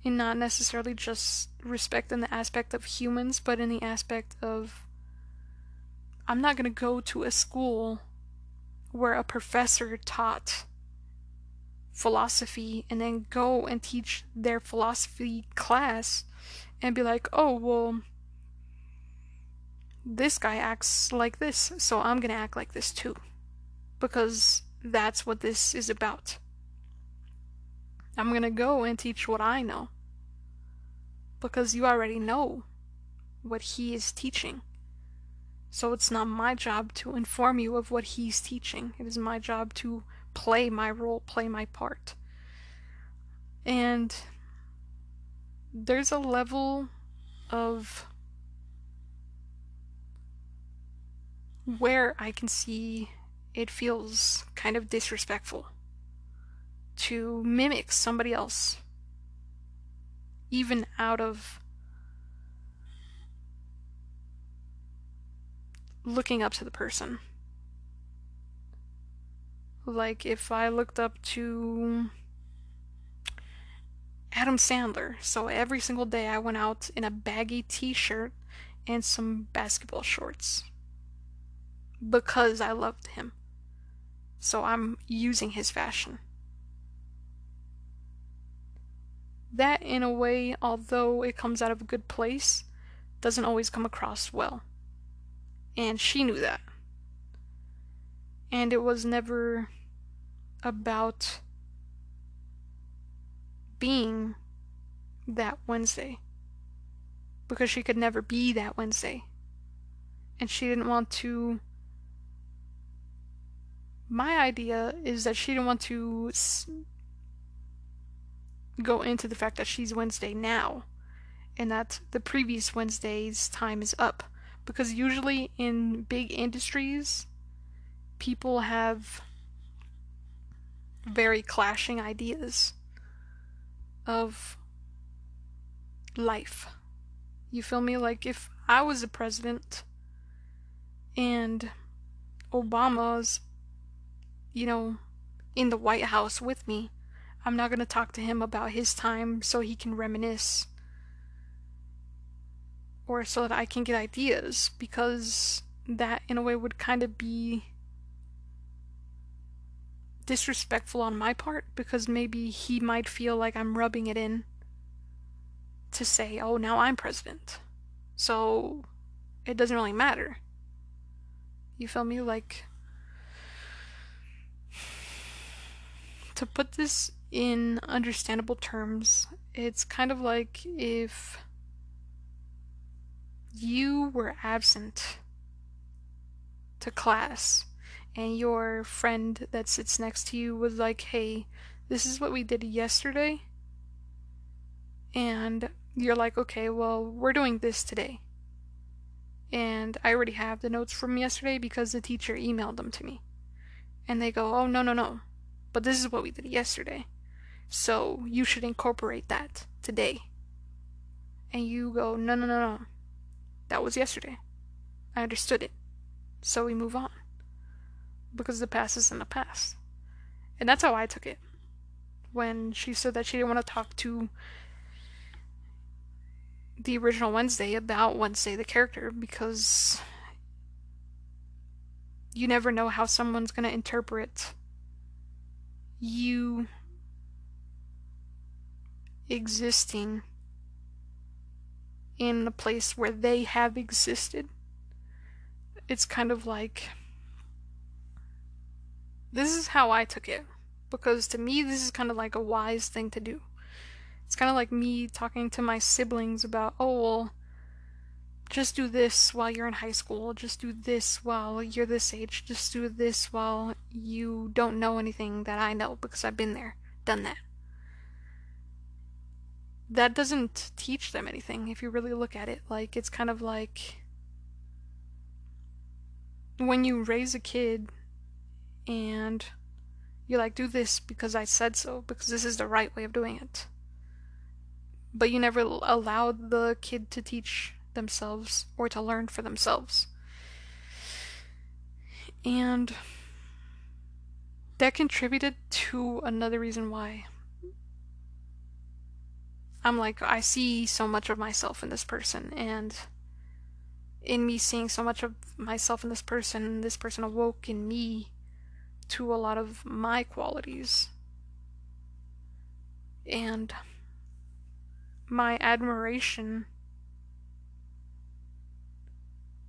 And 0.05 0.17
not 0.17 0.37
necessarily 0.37 0.95
just 0.95 1.49
respect 1.63 2.13
in 2.13 2.21
the 2.21 2.33
aspect 2.33 2.75
of 2.75 2.85
humans, 2.85 3.41
but 3.41 3.59
in 3.59 3.69
the 3.69 3.83
aspect 3.83 4.37
of 4.43 4.85
I'm 6.31 6.41
not 6.41 6.55
going 6.55 6.73
to 6.73 6.81
go 6.81 7.01
to 7.01 7.25
a 7.25 7.31
school 7.33 8.03
where 8.93 9.15
a 9.15 9.25
professor 9.25 9.97
taught 9.97 10.65
philosophy 11.93 12.85
and 12.89 13.01
then 13.01 13.27
go 13.31 13.67
and 13.67 13.83
teach 13.83 14.23
their 14.37 14.61
philosophy 14.61 15.47
class 15.57 16.23
and 16.81 16.95
be 16.95 17.03
like, 17.03 17.29
oh, 17.33 17.57
well, 17.57 18.03
this 20.07 20.39
guy 20.39 20.55
acts 20.55 21.11
like 21.11 21.41
this, 21.41 21.73
so 21.79 22.01
I'm 22.01 22.21
going 22.21 22.31
to 22.31 22.37
act 22.37 22.55
like 22.55 22.75
this 22.75 22.93
too 22.93 23.17
because 23.99 24.63
that's 24.85 25.27
what 25.27 25.41
this 25.41 25.75
is 25.75 25.91
about. 25.91 26.39
I'm 28.17 28.33
gonna 28.33 28.53
go 28.53 28.85
and 28.85 28.97
teach 28.97 29.27
what 29.27 29.41
I 29.41 29.63
know 29.63 29.89
because 31.41 31.75
you 31.75 31.87
already 31.87 32.21
know 32.21 32.63
what 33.43 33.63
he 33.63 33.95
is 33.95 34.13
teaching. 34.13 34.63
So 35.71 35.93
it's 35.93 36.11
not 36.11 36.27
my 36.27 36.55
job 36.55 36.93
to 36.95 37.15
inform 37.15 37.59
you 37.59 37.77
of 37.77 37.91
what 37.91 38.05
he's 38.05 38.41
teaching. 38.41 38.93
It 38.99 39.07
is 39.07 39.17
my 39.17 39.39
job 39.39 39.73
to 39.75 40.03
play 40.35 40.69
my 40.69 40.91
role, 40.91 41.21
play 41.27 41.49
my 41.49 41.67
part. 41.67 42.15
And 43.65 44.15
there's 45.73 46.11
a 46.11 46.19
level 46.19 46.89
of 47.51 48.07
where 51.79 52.17
I 52.19 52.33
can 52.33 52.49
see 52.49 53.11
it 53.55 53.71
feels 53.71 54.45
kind 54.55 54.77
of 54.77 54.89
disrespectful 54.89 55.67
to 56.97 57.43
mimic 57.45 57.93
somebody 57.93 58.33
else, 58.33 58.79
even 60.51 60.87
out 60.99 61.21
of 61.21 61.60
looking 66.05 66.43
up 66.43 66.53
to 66.55 66.65
the 66.65 66.71
person. 66.71 67.19
Like 69.87 70.25
if 70.25 70.53
I 70.53 70.69
looked 70.69 70.99
up 70.99 71.21
to 71.23 72.11
Adam 74.33 74.57
Sandler, 74.57 75.15
so 75.21 75.49
every 75.49 75.81
single 75.81 76.07
day 76.07 76.29
I 76.29 76.39
went 76.39 76.57
out 76.57 76.91
in 76.95 77.05
a 77.05 77.11
baggy 77.11 77.63
t 77.63 77.93
shirt 77.93 78.33
and 78.87 79.05
some 79.05 79.49
basketball 79.53 80.03
shorts 80.03 80.65
because 82.09 82.61
I 82.61 82.73
loved 82.73 83.09
him. 83.09 83.33
So 84.39 84.65
I'm 84.65 84.97
using 85.07 85.51
his 85.51 85.71
fashion. 85.71 86.19
That, 89.53 89.83
in 89.83 90.03
a 90.03 90.11
way, 90.11 90.55
although 90.63 91.23
it 91.23 91.37
comes 91.37 91.61
out 91.61 91.73
of 91.73 91.81
a 91.81 91.85
good 91.85 92.09
place, 92.09 92.65
doesn't 93.21 93.45
always 93.45 93.69
come 93.69 93.85
across 93.85 94.33
well. 94.33 94.63
And 95.81 95.99
she 95.99 96.25
knew 96.25 96.39
that. 96.39 96.61
And 98.53 98.71
it 98.71 98.83
was 98.83 99.07
never 99.07 99.71
about 100.63 101.41
being 103.79 104.35
that 105.27 105.57
Wednesday. 105.67 106.19
Because 107.49 107.71
she 107.71 107.83
could 107.83 107.97
never 107.97 108.21
be 108.21 108.53
that 108.53 108.77
Wednesday. 108.77 109.25
And 110.39 110.51
she 110.51 110.69
didn't 110.69 110.87
want 110.87 111.09
to 111.13 111.61
my 114.07 114.37
idea 114.37 114.93
is 115.03 115.25
that 115.25 115.37
she 115.37 115.53
didn't 115.53 115.67
want 115.67 115.81
to 115.81 116.31
go 118.83 119.01
into 119.01 119.29
the 119.29 119.35
fact 119.35 119.57
that 119.57 119.67
she's 119.67 119.95
Wednesday 119.95 120.35
now 120.35 120.85
and 121.57 121.71
that 121.71 122.01
the 122.11 122.21
previous 122.21 122.75
Wednesday's 122.75 123.49
time 123.49 123.81
is 123.81 123.95
up. 123.99 124.25
Because 124.71 124.93
usually 124.93 125.51
in 125.59 126.03
big 126.03 126.33
industries, 126.33 127.27
people 128.19 128.61
have 128.61 129.21
very 131.05 131.43
clashing 131.43 132.01
ideas 132.01 132.75
of 134.07 134.57
life. 136.17 136.67
You 137.51 137.63
feel 137.63 137.81
me? 137.81 137.97
Like 137.97 138.25
if 138.27 138.49
I 138.69 138.83
was 138.83 139.03
a 139.03 139.09
president 139.09 139.83
and 141.17 141.71
Obama's 142.53 143.41
you 144.53 144.67
know, 144.67 144.97
in 145.55 145.71
the 145.71 145.77
White 145.77 146.05
House 146.05 146.41
with 146.41 146.67
me. 146.67 146.91
I'm 147.45 147.57
not 147.57 147.71
going 147.71 147.79
to 147.79 147.87
talk 147.87 148.13
to 148.13 148.21
him 148.21 148.43
about 148.43 148.73
his 148.73 148.93
time 148.95 149.43
so 149.43 149.61
he 149.61 149.75
can 149.75 149.97
reminisce 149.97 150.67
or 153.11 153.25
so 153.25 153.43
that 153.43 153.51
I 153.51 153.65
can 153.65 153.83
get 153.83 153.97
ideas 153.97 154.71
because 154.79 155.65
that 155.89 156.23
in 156.29 156.39
a 156.39 156.43
way 156.43 156.55
would 156.55 156.79
kind 156.79 157.03
of 157.03 157.19
be 157.19 157.65
disrespectful 160.27 161.03
on 161.03 161.19
my 161.19 161.35
part 161.35 161.65
because 161.75 162.07
maybe 162.07 162.51
he 162.51 162.79
might 162.79 163.09
feel 163.09 163.37
like 163.37 163.57
I'm 163.57 163.77
rubbing 163.77 164.07
it 164.07 164.17
in 164.17 164.45
to 165.91 166.05
say, 166.05 166.39
"Oh, 166.39 166.57
now 166.57 166.79
I'm 166.79 166.95
president." 166.95 167.59
So 168.15 168.85
it 169.45 169.57
doesn't 169.57 169.75
really 169.75 169.93
matter. 169.93 170.37
You 171.79 171.89
feel 171.89 172.05
me 172.05 172.21
like 172.21 172.65
to 176.37 176.47
put 176.47 176.73
this 176.73 177.11
in 177.33 177.81
understandable 177.89 178.55
terms, 178.55 179.27
it's 179.53 179.85
kind 179.85 180.13
of 180.13 180.21
like 180.21 180.65
if 180.65 181.39
you 183.55 184.11
were 184.13 184.37
absent 184.43 185.19
to 186.81 186.91
class 186.91 187.67
and 188.17 188.39
your 188.39 188.85
friend 188.85 189.47
that 189.51 189.69
sits 189.69 189.99
next 189.99 190.29
to 190.29 190.37
you 190.37 190.57
was 190.57 190.79
like, 190.79 191.01
hey, 191.01 191.47
this 191.89 192.07
is 192.07 192.21
what 192.21 192.33
we 192.33 192.43
did 192.43 192.65
yesterday. 192.65 193.43
And 195.15 195.69
you're 195.97 196.17
like, 196.17 196.39
okay, 196.39 196.69
well, 196.69 197.05
we're 197.05 197.33
doing 197.33 197.59
this 197.59 197.85
today. 197.85 198.21
And 199.53 199.97
I 200.05 200.15
already 200.15 200.33
have 200.33 200.61
the 200.61 200.71
notes 200.71 200.93
from 200.93 201.17
yesterday 201.19 201.59
because 201.59 201.93
the 201.93 202.01
teacher 202.01 202.35
emailed 202.35 202.77
them 202.77 202.91
to 202.93 203.05
me. 203.05 203.21
And 204.07 204.23
they 204.23 204.31
go, 204.31 204.55
oh, 204.55 204.67
no, 204.67 204.83
no, 204.83 204.93
no 204.93 205.21
but 205.73 205.85
this 205.85 206.01
is 206.01 206.11
what 206.11 206.23
we 206.23 206.31
did 206.31 206.47
yesterday. 206.47 207.07
So 207.69 208.25
you 208.27 208.45
should 208.45 208.65
incorporate 208.65 209.29
that 209.29 209.67
today. 209.83 210.21
And 211.53 211.67
you 211.67 211.93
go, 211.93 212.17
no, 212.17 212.35
no, 212.35 212.47
no, 212.47 212.61
no. 212.61 212.81
That 213.71 213.83
was 213.85 213.97
yesterday. 213.97 214.37
I 215.17 215.23
understood 215.23 215.63
it. 215.63 215.71
So 216.43 216.67
we 216.67 216.75
move 216.75 216.95
on. 216.95 217.11
Because 218.35 218.61
the 218.61 218.67
past 218.67 218.97
is 218.97 219.11
in 219.11 219.19
the 219.19 219.25
past. 219.25 219.77
And 220.59 220.69
that's 220.69 220.83
how 220.83 220.95
I 220.95 221.07
took 221.07 221.25
it. 221.25 221.39
When 222.33 222.73
she 222.73 222.93
said 222.93 223.15
that 223.15 223.27
she 223.27 223.39
didn't 223.39 223.55
want 223.55 223.65
to 223.65 223.73
talk 223.73 223.97
to 223.97 224.29
the 226.79 226.99
original 226.99 227.33
Wednesday 227.33 227.75
about 227.75 228.17
Wednesday 228.17 228.57
the 228.57 228.65
character 228.65 229.11
because 229.11 230.01
you 232.33 232.49
never 232.49 232.73
know 232.73 232.89
how 232.89 233.07
someone's 233.07 233.51
going 233.51 233.69
to 233.69 233.75
interpret 233.75 234.55
you 235.99 236.67
existing 239.29 240.23
in 242.21 242.47
a 242.47 242.53
place 242.53 242.99
where 242.99 243.11
they 243.11 243.43
have 243.45 243.79
existed. 243.79 244.47
It's 245.89 246.05
kind 246.05 246.31
of 246.31 246.47
like 246.47 246.91
this 249.33 249.57
is 249.57 249.69
how 249.69 249.91
I 249.91 250.05
took 250.05 250.29
it 250.29 250.45
because 250.91 251.27
to 251.29 251.39
me 251.39 251.63
this 251.63 251.83
is 251.83 251.91
kind 251.91 252.11
of 252.11 252.17
like 252.17 252.35
a 252.35 252.41
wise 252.41 252.89
thing 252.89 253.11
to 253.11 253.21
do. 253.21 253.41
It's 254.27 254.37
kind 254.37 254.51
of 254.51 254.55
like 254.55 254.71
me 254.71 255.09
talking 255.09 255.51
to 255.51 255.63
my 255.63 255.79
siblings 255.79 256.45
about, 256.45 256.75
oh 256.79 257.01
well, 257.01 257.33
just 258.51 258.77
do 258.77 258.87
this 258.87 259.33
while 259.33 259.51
you're 259.51 259.67
in 259.67 259.75
high 259.75 259.91
school, 259.91 260.35
just 260.35 260.61
do 260.61 260.73
this 260.73 261.25
while 261.25 261.63
you're 261.63 261.87
this 261.87 262.13
age, 262.13 262.45
just 262.45 262.73
do 262.73 262.89
this 262.89 263.33
while 263.33 263.75
you 263.91 264.51
don't 264.53 264.79
know 264.79 264.99
anything 264.99 265.45
that 265.45 265.59
I 265.59 265.73
know 265.73 265.97
because 266.01 266.23
I've 266.23 266.37
been 266.37 266.55
there, 266.55 266.77
done 267.05 267.23
that. 267.23 267.39
That 269.91 270.15
doesn't 270.15 270.71
teach 270.77 271.11
them 271.11 271.27
anything 271.27 271.69
if 271.69 271.83
you 271.83 271.91
really 271.91 272.15
look 272.15 272.37
at 272.37 272.49
it. 272.49 272.61
Like, 272.69 272.97
it's 272.97 273.11
kind 273.11 273.29
of 273.29 273.43
like 273.43 273.97
when 276.59 276.85
you 276.85 277.03
raise 277.03 277.35
a 277.35 277.41
kid 277.41 277.89
and 278.87 279.45
you're 280.29 280.39
like, 280.39 280.55
do 280.55 280.69
this 280.69 281.01
because 281.01 281.35
I 281.35 281.43
said 281.43 281.75
so, 281.75 282.05
because 282.07 282.29
this 282.29 282.45
is 282.45 282.57
the 282.57 282.69
right 282.69 282.95
way 282.95 283.03
of 283.03 283.13
doing 283.13 283.37
it. 283.43 283.67
But 285.13 285.33
you 285.33 285.41
never 285.41 285.61
allowed 285.61 286.51
the 286.51 286.77
kid 286.81 287.11
to 287.11 287.21
teach 287.21 287.75
themselves 287.95 288.67
or 288.77 288.89
to 288.89 289.01
learn 289.01 289.27
for 289.27 289.43
themselves. 289.43 290.07
And 292.45 292.95
that 294.79 294.95
contributed 294.95 295.57
to 295.71 296.21
another 296.21 296.61
reason 296.61 296.91
why 296.91 297.25
I'm 299.83 299.99
like, 299.99 300.21
I 300.23 300.41
see 300.41 300.87
so 300.87 301.09
much 301.09 301.31
of 301.31 301.39
myself 301.39 301.83
in 301.83 301.89
this 301.89 302.05
person, 302.05 302.53
and 302.55 302.95
in 304.23 304.45
me 304.45 304.59
seeing 304.59 304.89
so 304.89 305.03
much 305.03 305.23
of 305.23 305.35
myself 305.57 306.05
in 306.05 306.11
this 306.11 306.23
person, 306.23 306.83
this 306.83 306.97
person 306.97 307.25
awoke 307.25 307.69
in 307.69 307.89
me 307.89 308.29
to 309.09 309.35
a 309.35 309.37
lot 309.37 309.59
of 309.59 309.85
my 309.85 310.23
qualities. 310.23 311.09
And 313.27 313.73
my 315.29 315.57
admiration 315.61 316.67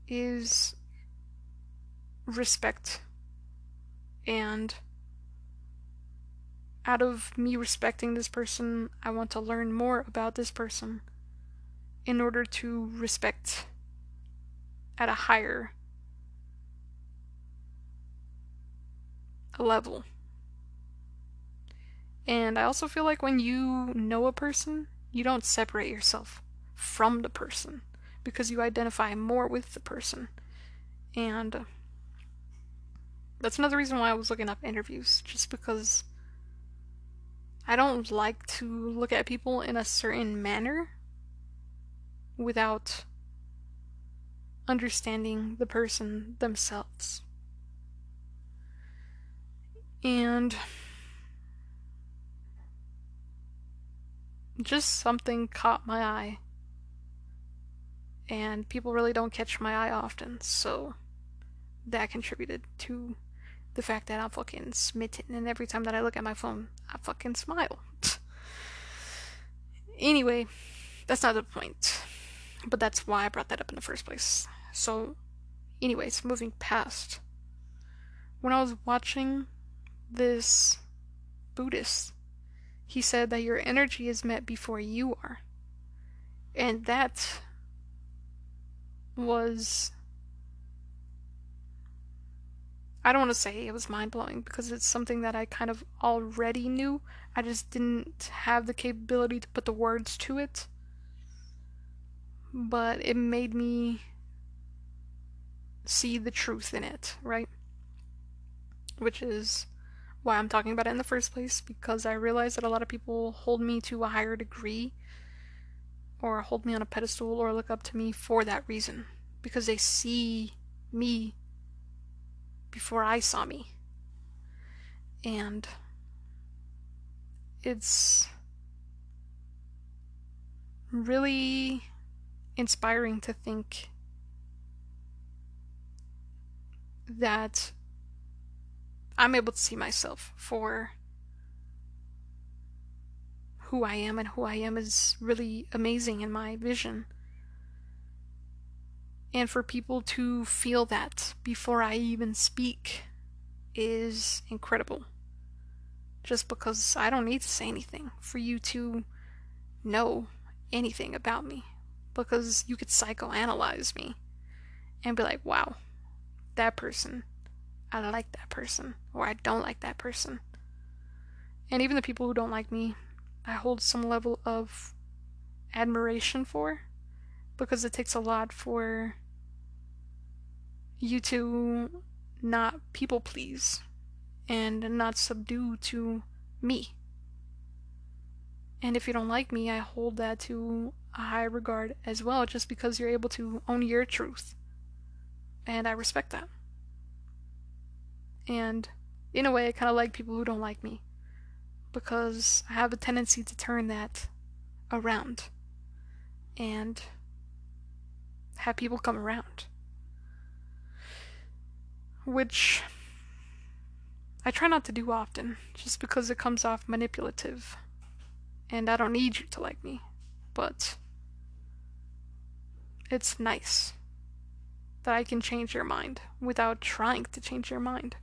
is 0.07 0.75
respect. 2.25 3.01
And 4.27 4.75
out 6.85 7.01
of 7.01 7.37
me 7.37 7.55
respecting 7.55 8.13
this 8.13 8.27
person, 8.27 8.89
I 9.03 9.11
want 9.11 9.29
to 9.31 9.39
learn 9.39 9.73
more 9.73 10.03
about 10.07 10.35
this 10.35 10.51
person 10.51 11.01
in 12.05 12.19
order 12.19 12.43
to 12.43 12.89
respect 12.95 13.65
at 14.97 15.09
a 15.09 15.13
higher 15.13 15.73
level. 19.59 20.03
And 22.27 22.57
I 22.57 22.63
also 22.63 22.87
feel 22.87 23.03
like 23.03 23.21
when 23.21 23.39
you 23.39 23.91
know 23.93 24.27
a 24.27 24.31
person, 24.31 24.87
you 25.11 25.23
don't 25.23 25.43
separate 25.43 25.89
yourself 25.89 26.41
from 26.73 27.21
the 27.21 27.29
person 27.29 27.81
because 28.23 28.51
you 28.51 28.61
identify 28.61 29.15
more 29.15 29.47
with 29.47 29.73
the 29.73 29.79
person. 29.79 30.29
And 31.15 31.55
uh, 31.55 31.63
that's 33.39 33.59
another 33.59 33.77
reason 33.77 33.99
why 33.99 34.11
I 34.11 34.13
was 34.13 34.29
looking 34.29 34.49
up 34.49 34.59
interviews, 34.63 35.21
just 35.25 35.49
because 35.49 36.03
I 37.71 37.77
don't 37.77 38.11
like 38.11 38.45
to 38.57 38.65
look 38.67 39.13
at 39.13 39.25
people 39.25 39.61
in 39.61 39.77
a 39.77 39.85
certain 39.85 40.41
manner 40.41 40.89
without 42.35 43.05
understanding 44.67 45.55
the 45.57 45.65
person 45.65 46.35
themselves. 46.39 47.21
And 50.03 50.53
just 54.61 54.89
something 54.99 55.47
caught 55.47 55.87
my 55.87 56.03
eye 56.03 56.39
and 58.27 58.67
people 58.67 58.91
really 58.91 59.13
don't 59.13 59.31
catch 59.31 59.61
my 59.61 59.73
eye 59.73 59.91
often, 59.91 60.41
so 60.41 60.95
that 61.87 62.09
contributed 62.09 62.63
to 62.79 63.15
the 63.73 63.81
fact 63.81 64.07
that 64.07 64.19
I'm 64.19 64.29
fucking 64.29 64.73
smitten, 64.73 65.33
and 65.33 65.47
every 65.47 65.67
time 65.67 65.83
that 65.85 65.95
I 65.95 66.01
look 66.01 66.17
at 66.17 66.23
my 66.23 66.33
phone, 66.33 66.67
I 66.89 66.97
fucking 66.97 67.35
smile. 67.35 67.79
anyway, 69.99 70.47
that's 71.07 71.23
not 71.23 71.35
the 71.35 71.43
point, 71.43 72.01
but 72.67 72.79
that's 72.79 73.07
why 73.07 73.25
I 73.25 73.29
brought 73.29 73.49
that 73.49 73.61
up 73.61 73.69
in 73.69 73.75
the 73.75 73.81
first 73.81 74.05
place. 74.05 74.47
So, 74.73 75.15
anyways, 75.81 76.25
moving 76.25 76.51
past. 76.59 77.19
When 78.41 78.53
I 78.53 78.61
was 78.61 78.75
watching 78.85 79.45
this 80.09 80.79
Buddhist, 81.55 82.13
he 82.87 83.01
said 83.01 83.29
that 83.29 83.43
your 83.43 83.61
energy 83.63 84.09
is 84.09 84.25
met 84.25 84.45
before 84.45 84.79
you 84.79 85.15
are. 85.23 85.39
And 86.53 86.85
that 86.85 87.39
was 89.15 89.91
I 93.03 93.11
don't 93.11 93.21
want 93.21 93.31
to 93.31 93.35
say 93.35 93.65
it 93.65 93.73
was 93.73 93.89
mind 93.89 94.11
blowing 94.11 94.41
because 94.41 94.71
it's 94.71 94.85
something 94.85 95.21
that 95.21 95.35
I 95.35 95.45
kind 95.45 95.71
of 95.71 95.83
already 96.03 96.69
knew. 96.69 97.01
I 97.35 97.41
just 97.41 97.71
didn't 97.71 98.29
have 98.31 98.67
the 98.67 98.73
capability 98.73 99.39
to 99.39 99.47
put 99.49 99.65
the 99.65 99.73
words 99.73 100.17
to 100.19 100.37
it. 100.37 100.67
But 102.53 103.03
it 103.03 103.15
made 103.15 103.55
me 103.55 104.01
see 105.85 106.17
the 106.17 106.31
truth 106.31 106.73
in 106.73 106.83
it, 106.83 107.15
right? 107.23 107.49
Which 108.99 109.21
is 109.21 109.65
why 110.23 110.37
I'm 110.37 110.49
talking 110.49 110.71
about 110.71 110.85
it 110.85 110.91
in 110.91 110.97
the 110.97 111.03
first 111.03 111.33
place 111.33 111.61
because 111.61 112.05
I 112.05 112.13
realize 112.13 112.55
that 112.55 112.63
a 112.63 112.69
lot 112.69 112.83
of 112.83 112.87
people 112.87 113.31
hold 113.31 113.61
me 113.61 113.81
to 113.81 114.03
a 114.03 114.09
higher 114.09 114.35
degree 114.35 114.93
or 116.21 116.41
hold 116.41 116.65
me 116.65 116.75
on 116.75 116.81
a 116.81 116.85
pedestal 116.85 117.39
or 117.39 117.51
look 117.53 117.71
up 117.71 117.81
to 117.83 117.97
me 117.97 118.11
for 118.11 118.43
that 118.43 118.63
reason 118.67 119.05
because 119.41 119.65
they 119.65 119.77
see 119.77 120.53
me 120.91 121.33
before 122.71 123.03
I 123.03 123.19
saw 123.19 123.45
me. 123.45 123.73
And 125.23 125.67
it's 127.63 128.27
really 130.91 131.83
inspiring 132.57 133.21
to 133.21 133.33
think 133.33 133.89
that 137.07 137.71
I'm 139.17 139.35
able 139.35 139.53
to 139.53 139.59
see 139.59 139.75
myself 139.75 140.33
for 140.35 140.91
who 143.65 143.83
I 143.83 143.95
am, 143.95 144.19
and 144.19 144.27
who 144.29 144.43
I 144.43 144.55
am 144.55 144.77
is 144.77 145.15
really 145.21 145.67
amazing 145.71 146.21
in 146.21 146.31
my 146.31 146.57
vision 146.57 147.05
and 149.33 149.49
for 149.49 149.63
people 149.63 150.01
to 150.01 150.45
feel 150.45 150.85
that 150.85 151.33
before 151.43 151.81
I 151.81 151.95
even 151.95 152.33
speak 152.33 153.03
is 153.73 154.41
incredible. 154.49 155.05
Just 156.23 156.47
because 156.47 156.95
I 156.95 157.09
don't 157.09 157.25
need 157.25 157.41
to 157.41 157.47
say 157.47 157.67
anything 157.67 158.11
for 158.19 158.37
you 158.37 158.59
to 158.59 159.03
know 159.83 160.27
anything 160.71 161.15
about 161.15 161.45
me. 161.45 161.63
Because 162.13 162.65
you 162.67 162.75
could 162.75 162.89
psychoanalyze 162.89 163.95
me 163.95 164.15
and 165.03 165.15
be 165.15 165.23
like, 165.23 165.39
wow, 165.43 165.75
that 166.55 166.75
person, 166.75 167.23
I 167.91 168.07
like 168.09 168.31
that 168.33 168.49
person, 168.49 168.95
or 169.13 169.25
I 169.25 169.33
don't 169.33 169.61
like 169.61 169.79
that 169.79 169.97
person. 169.97 170.41
And 171.71 171.81
even 171.81 171.95
the 171.95 172.01
people 172.01 172.27
who 172.27 172.33
don't 172.33 172.51
like 172.51 172.71
me, 172.71 172.95
I 173.45 173.53
hold 173.53 173.81
some 173.81 174.03
level 174.03 174.39
of 174.45 174.93
admiration 175.73 176.43
for 176.43 176.81
because 177.61 177.85
it 177.85 177.93
takes 177.93 178.15
a 178.15 178.19
lot 178.19 178.51
for 178.51 179.13
you 180.99 181.19
to 181.19 182.01
not 182.41 182.79
people 182.91 183.19
please 183.19 183.81
and 184.49 184.97
not 184.97 185.15
subdue 185.15 185.77
to 185.77 186.23
me. 186.59 186.95
And 188.81 188.97
if 188.97 189.05
you 189.05 189.13
don't 189.13 189.27
like 189.27 189.51
me, 189.51 189.69
I 189.69 189.77
hold 189.77 190.17
that 190.17 190.39
to 190.39 190.91
a 191.13 191.21
high 191.21 191.43
regard 191.43 191.93
as 192.03 192.23
well, 192.23 192.47
just 192.47 192.67
because 192.67 192.99
you're 192.99 193.09
able 193.09 193.29
to 193.29 193.61
own 193.67 193.83
your 193.83 194.05
truth. 194.05 194.55
And 195.67 195.87
I 195.87 195.91
respect 195.91 196.31
that. 196.31 196.49
And 198.47 198.89
in 199.35 199.45
a 199.45 199.51
way, 199.51 199.67
I 199.67 199.71
kind 199.71 199.91
of 199.91 199.95
like 199.95 200.13
people 200.13 200.33
who 200.33 200.43
don't 200.43 200.59
like 200.59 200.83
me 200.83 200.99
because 201.93 202.63
I 202.71 202.73
have 202.73 202.91
a 202.91 202.97
tendency 202.97 203.43
to 203.43 203.55
turn 203.55 203.85
that 203.85 204.29
around 204.91 205.43
and 206.57 206.99
have 208.61 208.75
people 208.75 208.97
come 208.97 209.17
around 209.17 209.65
which 212.25 212.83
I 214.45 214.51
try 214.51 214.67
not 214.67 214.85
to 214.85 214.91
do 214.91 215.11
often, 215.11 215.57
just 215.73 215.99
because 215.99 216.29
it 216.29 216.37
comes 216.37 216.65
off 216.65 216.87
manipulative. 216.87 217.77
And 218.69 218.89
I 218.89 218.97
don't 218.97 219.13
need 219.13 219.39
you 219.39 219.45
to 219.51 219.61
like 219.61 219.83
me, 219.83 220.01
but 220.53 220.95
it's 223.09 223.39
nice 223.39 223.93
that 225.03 225.13
I 225.13 225.23
can 225.23 225.41
change 225.41 225.73
your 225.73 225.83
mind 225.83 226.21
without 226.39 226.79
trying 226.79 227.25
to 227.31 227.41
change 227.41 227.69
your 227.69 227.79
mind. 227.79 228.15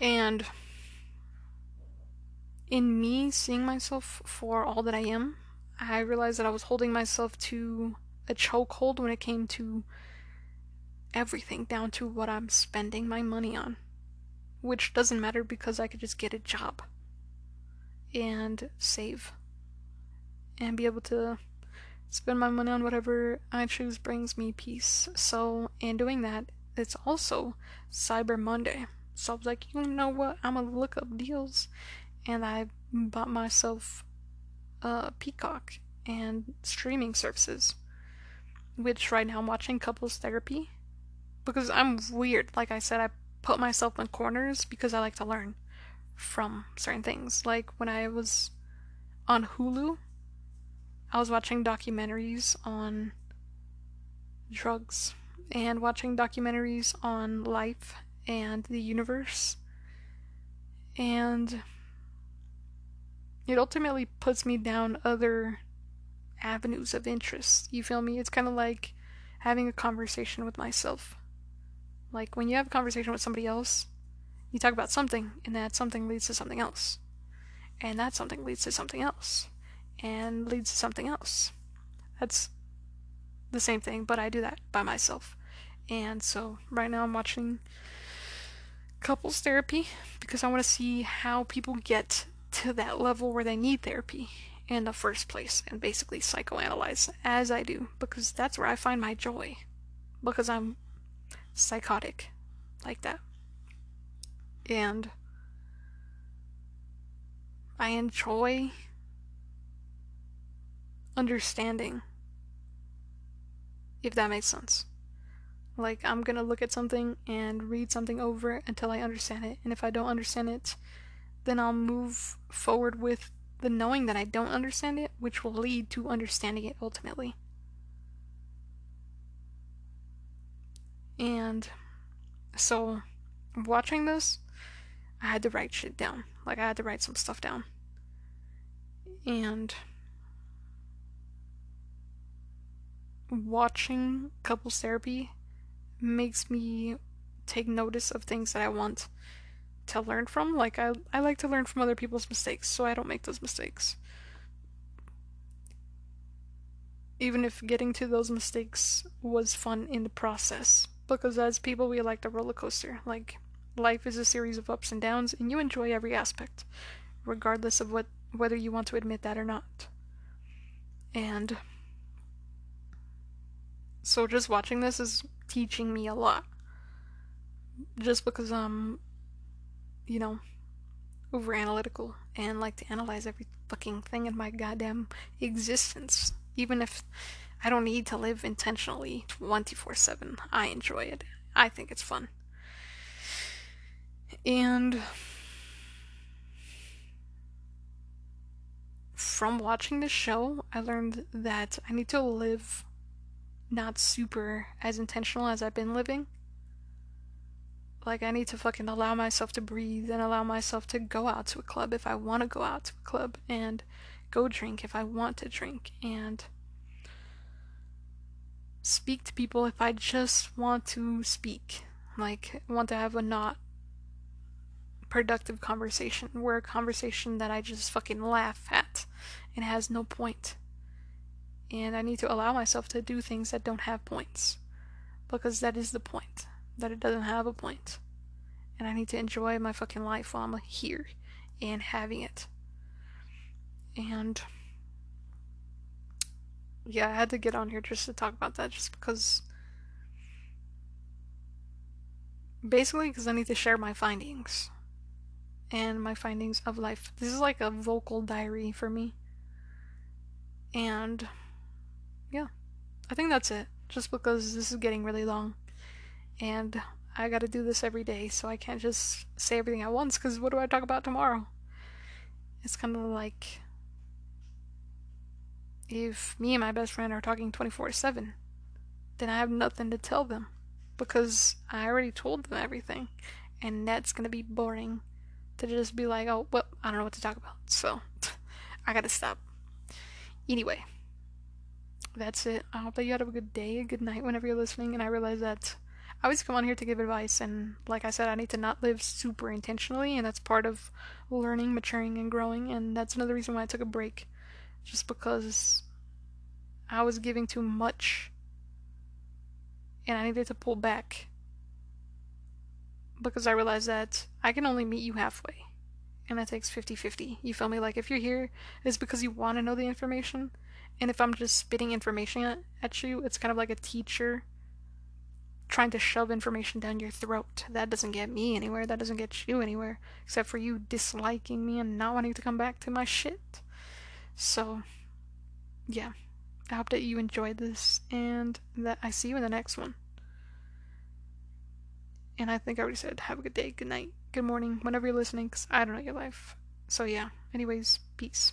And 0.00 0.44
in 2.70 3.00
me 3.00 3.30
seeing 3.30 3.64
myself 3.64 4.22
for 4.24 4.64
all 4.64 4.82
that 4.82 4.94
I 4.94 5.00
am, 5.00 5.36
I 5.80 6.00
realized 6.00 6.38
that 6.38 6.46
I 6.46 6.50
was 6.50 6.64
holding 6.64 6.92
myself 6.92 7.38
to 7.38 7.96
a 8.28 8.34
chokehold 8.34 8.98
when 9.00 9.10
it 9.10 9.18
came 9.18 9.46
to 9.48 9.82
everything 11.14 11.64
down 11.64 11.90
to 11.92 12.06
what 12.06 12.28
I'm 12.28 12.50
spending 12.50 13.08
my 13.08 13.22
money 13.22 13.56
on. 13.56 13.76
Which 14.60 14.92
doesn't 14.92 15.20
matter 15.20 15.42
because 15.42 15.80
I 15.80 15.86
could 15.86 16.00
just 16.00 16.18
get 16.18 16.34
a 16.34 16.38
job 16.38 16.82
and 18.14 18.68
save 18.78 19.32
and 20.58 20.76
be 20.76 20.84
able 20.84 21.00
to 21.00 21.38
spend 22.10 22.38
my 22.38 22.50
money 22.50 22.70
on 22.70 22.84
whatever 22.84 23.40
I 23.50 23.64
choose 23.64 23.96
brings 23.96 24.36
me 24.36 24.52
peace. 24.52 25.08
So, 25.14 25.70
in 25.80 25.96
doing 25.96 26.20
that, 26.22 26.46
it's 26.76 26.96
also 27.06 27.54
Cyber 27.90 28.38
Monday. 28.38 28.86
So 29.14 29.32
I 29.32 29.36
was 29.36 29.46
like, 29.46 29.72
you 29.72 29.82
know 29.82 30.08
what? 30.08 30.36
I'm 30.42 30.54
gonna 30.54 30.70
look 30.70 30.96
up 30.98 31.16
deals, 31.16 31.68
and 32.26 32.44
I 32.44 32.66
bought 32.92 33.28
myself 33.28 34.04
a 34.82 35.12
Peacock 35.18 35.74
and 36.06 36.54
streaming 36.62 37.14
services. 37.14 37.74
Which 38.76 39.12
right 39.12 39.26
now 39.26 39.38
I'm 39.38 39.46
watching 39.46 39.78
Couples 39.78 40.16
Therapy, 40.16 40.70
because 41.44 41.68
I'm 41.68 41.98
weird. 42.10 42.50
Like 42.56 42.70
I 42.70 42.78
said, 42.78 43.00
I 43.00 43.10
put 43.42 43.58
myself 43.58 43.98
in 43.98 44.06
corners 44.06 44.64
because 44.64 44.94
I 44.94 45.00
like 45.00 45.16
to 45.16 45.24
learn 45.24 45.54
from 46.14 46.64
certain 46.76 47.02
things. 47.02 47.44
Like 47.44 47.70
when 47.78 47.88
I 47.88 48.08
was 48.08 48.50
on 49.28 49.46
Hulu, 49.46 49.98
I 51.12 51.18
was 51.18 51.30
watching 51.30 51.64
documentaries 51.64 52.56
on 52.64 53.12
drugs 54.50 55.14
and 55.52 55.80
watching 55.80 56.16
documentaries 56.16 56.94
on 57.02 57.44
life 57.44 57.94
and 58.26 58.64
the 58.64 58.80
universe. 58.80 59.56
And 60.96 61.62
it 63.50 63.58
ultimately 63.58 64.06
puts 64.06 64.46
me 64.46 64.56
down 64.56 64.98
other 65.04 65.60
avenues 66.42 66.94
of 66.94 67.06
interest. 67.06 67.68
You 67.70 67.82
feel 67.82 68.02
me? 68.02 68.18
It's 68.18 68.30
kind 68.30 68.48
of 68.48 68.54
like 68.54 68.94
having 69.40 69.68
a 69.68 69.72
conversation 69.72 70.44
with 70.44 70.58
myself. 70.58 71.16
Like 72.12 72.36
when 72.36 72.48
you 72.48 72.56
have 72.56 72.66
a 72.66 72.70
conversation 72.70 73.12
with 73.12 73.20
somebody 73.20 73.46
else, 73.46 73.86
you 74.50 74.58
talk 74.58 74.72
about 74.72 74.90
something, 74.90 75.30
and 75.44 75.54
that 75.54 75.76
something 75.76 76.08
leads 76.08 76.26
to 76.26 76.34
something 76.34 76.60
else. 76.60 76.98
And 77.80 77.98
that 77.98 78.14
something 78.14 78.44
leads 78.44 78.62
to 78.62 78.72
something 78.72 79.00
else. 79.00 79.48
And 80.02 80.50
leads 80.50 80.70
to 80.70 80.76
something 80.76 81.06
else. 81.08 81.52
That's 82.18 82.50
the 83.52 83.60
same 83.60 83.80
thing, 83.80 84.04
but 84.04 84.18
I 84.18 84.28
do 84.28 84.40
that 84.40 84.60
by 84.72 84.82
myself. 84.82 85.36
And 85.88 86.22
so 86.22 86.58
right 86.70 86.90
now 86.90 87.02
I'm 87.02 87.12
watching 87.12 87.60
couples 89.00 89.40
therapy 89.40 89.88
because 90.20 90.44
I 90.44 90.48
want 90.48 90.62
to 90.62 90.68
see 90.68 91.02
how 91.02 91.44
people 91.44 91.74
get 91.74 92.26
to 92.52 92.72
that 92.72 93.00
level 93.00 93.32
where 93.32 93.44
they 93.44 93.56
need 93.56 93.82
therapy 93.82 94.28
in 94.68 94.84
the 94.84 94.92
first 94.92 95.28
place 95.28 95.62
and 95.68 95.80
basically 95.80 96.20
psychoanalyze 96.20 97.10
as 97.24 97.50
I 97.50 97.62
do 97.62 97.88
because 97.98 98.32
that's 98.32 98.56
where 98.56 98.68
I 98.68 98.76
find 98.76 99.00
my 99.00 99.14
joy 99.14 99.56
because 100.22 100.48
I'm 100.48 100.76
psychotic 101.54 102.30
like 102.84 103.00
that. 103.02 103.18
And 104.66 105.10
I 107.78 107.90
enjoy 107.90 108.70
understanding, 111.16 112.02
if 114.02 114.14
that 114.14 114.30
makes 114.30 114.46
sense. 114.46 114.84
Like, 115.76 116.00
I'm 116.04 116.22
gonna 116.22 116.42
look 116.42 116.62
at 116.62 116.72
something 116.72 117.16
and 117.26 117.64
read 117.64 117.90
something 117.90 118.20
over 118.20 118.62
until 118.66 118.90
I 118.90 119.00
understand 119.00 119.44
it, 119.44 119.58
and 119.64 119.72
if 119.72 119.82
I 119.82 119.90
don't 119.90 120.06
understand 120.06 120.50
it, 120.50 120.76
then 121.44 121.58
I'll 121.58 121.72
move 121.72 122.36
forward 122.50 123.00
with 123.00 123.30
the 123.60 123.70
knowing 123.70 124.06
that 124.06 124.16
I 124.16 124.24
don't 124.24 124.48
understand 124.48 124.98
it, 124.98 125.10
which 125.18 125.44
will 125.44 125.52
lead 125.52 125.90
to 125.90 126.08
understanding 126.08 126.64
it 126.64 126.76
ultimately. 126.80 127.34
And 131.18 131.68
so, 132.56 133.02
watching 133.66 134.06
this, 134.06 134.38
I 135.22 135.26
had 135.26 135.42
to 135.42 135.50
write 135.50 135.74
shit 135.74 135.96
down. 135.96 136.24
Like, 136.46 136.58
I 136.58 136.66
had 136.68 136.76
to 136.78 136.82
write 136.82 137.02
some 137.02 137.14
stuff 137.14 137.40
down. 137.40 137.64
And 139.26 139.74
watching 143.30 144.30
couples 144.42 144.80
therapy 144.80 145.30
makes 146.00 146.50
me 146.50 146.96
take 147.46 147.68
notice 147.68 148.10
of 148.10 148.24
things 148.24 148.52
that 148.52 148.62
I 148.62 148.68
want 148.68 149.08
to 149.90 150.00
learn 150.00 150.26
from. 150.26 150.56
Like 150.56 150.78
I 150.78 150.92
I 151.12 151.20
like 151.20 151.38
to 151.38 151.48
learn 151.48 151.64
from 151.66 151.82
other 151.82 151.94
people's 151.94 152.28
mistakes, 152.28 152.68
so 152.68 152.84
I 152.84 152.94
don't 152.94 153.08
make 153.08 153.22
those 153.22 153.42
mistakes. 153.42 153.96
Even 157.18 157.44
if 157.44 157.62
getting 157.66 157.92
to 157.94 158.06
those 158.06 158.30
mistakes 158.30 159.06
was 159.22 159.54
fun 159.54 159.86
in 159.90 160.02
the 160.02 160.08
process. 160.08 160.88
Because 161.06 161.38
as 161.38 161.58
people 161.58 161.88
we 161.88 162.00
like 162.00 162.22
the 162.22 162.30
roller 162.30 162.52
coaster. 162.54 163.00
Like 163.04 163.36
life 163.76 164.06
is 164.06 164.16
a 164.16 164.24
series 164.24 164.58
of 164.58 164.70
ups 164.70 164.90
and 164.92 165.00
downs 165.00 165.34
and 165.38 165.50
you 165.50 165.58
enjoy 165.58 165.92
every 165.92 166.14
aspect, 166.14 166.64
regardless 167.24 167.80
of 167.80 167.92
what 167.92 168.06
whether 168.32 168.56
you 168.56 168.72
want 168.72 168.86
to 168.88 168.96
admit 168.96 169.22
that 169.22 169.38
or 169.38 169.44
not. 169.44 169.88
And 171.14 171.56
so 174.02 174.26
just 174.26 174.48
watching 174.48 174.80
this 174.80 175.00
is 175.00 175.22
teaching 175.48 175.92
me 175.92 176.06
a 176.06 176.14
lot. 176.14 176.44
Just 177.98 178.24
because 178.24 178.52
I'm, 178.52 179.00
you 180.10 180.18
know, 180.18 180.40
over 181.32 181.54
analytical 181.54 182.16
and 182.36 182.58
like 182.58 182.74
to 182.74 182.84
analyze 182.90 183.28
every 183.28 183.46
fucking 183.68 184.02
thing 184.02 184.26
in 184.26 184.36
my 184.36 184.50
goddamn 184.50 185.06
existence. 185.40 186.32
Even 186.56 186.82
if 186.82 187.04
I 187.62 187.70
don't 187.70 187.84
need 187.84 188.06
to 188.06 188.16
live 188.16 188.44
intentionally 188.44 189.24
24 189.28 189.94
7. 189.94 190.36
I 190.50 190.66
enjoy 190.66 191.04
it. 191.04 191.22
I 191.54 191.68
think 191.68 191.92
it's 191.92 192.02
fun. 192.02 192.26
And 194.44 195.00
from 199.14 199.60
watching 199.60 200.00
this 200.00 200.10
show, 200.10 200.64
I 200.72 200.80
learned 200.80 201.24
that 201.32 201.78
I 201.88 201.92
need 201.92 202.08
to 202.08 202.20
live 202.20 202.84
not 203.70 203.96
super 203.96 204.66
as 204.82 204.98
intentional 204.98 205.46
as 205.46 205.62
I've 205.62 205.74
been 205.74 205.94
living. 205.94 206.26
Like, 208.06 208.22
I 208.22 208.30
need 208.30 208.48
to 208.48 208.58
fucking 208.58 208.88
allow 208.88 209.14
myself 209.14 209.52
to 209.52 209.60
breathe 209.60 210.10
and 210.10 210.22
allow 210.22 210.42
myself 210.42 210.86
to 210.88 210.98
go 210.98 211.28
out 211.28 211.46
to 211.48 211.58
a 211.58 211.62
club 211.62 211.92
if 211.92 212.06
I 212.06 212.14
want 212.14 212.42
to 212.42 212.46
go 212.46 212.62
out 212.62 212.84
to 212.84 212.92
a 212.98 213.08
club 213.08 213.36
and 213.48 213.82
go 214.30 214.48
drink 214.48 214.84
if 214.84 214.94
I 214.94 215.04
want 215.04 215.36
to 215.38 215.48
drink 215.48 215.90
and 216.02 216.44
speak 218.80 219.24
to 219.24 219.34
people 219.34 219.66
if 219.66 219.80
I 219.80 219.92
just 219.92 220.56
want 220.56 220.86
to 220.86 221.22
speak. 221.24 221.84
Like, 222.16 222.62
want 222.68 222.88
to 222.88 222.94
have 222.94 223.14
a 223.14 223.22
not 223.22 223.56
productive 225.10 225.60
conversation, 225.60 226.30
where 226.32 226.56
a 226.56 226.62
conversation 226.62 227.38
that 227.38 227.50
I 227.50 227.60
just 227.60 227.90
fucking 227.90 228.22
laugh 228.22 228.66
at. 228.70 229.04
And 229.54 229.64
has 229.64 229.90
no 229.90 230.04
point. 230.04 230.54
And 231.70 231.94
I 231.96 232.02
need 232.02 232.20
to 232.20 232.32
allow 232.32 232.52
myself 232.52 232.88
to 232.88 233.02
do 233.02 233.20
things 233.20 233.50
that 233.50 233.64
don't 233.64 233.82
have 233.82 234.04
points 234.04 234.58
because 235.28 235.60
that 235.60 235.76
is 235.76 235.90
the 235.92 236.00
point 236.00 236.46
that 236.80 236.92
it 236.92 237.00
doesn't 237.00 237.22
have 237.22 237.46
a 237.46 237.52
point 237.52 237.98
and 238.78 238.88
I 238.88 238.92
need 238.94 239.08
to 239.08 239.18
enjoy 239.18 239.58
my 239.58 239.72
fucking 239.72 240.04
life 240.04 240.34
while 240.34 240.44
I'm 240.44 240.56
here 240.64 241.06
and 241.60 241.82
having 241.82 242.22
it 242.22 242.46
and 243.96 244.40
yeah 246.86 247.08
I 247.08 247.14
had 247.14 247.30
to 247.30 247.38
get 247.38 247.54
on 247.54 247.70
here 247.70 247.80
just 247.80 248.06
to 248.06 248.12
talk 248.12 248.34
about 248.34 248.54
that 248.56 248.70
just 248.70 248.92
because 248.92 249.42
basically 252.66 253.08
because 253.08 253.26
I 253.26 253.32
need 253.32 253.46
to 253.46 253.54
share 253.54 253.76
my 253.76 253.92
findings 253.92 254.70
and 255.70 256.02
my 256.02 256.14
findings 256.14 256.62
of 256.66 256.78
life 256.78 257.12
this 257.18 257.32
is 257.32 257.40
like 257.40 257.60
a 257.60 257.70
vocal 257.70 258.22
diary 258.22 258.72
for 258.72 258.90
me 258.90 259.14
and 260.74 261.26
yeah, 262.30 262.46
I 263.10 263.14
think 263.14 263.30
that's 263.30 263.50
it. 263.50 263.66
Just 263.88 264.10
because 264.10 264.54
this 264.54 264.70
is 264.70 264.76
getting 264.76 265.04
really 265.04 265.24
long. 265.24 265.54
And 266.40 266.80
I 267.16 267.28
gotta 267.28 267.48
do 267.48 267.62
this 267.62 267.84
every 267.84 268.04
day, 268.04 268.28
so 268.28 268.48
I 268.48 268.56
can't 268.56 268.80
just 268.80 269.26
say 269.36 269.58
everything 269.58 269.82
at 269.82 269.92
once, 269.92 270.16
because 270.16 270.40
what 270.40 270.52
do 270.52 270.58
I 270.58 270.66
talk 270.66 270.82
about 270.82 271.04
tomorrow? 271.04 271.46
It's 272.62 272.76
kind 272.76 272.96
of 272.96 273.02
like 273.02 273.60
if 275.88 276.36
me 276.38 276.54
and 276.54 276.60
my 276.60 276.72
best 276.72 276.92
friend 276.92 277.12
are 277.12 277.20
talking 277.20 277.52
24 277.52 277.92
7, 277.92 278.34
then 279.18 279.28
I 279.28 279.38
have 279.38 279.50
nothing 279.50 279.90
to 279.90 279.98
tell 279.98 280.24
them 280.24 280.46
because 280.96 281.56
I 281.70 281.86
already 281.86 282.12
told 282.12 282.44
them 282.44 282.58
everything. 282.58 283.08
And 283.62 283.86
that's 283.86 284.12
gonna 284.12 284.28
be 284.28 284.42
boring 284.42 285.00
to 285.58 285.66
just 285.66 285.94
be 285.94 286.06
like, 286.06 286.28
oh, 286.28 286.46
well, 286.50 286.64
I 286.82 286.90
don't 286.90 286.98
know 286.98 287.04
what 287.04 287.12
to 287.14 287.20
talk 287.20 287.36
about, 287.36 287.56
so 287.66 288.00
I 288.86 288.94
gotta 288.94 289.08
stop. 289.08 289.38
Anyway 290.48 290.84
that's 292.16 292.46
it. 292.46 292.64
I 292.72 292.78
hope 292.78 292.94
that 292.94 293.04
you 293.04 293.12
had 293.12 293.22
a 293.22 293.26
good 293.26 293.52
day, 293.52 293.78
a 293.78 293.84
good 293.84 294.02
night 294.02 294.24
whenever 294.24 294.46
you're 294.46 294.56
listening. 294.56 294.94
And 294.94 295.02
I 295.02 295.06
realize 295.06 295.40
that 295.40 295.76
I 296.22 296.26
always 296.26 296.42
come 296.42 296.56
on 296.56 296.64
here 296.64 296.74
to 296.74 296.84
give 296.84 297.00
advice. 297.00 297.40
And 297.40 297.76
like 297.88 298.04
I 298.04 298.10
said, 298.10 298.28
I 298.28 298.34
need 298.34 298.50
to 298.50 298.56
not 298.56 298.82
live 298.82 299.02
super 299.02 299.50
intentionally. 299.50 300.16
And 300.16 300.26
that's 300.26 300.38
part 300.38 300.66
of 300.66 300.90
learning, 301.30 301.74
maturing, 301.74 302.18
and 302.18 302.30
growing. 302.30 302.70
And 302.70 302.96
that's 302.96 303.16
another 303.16 303.34
reason 303.34 303.54
why 303.54 303.62
I 303.62 303.66
took 303.66 303.80
a 303.80 303.86
break. 303.86 304.26
Just 304.84 305.08
because 305.08 305.82
I 306.90 307.02
was 307.02 307.18
giving 307.18 307.46
too 307.46 307.62
much. 307.62 308.30
And 310.06 310.18
I 310.18 310.24
needed 310.24 310.46
to 310.48 310.54
pull 310.54 310.76
back. 310.76 311.28
Because 313.22 313.46
I 313.46 313.52
realized 313.52 313.88
that 313.88 314.26
I 314.42 314.52
can 314.52 314.66
only 314.66 314.84
meet 314.84 315.02
you 315.02 315.14
halfway. 315.14 315.56
And 316.28 316.38
that 316.38 316.48
takes 316.48 316.68
50 316.68 316.94
50. 316.94 317.38
You 317.42 317.54
feel 317.54 317.68
me? 317.68 317.80
Like, 317.80 317.96
if 317.96 318.10
you're 318.10 318.18
here, 318.18 318.50
it's 318.84 318.96
because 318.96 319.22
you 319.22 319.30
want 319.30 319.58
to 319.58 319.62
know 319.62 319.74
the 319.74 319.86
information 319.86 320.50
and 321.00 321.10
if 321.10 321.20
I'm 321.20 321.32
just 321.32 321.56
spitting 321.56 321.92
information 321.92 322.44
at, 322.44 322.58
at 322.82 323.02
you, 323.02 323.24
it's 323.24 323.38
kind 323.38 323.50
of 323.50 323.56
like 323.56 323.70
a 323.70 323.74
teacher 323.74 324.42
trying 325.70 325.90
to 325.90 325.98
shove 325.98 326.30
information 326.30 326.80
down 326.80 327.00
your 327.00 327.10
throat. 327.10 327.64
That 327.70 327.88
doesn't 327.88 328.10
get 328.10 328.28
me 328.28 328.56
anywhere. 328.56 328.86
That 328.86 328.98
doesn't 328.98 329.16
get 329.16 329.48
you 329.48 329.60
anywhere. 329.60 330.00
Except 330.24 330.48
for 330.48 330.58
you 330.58 330.78
disliking 330.78 331.64
me 331.64 331.78
and 331.78 331.96
not 331.96 332.14
wanting 332.14 332.34
to 332.34 332.42
come 332.42 332.58
back 332.58 332.80
to 332.80 332.90
my 332.90 333.04
shit. 333.04 333.60
So, 334.36 334.82
yeah. 335.88 336.12
I 336.70 336.74
hope 336.74 336.90
that 336.90 337.02
you 337.02 337.18
enjoyed 337.18 337.56
this 337.56 338.00
and 338.10 338.58
that 338.76 338.98
I 339.02 339.10
see 339.10 339.28
you 339.28 339.36
in 339.36 339.42
the 339.42 339.48
next 339.48 339.76
one. 339.76 339.94
And 342.38 342.50
I 342.50 342.58
think 342.58 342.78
I 342.78 342.82
already 342.82 342.96
said 342.96 343.20
have 343.20 343.38
a 343.38 343.42
good 343.42 343.54
day, 343.54 343.72
good 343.72 343.88
night, 343.88 344.10
good 344.32 344.44
morning, 344.44 344.78
whenever 344.82 345.06
you're 345.06 345.16
listening, 345.16 345.46
because 345.46 345.66
I 345.70 345.84
don't 345.84 345.94
know 345.94 346.00
your 346.00 346.14
life. 346.14 346.56
So, 346.88 347.04
yeah. 347.04 347.30
Anyways, 347.52 347.98
peace. 348.16 348.52